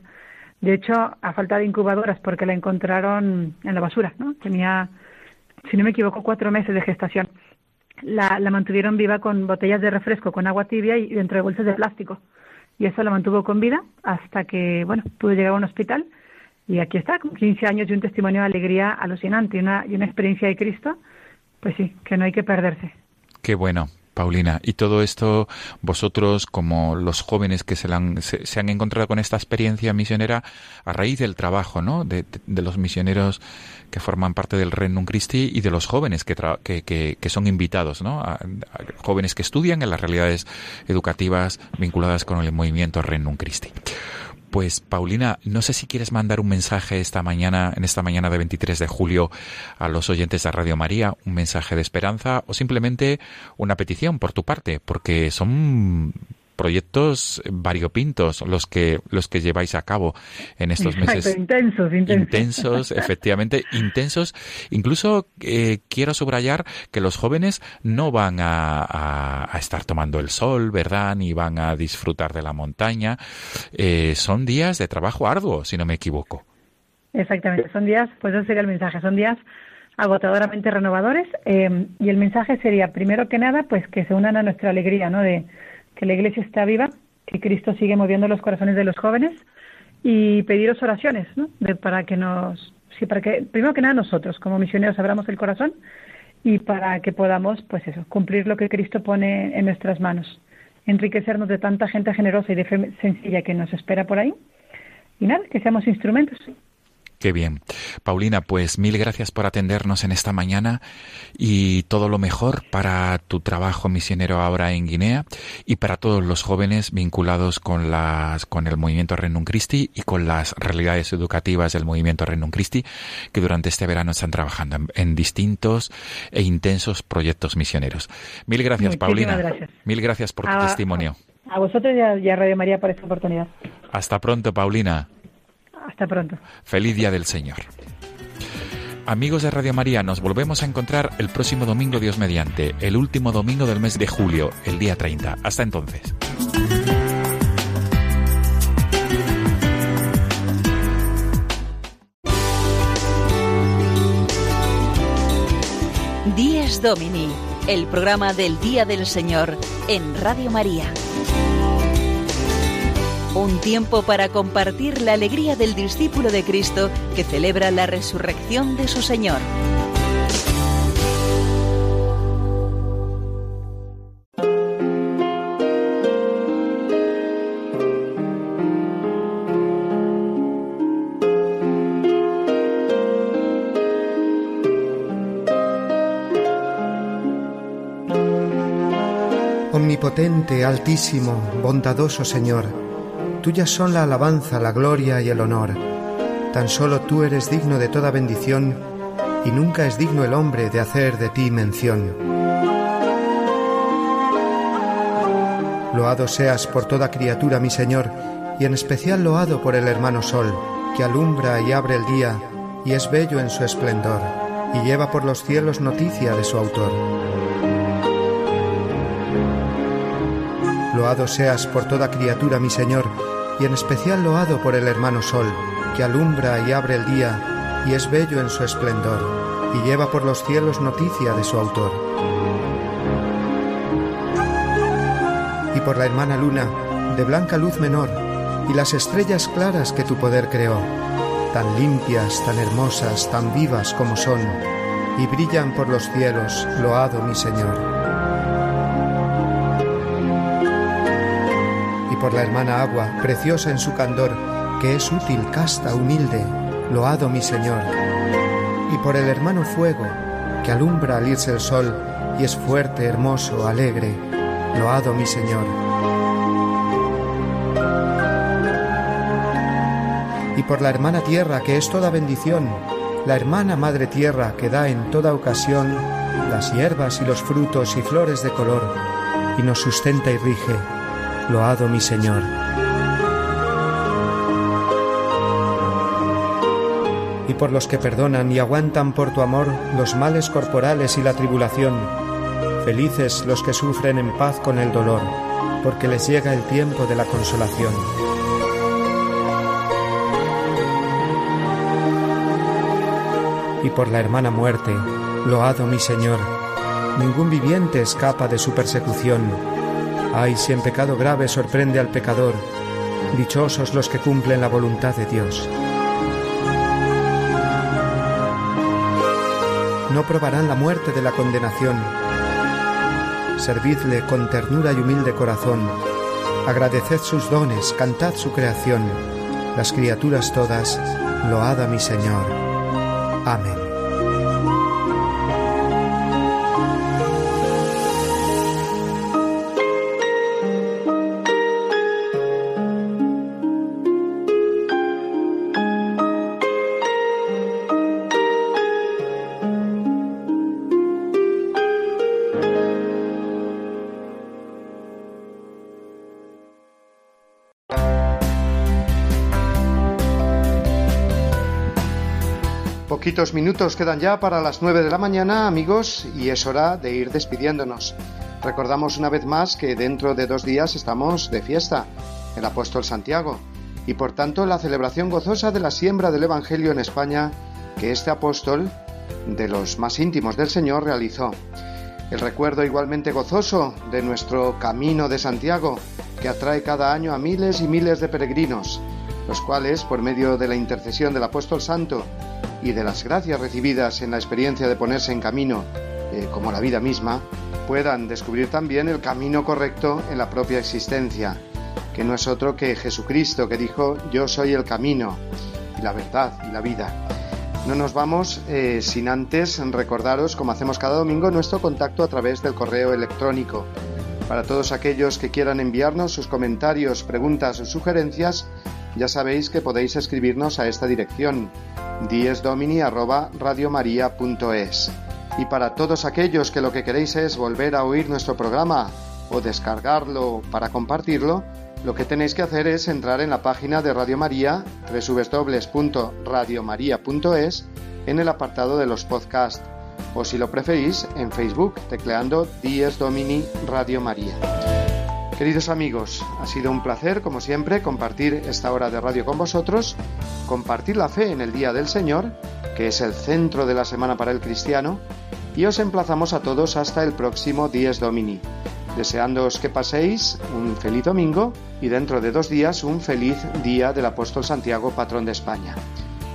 De 0.62 0.74
hecho, 0.74 0.94
a 1.22 1.34
falta 1.34 1.60
de 1.60 1.66
incubadoras, 1.66 2.20
porque 2.20 2.46
la 2.46 2.54
encontraron 2.54 3.54
en 3.64 3.76
la 3.76 3.82
basura, 3.82 4.14
¿no? 4.18 4.34
Tenía, 4.36 4.90
si 5.70 5.78
no 5.78 5.84
me 5.84 5.92
equivoco, 5.92 6.24
cuatro 6.24 6.50
meses 6.50 6.74
de 6.74 6.82
gestación 6.82 7.30
la, 8.02 8.40
mantuvieron 8.52 8.98
viva 8.98 9.20
con 9.20 9.48
botellas 9.48 9.82
de 9.82 9.90
refresco 9.90 10.32
con 10.32 10.48
agua 10.48 10.66
tibia 10.66 10.98
y 10.98 11.14
dentro 11.14 11.36
de 11.36 11.42
bolsas 11.42 11.66
de 11.66 11.74
plástico. 11.74 12.20
Y 12.80 12.86
eso 12.86 13.02
la 13.04 13.12
mantuvo 13.12 13.44
con 13.44 13.60
vida 13.60 13.82
hasta 14.04 14.44
que, 14.44 14.84
bueno, 14.86 15.04
pudo 15.18 15.34
llegar 15.34 15.54
a 15.54 15.56
un 15.56 15.64
hospital. 15.64 16.06
Y 16.68 16.80
aquí 16.80 16.98
está, 16.98 17.18
con 17.20 17.34
15 17.34 17.66
años 17.66 17.90
y 17.90 17.94
un 17.94 18.02
testimonio 18.02 18.42
de 18.42 18.48
alegría 18.48 18.92
alucinante 18.92 19.58
y 19.58 19.62
una, 19.62 19.86
y 19.88 19.96
una 19.96 20.06
experiencia 20.06 20.48
de 20.48 20.56
Cristo, 20.56 20.98
pues 21.60 21.76
sí, 21.76 21.96
que 22.04 22.18
no 22.18 22.26
hay 22.26 22.32
que 22.32 22.44
perderse. 22.44 22.94
Qué 23.42 23.56
bueno. 23.56 23.88
Paulina, 24.18 24.60
y 24.64 24.74
todo 24.74 25.04
esto, 25.04 25.48
vosotros 25.84 26.48
como 26.48 26.96
los 26.96 27.22
jóvenes 27.22 27.64
que 27.64 27.76
se, 27.76 27.94
han, 27.94 28.20
se, 28.24 28.60
han 28.60 28.70
encontrado 28.70 29.08
con 29.08 29.20
esta 29.20 29.36
experiencia 29.36 29.94
misionera 29.94 30.44
a 30.86 30.92
raíz 30.92 31.20
del 31.20 31.36
trabajo, 31.36 31.84
¿no? 31.84 32.04
De, 32.04 32.26
los 32.48 32.80
misioneros 32.80 33.42
que 33.92 34.00
forman 34.00 34.34
parte 34.34 34.58
del 34.58 34.72
Renum 34.72 35.06
Christi 35.06 35.52
y 35.54 35.62
de 35.62 35.70
los 35.70 35.86
jóvenes 35.86 36.24
que, 36.24 36.36
que, 36.64 37.18
que, 37.22 37.30
son 37.30 37.46
invitados, 37.46 38.02
¿no? 38.02 38.24
jóvenes 38.98 39.36
que 39.36 39.44
estudian 39.44 39.84
en 39.84 39.92
las 39.92 40.02
realidades 40.02 40.48
educativas 40.88 41.60
vinculadas 41.78 42.26
con 42.26 42.44
el 42.44 42.52
movimiento 42.52 43.04
Renum 43.04 43.38
Christi. 43.38 43.72
Pues 44.50 44.80
Paulina, 44.80 45.40
no 45.44 45.62
sé 45.62 45.74
si 45.74 45.88
quieres 45.88 46.12
mandar 46.12 46.40
un 46.40 46.48
mensaje 46.48 47.02
esta 47.02 47.22
mañana, 47.22 47.74
en 47.76 47.84
esta 47.84 48.02
mañana 48.02 48.30
de 48.30 48.38
23 48.38 48.80
de 48.80 48.88
julio, 48.88 49.30
a 49.78 49.90
los 49.90 50.10
oyentes 50.10 50.44
de 50.44 50.52
Radio 50.52 50.78
María, 50.78 51.16
un 51.26 51.34
mensaje 51.34 51.76
de 51.76 51.82
esperanza 51.82 52.44
o 52.48 52.54
simplemente 52.54 53.20
una 53.58 53.76
petición 53.76 54.20
por 54.20 54.32
tu 54.32 54.44
parte, 54.44 54.80
porque 54.80 55.32
son 55.32 56.14
proyectos 56.58 57.42
variopintos 57.50 58.42
los 58.42 58.66
que 58.66 59.00
los 59.10 59.28
que 59.28 59.40
lleváis 59.40 59.76
a 59.76 59.84
cabo 59.84 60.14
en 60.58 60.72
estos 60.72 60.98
meses. 60.98 61.38
intensos 61.38 61.94
intensos, 61.94 62.34
intensos 62.34 62.92
efectivamente 62.98 63.64
intensos. 63.72 64.34
Incluso 64.72 65.28
eh, 65.42 65.80
quiero 65.88 66.14
subrayar 66.14 66.66
que 66.92 67.00
los 67.00 67.16
jóvenes 67.18 67.62
no 67.84 68.12
van 68.12 68.38
a, 68.40 69.48
estar 69.58 69.86
tomando 69.86 70.20
el 70.20 70.30
sol 70.30 70.72
verdad 70.72 71.16
ni 71.16 71.34
van 71.34 71.60
a 71.60 71.76
disfrutar 71.76 72.34
de 72.34 72.42
la 72.42 72.54
montaña. 72.54 73.18
Eh, 73.72 74.14
son 74.16 74.46
días 74.46 74.78
de 74.78 74.88
trabajo 74.88 75.28
arduo 75.28 75.64
si 75.64 75.78
no 75.78 75.86
me 75.86 75.94
equivoco. 75.94 76.44
Exactamente 77.14 77.70
son 77.72 77.86
días 77.86 78.10
pues 78.20 78.34
ese 78.34 78.48
sería 78.48 78.62
el 78.62 78.68
mensaje 78.68 79.00
son 79.02 79.16
días 79.16 79.38
agotadoramente 79.98 80.70
renovadores 80.70 81.28
eh, 81.46 81.88
y 82.00 82.10
el 82.10 82.18
mensaje 82.18 82.58
sería 82.58 82.94
primero 82.94 83.28
que 83.28 83.40
nada 83.40 83.64
pues 83.64 83.88
que 83.88 84.06
se 84.06 84.14
unan 84.14 84.38
a 84.38 84.44
nuestra 84.44 84.70
alegría 84.70 85.10
no 85.10 85.22
de 85.22 85.46
que 85.98 86.06
la 86.06 86.14
Iglesia 86.14 86.44
está 86.44 86.66
viva, 86.66 86.90
que 87.26 87.40
Cristo 87.40 87.74
sigue 87.76 87.96
moviendo 87.96 88.28
los 88.28 88.42
corazones 88.42 88.76
de 88.76 88.84
los 88.84 88.96
jóvenes 88.98 89.34
y 90.04 90.44
pediros 90.44 90.82
oraciones, 90.82 91.28
¿no? 91.36 91.50
para 91.82 92.04
que 92.04 92.16
nos, 92.16 92.74
sí, 92.98 93.06
para 93.06 93.22
que 93.22 93.44
primero 93.52 93.74
que 93.74 93.82
nada 93.82 93.94
nosotros 93.94 94.40
como 94.40 94.60
misioneros 94.60 94.98
abramos 95.00 95.28
el 95.28 95.38
corazón 95.38 95.74
y 96.44 96.60
para 96.60 97.00
que 97.02 97.12
podamos, 97.12 97.62
pues 97.64 97.86
eso, 97.88 98.06
cumplir 98.08 98.48
lo 98.48 98.58
que 98.58 98.70
Cristo 98.70 99.04
pone 99.04 99.58
en 99.58 99.66
nuestras 99.66 100.00
manos, 100.00 100.40
enriquecernos 100.86 101.48
de 101.48 101.58
tanta 101.58 101.88
gente 101.88 102.14
generosa 102.14 102.52
y 102.54 102.56
de 102.56 102.66
fe 102.66 102.92
sencilla 103.02 103.42
que 103.42 103.54
nos 103.54 103.74
espera 103.74 104.06
por 104.06 104.20
ahí 104.20 104.34
y 105.20 105.26
nada, 105.26 105.44
que 105.50 105.60
seamos 105.60 105.88
instrumentos. 105.88 106.40
Qué 107.20 107.32
bien. 107.32 107.62
Paulina, 108.04 108.42
pues 108.42 108.78
mil 108.78 108.96
gracias 108.98 109.32
por 109.32 109.48
atendernos 109.48 110.04
en 110.04 110.12
esta 110.12 110.34
mañana 110.34 110.82
y 111.36 111.84
todo 111.84 112.10
lo 112.10 112.20
mejor 112.20 112.64
para 112.70 113.18
tu 113.28 113.40
trabajo 113.40 113.90
misionero 113.90 114.40
ahora 114.40 114.74
en 114.74 114.86
Guinea 114.86 115.26
y 115.66 115.78
para 115.78 115.98
todos 115.98 116.24
los 116.24 116.44
jóvenes 116.44 116.92
vinculados 116.92 117.60
con 117.60 117.90
las 117.90 118.46
con 118.46 118.68
el 118.68 118.78
movimiento 118.78 119.16
Renum 119.16 119.46
Christi 119.46 119.90
y 119.96 120.04
con 120.04 120.28
las 120.28 120.54
realidades 120.60 121.12
educativas 121.12 121.74
del 121.74 121.86
movimiento 121.86 122.24
Renum 122.24 122.52
Christi 122.52 122.86
que 123.32 123.42
durante 123.42 123.70
este 123.70 123.88
verano 123.88 124.12
están 124.12 124.30
trabajando 124.30 124.78
en, 124.94 125.16
distintos 125.16 125.92
e 126.32 126.44
intensos 126.44 127.02
proyectos 127.02 127.58
misioneros. 127.58 128.10
Mil 128.46 128.62
gracias, 128.62 128.96
Paulina. 128.98 129.56
Mil 129.86 130.02
gracias 130.02 130.34
por 130.34 130.46
tu 130.46 130.58
testimonio. 130.60 131.16
A 131.50 131.60
vosotros 131.60 131.96
y 131.96 132.30
a 132.30 132.36
Radio 132.36 132.56
María 132.56 132.78
por 132.78 132.90
esta 132.90 133.06
oportunidad. 133.06 133.48
Hasta 133.92 134.20
pronto, 134.20 134.54
Paulina. 134.54 135.08
Hasta 135.88 136.06
pronto. 136.06 136.38
Feliz 136.64 136.96
Día 136.96 137.12
del 137.12 137.26
Señor. 137.26 137.58
Amigos 139.06 139.44
de 139.44 139.52
Radio 139.52 139.74
María, 139.74 140.04
nos 140.04 140.20
volvemos 140.20 140.62
a 140.62 140.66
encontrar 140.66 141.12
el 141.18 141.30
próximo 141.30 141.66
domingo, 141.66 141.98
Dios 142.00 142.18
mediante, 142.18 142.76
el 142.82 142.98
último 142.98 143.32
domingo 143.32 143.66
del 143.66 143.80
mes 143.80 143.98
de 143.98 144.06
julio, 144.06 144.50
el 144.66 144.80
día 144.80 144.98
30. 144.98 145.38
Hasta 145.44 145.64
entonces. 145.64 146.14
Díez 156.36 156.82
Domini, 156.82 157.30
el 157.68 157.88
programa 157.88 158.34
del 158.34 158.60
Día 158.60 158.84
del 158.84 159.06
Señor 159.06 159.58
en 159.88 160.20
Radio 160.20 160.52
María. 160.52 160.84
Un 163.38 163.62
tiempo 163.62 164.02
para 164.02 164.30
compartir 164.30 165.00
la 165.04 165.14
alegría 165.14 165.56
del 165.56 165.76
discípulo 165.76 166.32
de 166.32 166.44
Cristo 166.44 166.90
que 167.16 167.24
celebra 167.24 167.70
la 167.70 167.86
resurrección 167.86 168.76
de 168.76 168.88
su 168.88 169.04
Señor. 169.04 169.38
Omnipotente, 189.74 190.66
altísimo, 190.66 191.40
bondadoso 191.62 192.26
Señor, 192.26 192.87
Tuyas 193.48 193.70
son 193.70 193.94
la 193.94 194.04
alabanza, 194.04 194.60
la 194.60 194.74
gloria 194.74 195.22
y 195.22 195.30
el 195.30 195.40
honor. 195.40 195.70
Tan 196.52 196.68
solo 196.68 197.00
tú 197.00 197.24
eres 197.24 197.50
digno 197.50 197.80
de 197.80 197.88
toda 197.88 198.12
bendición 198.12 198.76
y 199.46 199.52
nunca 199.52 199.88
es 199.88 199.98
digno 199.98 200.26
el 200.26 200.34
hombre 200.34 200.70
de 200.70 200.82
hacer 200.82 201.18
de 201.18 201.30
ti 201.30 201.50
mención. 201.50 202.14
Loado 205.96 206.28
seas 206.28 206.68
por 206.68 206.90
toda 206.90 207.10
criatura, 207.10 207.62
mi 207.62 207.70
Señor, 207.70 208.12
y 208.60 208.66
en 208.66 208.74
especial 208.74 209.24
loado 209.24 209.62
por 209.62 209.76
el 209.76 209.88
hermano 209.88 210.22
Sol, 210.22 210.54
que 210.98 211.06
alumbra 211.06 211.62
y 211.62 211.72
abre 211.72 211.96
el 211.96 212.06
día, 212.06 212.38
y 212.84 212.92
es 212.92 213.10
bello 213.10 213.40
en 213.40 213.50
su 213.50 213.64
esplendor, 213.64 214.20
y 214.74 214.80
lleva 214.80 215.10
por 215.10 215.24
los 215.24 215.46
cielos 215.46 215.80
noticia 215.80 216.36
de 216.36 216.44
su 216.44 216.58
autor. 216.58 216.92
Loado 220.98 221.28
seas 221.28 221.66
por 221.66 221.88
toda 221.88 222.12
criatura, 222.12 222.60
mi 222.60 222.70
Señor, 222.70 223.06
y 223.60 223.66
en 223.66 223.74
especial 223.74 224.24
loado 224.24 224.62
por 224.62 224.76
el 224.76 224.88
hermano 224.88 225.22
Sol, 225.22 225.48
que 225.96 226.04
alumbra 226.04 226.60
y 226.68 226.72
abre 226.72 226.96
el 226.96 227.06
día, 227.06 227.84
y 227.86 227.94
es 227.94 228.10
bello 228.10 228.40
en 228.40 228.50
su 228.50 228.64
esplendor, 228.64 229.20
y 229.74 229.88
lleva 229.88 230.12
por 230.12 230.24
los 230.24 230.44
cielos 230.44 230.80
noticia 230.82 231.34
de 231.34 231.44
su 231.44 231.58
autor. 231.58 231.92
Y 235.76 235.80
por 235.82 235.98
la 235.98 236.06
hermana 236.06 236.38
Luna, 236.38 236.68
de 237.16 237.24
blanca 237.24 237.58
luz 237.58 237.80
menor, 237.80 238.10
y 238.70 238.74
las 238.74 238.94
estrellas 238.94 239.48
claras 239.48 239.94
que 239.94 240.04
tu 240.04 240.16
poder 240.16 240.50
creó, 240.50 240.80
tan 241.54 241.76
limpias, 241.80 242.44
tan 242.46 242.60
hermosas, 242.60 243.30
tan 243.32 243.54
vivas 243.54 243.94
como 243.94 244.16
son, 244.16 244.42
y 245.18 245.26
brillan 245.28 245.74
por 245.74 245.90
los 245.90 246.10
cielos, 246.12 246.68
loado 246.80 247.22
mi 247.24 247.34
Señor. 247.34 247.87
Por 252.20 252.34
la 252.34 252.42
hermana 252.42 252.82
agua, 252.82 253.10
preciosa 253.22 253.72
en 253.72 253.78
su 253.78 253.94
candor, 253.94 254.32
que 254.82 254.96
es 254.96 255.12
útil, 255.12 255.40
casta, 255.52 255.94
humilde, 255.94 256.44
loado 256.92 257.30
mi 257.30 257.42
Señor. 257.42 257.82
Y 258.94 258.98
por 259.00 259.16
el 259.16 259.28
hermano 259.28 259.64
fuego, 259.64 260.08
que 260.64 260.72
alumbra 260.72 261.18
al 261.18 261.28
irse 261.28 261.52
el 261.52 261.60
sol, 261.60 261.96
y 262.40 262.44
es 262.44 262.56
fuerte, 262.56 263.06
hermoso, 263.06 263.68
alegre, 263.68 264.16
loado 264.78 265.14
mi 265.14 265.26
Señor. 265.26 265.66
Y 270.56 270.64
por 270.64 270.82
la 270.82 270.90
hermana 270.90 271.22
tierra, 271.22 271.62
que 271.62 271.78
es 271.78 271.90
toda 271.90 272.10
bendición, 272.10 272.70
la 273.26 273.36
hermana 273.36 273.76
madre 273.76 274.08
tierra, 274.08 274.56
que 274.58 274.70
da 274.70 274.88
en 274.88 275.12
toda 275.12 275.34
ocasión 275.34 275.96
las 276.50 276.74
hierbas 276.74 277.22
y 277.22 277.26
los 277.26 277.42
frutos 277.42 277.96
y 277.98 278.02
flores 278.02 278.42
de 278.42 278.50
color, 278.52 278.96
y 279.58 279.62
nos 279.62 279.80
sustenta 279.80 280.32
y 280.32 280.38
rige, 280.38 280.97
loado 281.50 281.88
mi 281.88 282.02
Señor. 282.02 282.44
Y 287.48 287.54
por 287.54 287.72
los 287.72 287.88
que 287.88 287.98
perdonan 287.98 288.52
y 288.52 288.60
aguantan 288.60 289.14
por 289.14 289.34
tu 289.34 289.42
amor 289.42 289.68
los 289.96 290.16
males 290.16 290.50
corporales 290.50 291.18
y 291.18 291.24
la 291.24 291.34
tribulación, 291.34 291.94
felices 292.84 293.46
los 293.46 293.64
que 293.64 293.74
sufren 293.74 294.18
en 294.18 294.38
paz 294.38 294.60
con 294.60 294.78
el 294.78 294.92
dolor, 294.92 295.22
porque 295.84 296.08
les 296.08 296.28
llega 296.28 296.54
el 296.54 296.64
tiempo 296.64 297.06
de 297.06 297.16
la 297.16 297.24
consolación. 297.24 297.94
Y 303.84 303.90
por 303.90 304.10
la 304.10 304.20
hermana 304.20 304.52
muerte, 304.52 304.94
loado 305.46 305.88
mi 305.88 306.00
Señor, 306.00 306.40
ningún 307.20 307.50
viviente 307.50 308.02
escapa 308.02 308.50
de 308.50 308.58
su 308.58 308.72
persecución 308.72 309.77
Ay, 310.40 310.56
si 310.56 310.72
en 310.72 310.82
pecado 310.82 311.18
grave 311.18 311.48
sorprende 311.48 312.00
al 312.00 312.10
pecador, 312.10 312.54
dichosos 313.36 313.96
los 313.96 314.08
que 314.08 314.20
cumplen 314.20 314.62
la 314.62 314.68
voluntad 314.68 315.16
de 315.16 315.26
Dios. 315.26 315.68
No 320.14 320.22
probarán 320.28 320.68
la 320.68 320.76
muerte 320.76 321.12
de 321.12 321.24
la 321.24 321.32
condenación. 321.32 322.00
Servidle 323.58 324.28
con 324.28 324.48
ternura 324.52 324.92
y 324.92 324.98
humilde 324.98 325.34
corazón. 325.34 325.90
Agradeced 326.68 327.22
sus 327.22 327.50
dones, 327.50 327.96
cantad 327.98 328.36
su 328.36 328.52
creación. 328.52 329.10
Las 329.76 329.92
criaturas 329.92 330.54
todas, 330.54 331.00
load 331.50 331.82
a 331.82 331.88
mi 331.88 332.00
Señor. 332.00 332.46
Amén. 333.44 333.77
Poquitos 363.18 363.56
minutos 363.56 363.96
quedan 363.96 364.20
ya 364.20 364.40
para 364.40 364.62
las 364.62 364.84
9 364.84 365.02
de 365.02 365.10
la 365.10 365.18
mañana, 365.18 365.66
amigos, 365.66 366.28
y 366.36 366.50
es 366.50 366.68
hora 366.68 366.98
de 366.98 367.16
ir 367.16 367.32
despidiéndonos. 367.32 368.14
Recordamos 368.62 369.18
una 369.18 369.30
vez 369.30 369.44
más 369.44 369.76
que 369.76 369.96
dentro 369.96 370.36
de 370.36 370.46
dos 370.46 370.64
días 370.64 370.96
estamos 370.96 371.50
de 371.50 371.64
fiesta, 371.64 372.06
el 372.56 372.64
apóstol 372.64 373.04
Santiago, 373.04 373.58
y 374.06 374.14
por 374.14 374.34
tanto 374.34 374.68
la 374.68 374.78
celebración 374.78 375.32
gozosa 375.32 375.72
de 375.72 375.80
la 375.80 375.90
siembra 375.90 376.30
del 376.30 376.44
Evangelio 376.44 376.92
en 376.92 377.00
España 377.00 377.50
que 378.00 378.12
este 378.12 378.30
apóstol, 378.30 378.88
de 379.48 379.68
los 379.68 379.98
más 379.98 380.20
íntimos 380.20 380.56
del 380.56 380.70
Señor, 380.70 381.04
realizó. 381.04 381.50
El 382.30 382.40
recuerdo 382.40 382.86
igualmente 382.86 383.32
gozoso 383.32 383.96
de 384.12 384.22
nuestro 384.22 384.78
Camino 384.78 385.28
de 385.28 385.40
Santiago, 385.40 385.98
que 386.40 386.50
atrae 386.50 386.84
cada 386.84 387.12
año 387.14 387.34
a 387.34 387.40
miles 387.40 387.82
y 387.82 387.88
miles 387.88 388.20
de 388.20 388.28
peregrinos, 388.28 389.02
los 389.48 389.62
cuales, 389.62 390.04
por 390.04 390.22
medio 390.22 390.58
de 390.58 390.68
la 390.68 390.76
intercesión 390.76 391.34
del 391.34 391.44
apóstol 391.44 391.82
santo 391.82 392.24
y 392.84 392.92
de 392.92 393.04
las 393.04 393.24
gracias 393.24 393.60
recibidas 393.60 394.22
en 394.22 394.32
la 394.32 394.38
experiencia 394.38 394.88
de 394.88 394.96
ponerse 394.96 395.32
en 395.32 395.40
camino, 395.40 395.84
eh, 396.34 396.48
como 396.54 396.72
la 396.72 396.80
vida 396.80 397.00
misma, 397.00 397.42
puedan 397.88 398.28
descubrir 398.28 398.70
también 398.70 399.08
el 399.08 399.22
camino 399.22 399.64
correcto 399.64 400.22
en 400.30 400.38
la 400.38 400.50
propia 400.50 400.80
existencia, 400.80 401.58
que 402.14 402.24
no 402.24 402.34
es 402.34 402.48
otro 402.48 402.76
que 402.76 402.96
Jesucristo, 402.96 403.70
que 403.70 403.78
dijo, 403.78 404.18
yo 404.32 404.48
soy 404.48 404.74
el 404.74 404.84
camino 404.84 405.38
y 405.98 406.02
la 406.02 406.12
verdad 406.12 406.60
y 406.68 406.72
la 406.72 406.82
vida. 406.82 407.28
No 407.88 407.96
nos 407.96 408.14
vamos 408.14 408.60
eh, 408.68 409.00
sin 409.02 409.30
antes 409.30 409.80
recordaros, 409.80 410.58
como 410.58 410.74
hacemos 410.74 411.00
cada 411.00 411.16
domingo, 411.16 411.50
nuestro 411.52 411.80
contacto 411.80 412.22
a 412.22 412.28
través 412.28 412.62
del 412.62 412.74
correo 412.74 413.14
electrónico. 413.14 413.86
Para 414.50 414.64
todos 414.64 414.92
aquellos 414.92 415.38
que 415.38 415.52
quieran 415.52 415.80
enviarnos 415.80 416.34
sus 416.34 416.48
comentarios, 416.48 417.24
preguntas 417.24 417.80
o 417.80 417.86
sugerencias, 417.86 418.68
ya 419.16 419.28
sabéis 419.28 419.70
que 419.70 419.82
podéis 419.82 420.16
escribirnos 420.16 420.80
a 420.80 420.88
esta 420.88 421.06
dirección 421.08 421.70
diesdomini@radiomaria.es. 422.30 425.12
Y 425.58 425.66
para 425.66 425.96
todos 425.96 426.26
aquellos 426.26 426.72
que 426.72 426.82
lo 426.82 426.92
que 426.92 427.04
queréis 427.04 427.36
es 427.36 427.58
volver 427.58 427.96
a 427.96 428.04
oír 428.04 428.30
nuestro 428.30 428.56
programa 428.56 429.10
o 429.50 429.62
descargarlo 429.62 430.62
para 430.72 430.90
compartirlo, 430.90 431.64
lo 432.04 432.14
que 432.14 432.26
tenéis 432.26 432.54
que 432.54 432.62
hacer 432.62 432.86
es 432.88 433.08
entrar 433.08 433.42
en 433.42 433.50
la 433.50 433.62
página 433.62 434.02
de 434.02 434.14
Radio 434.14 434.38
María, 434.38 434.84
www.radiomaria.es, 435.12 437.86
en 438.28 438.40
el 438.40 438.50
apartado 438.50 438.98
de 438.98 439.08
los 439.08 439.26
podcasts, 439.26 439.82
o 440.36 440.46
si 440.46 440.58
lo 440.58 440.70
preferís, 440.70 441.28
en 441.36 441.52
Facebook, 441.52 441.96
tecleando 442.10 442.68
Dies 442.82 443.18
Radio 443.88 444.22
María. 444.22 444.97
Queridos 445.58 445.90
amigos, 445.90 446.46
ha 446.62 446.68
sido 446.68 446.92
un 446.92 447.02
placer, 447.02 447.42
como 447.42 447.62
siempre, 447.62 448.02
compartir 448.02 448.54
esta 448.54 448.92
hora 448.92 449.10
de 449.10 449.20
radio 449.20 449.44
con 449.44 449.58
vosotros, 449.58 450.16
compartir 450.68 451.18
la 451.18 451.30
fe 451.30 451.52
en 451.52 451.62
el 451.62 451.74
Día 451.74 451.94
del 451.94 452.08
Señor, 452.08 452.54
que 452.96 453.08
es 453.08 453.22
el 453.22 453.34
centro 453.34 453.86
de 453.86 453.96
la 453.96 454.06
semana 454.06 454.38
para 454.38 454.52
el 454.52 454.60
cristiano, 454.60 455.20
y 455.76 455.86
os 455.86 456.00
emplazamos 456.00 456.54
a 456.54 456.62
todos 456.62 456.96
hasta 456.96 457.24
el 457.24 457.34
próximo 457.34 457.90
Dies 457.90 458.20
Domini 458.20 458.60
deseándoos 459.18 459.80
que 459.80 459.90
paséis 459.90 460.60
un 460.74 460.96
feliz 460.96 461.26
domingo 461.26 461.74
y 462.02 462.08
dentro 462.08 462.40
de 462.40 462.52
dos 462.52 462.70
días 462.70 463.04
un 463.04 463.20
feliz 463.20 463.58
día 463.84 464.14
del 464.14 464.28
apóstol 464.28 464.64
Santiago, 464.64 465.12
patrón 465.12 465.44
de 465.44 465.52
España. 465.52 465.96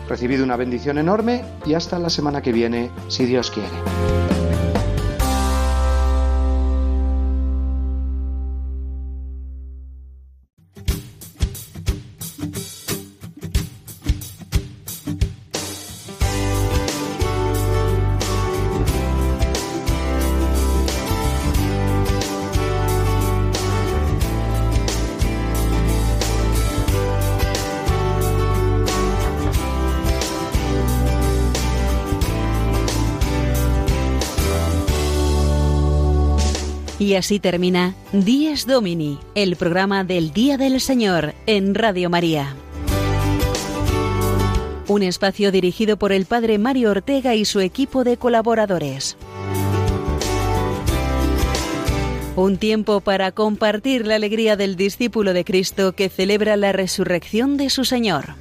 Recibid 0.09 0.42
una 0.42 0.57
bendición 0.57 0.98
enorme 0.98 1.44
y 1.66 1.74
hasta 1.74 1.98
la 1.98 2.09
semana 2.09 2.40
que 2.40 2.53
viene, 2.53 2.90
si 3.09 3.26
Dios 3.26 3.50
quiere. 3.50 4.31
Y 37.12 37.14
así 37.14 37.38
termina 37.38 37.94
Dies 38.14 38.66
Domini, 38.66 39.18
el 39.34 39.56
programa 39.56 40.02
del 40.02 40.32
Día 40.32 40.56
del 40.56 40.80
Señor 40.80 41.34
en 41.44 41.74
Radio 41.74 42.08
María. 42.08 42.56
Un 44.88 45.02
espacio 45.02 45.52
dirigido 45.52 45.98
por 45.98 46.12
el 46.12 46.24
Padre 46.24 46.56
Mario 46.56 46.90
Ortega 46.90 47.34
y 47.34 47.44
su 47.44 47.60
equipo 47.60 48.02
de 48.02 48.16
colaboradores. 48.16 49.18
Un 52.34 52.56
tiempo 52.56 53.02
para 53.02 53.30
compartir 53.32 54.06
la 54.06 54.14
alegría 54.14 54.56
del 54.56 54.76
discípulo 54.76 55.34
de 55.34 55.44
Cristo 55.44 55.92
que 55.92 56.08
celebra 56.08 56.56
la 56.56 56.72
resurrección 56.72 57.58
de 57.58 57.68
su 57.68 57.84
Señor. 57.84 58.36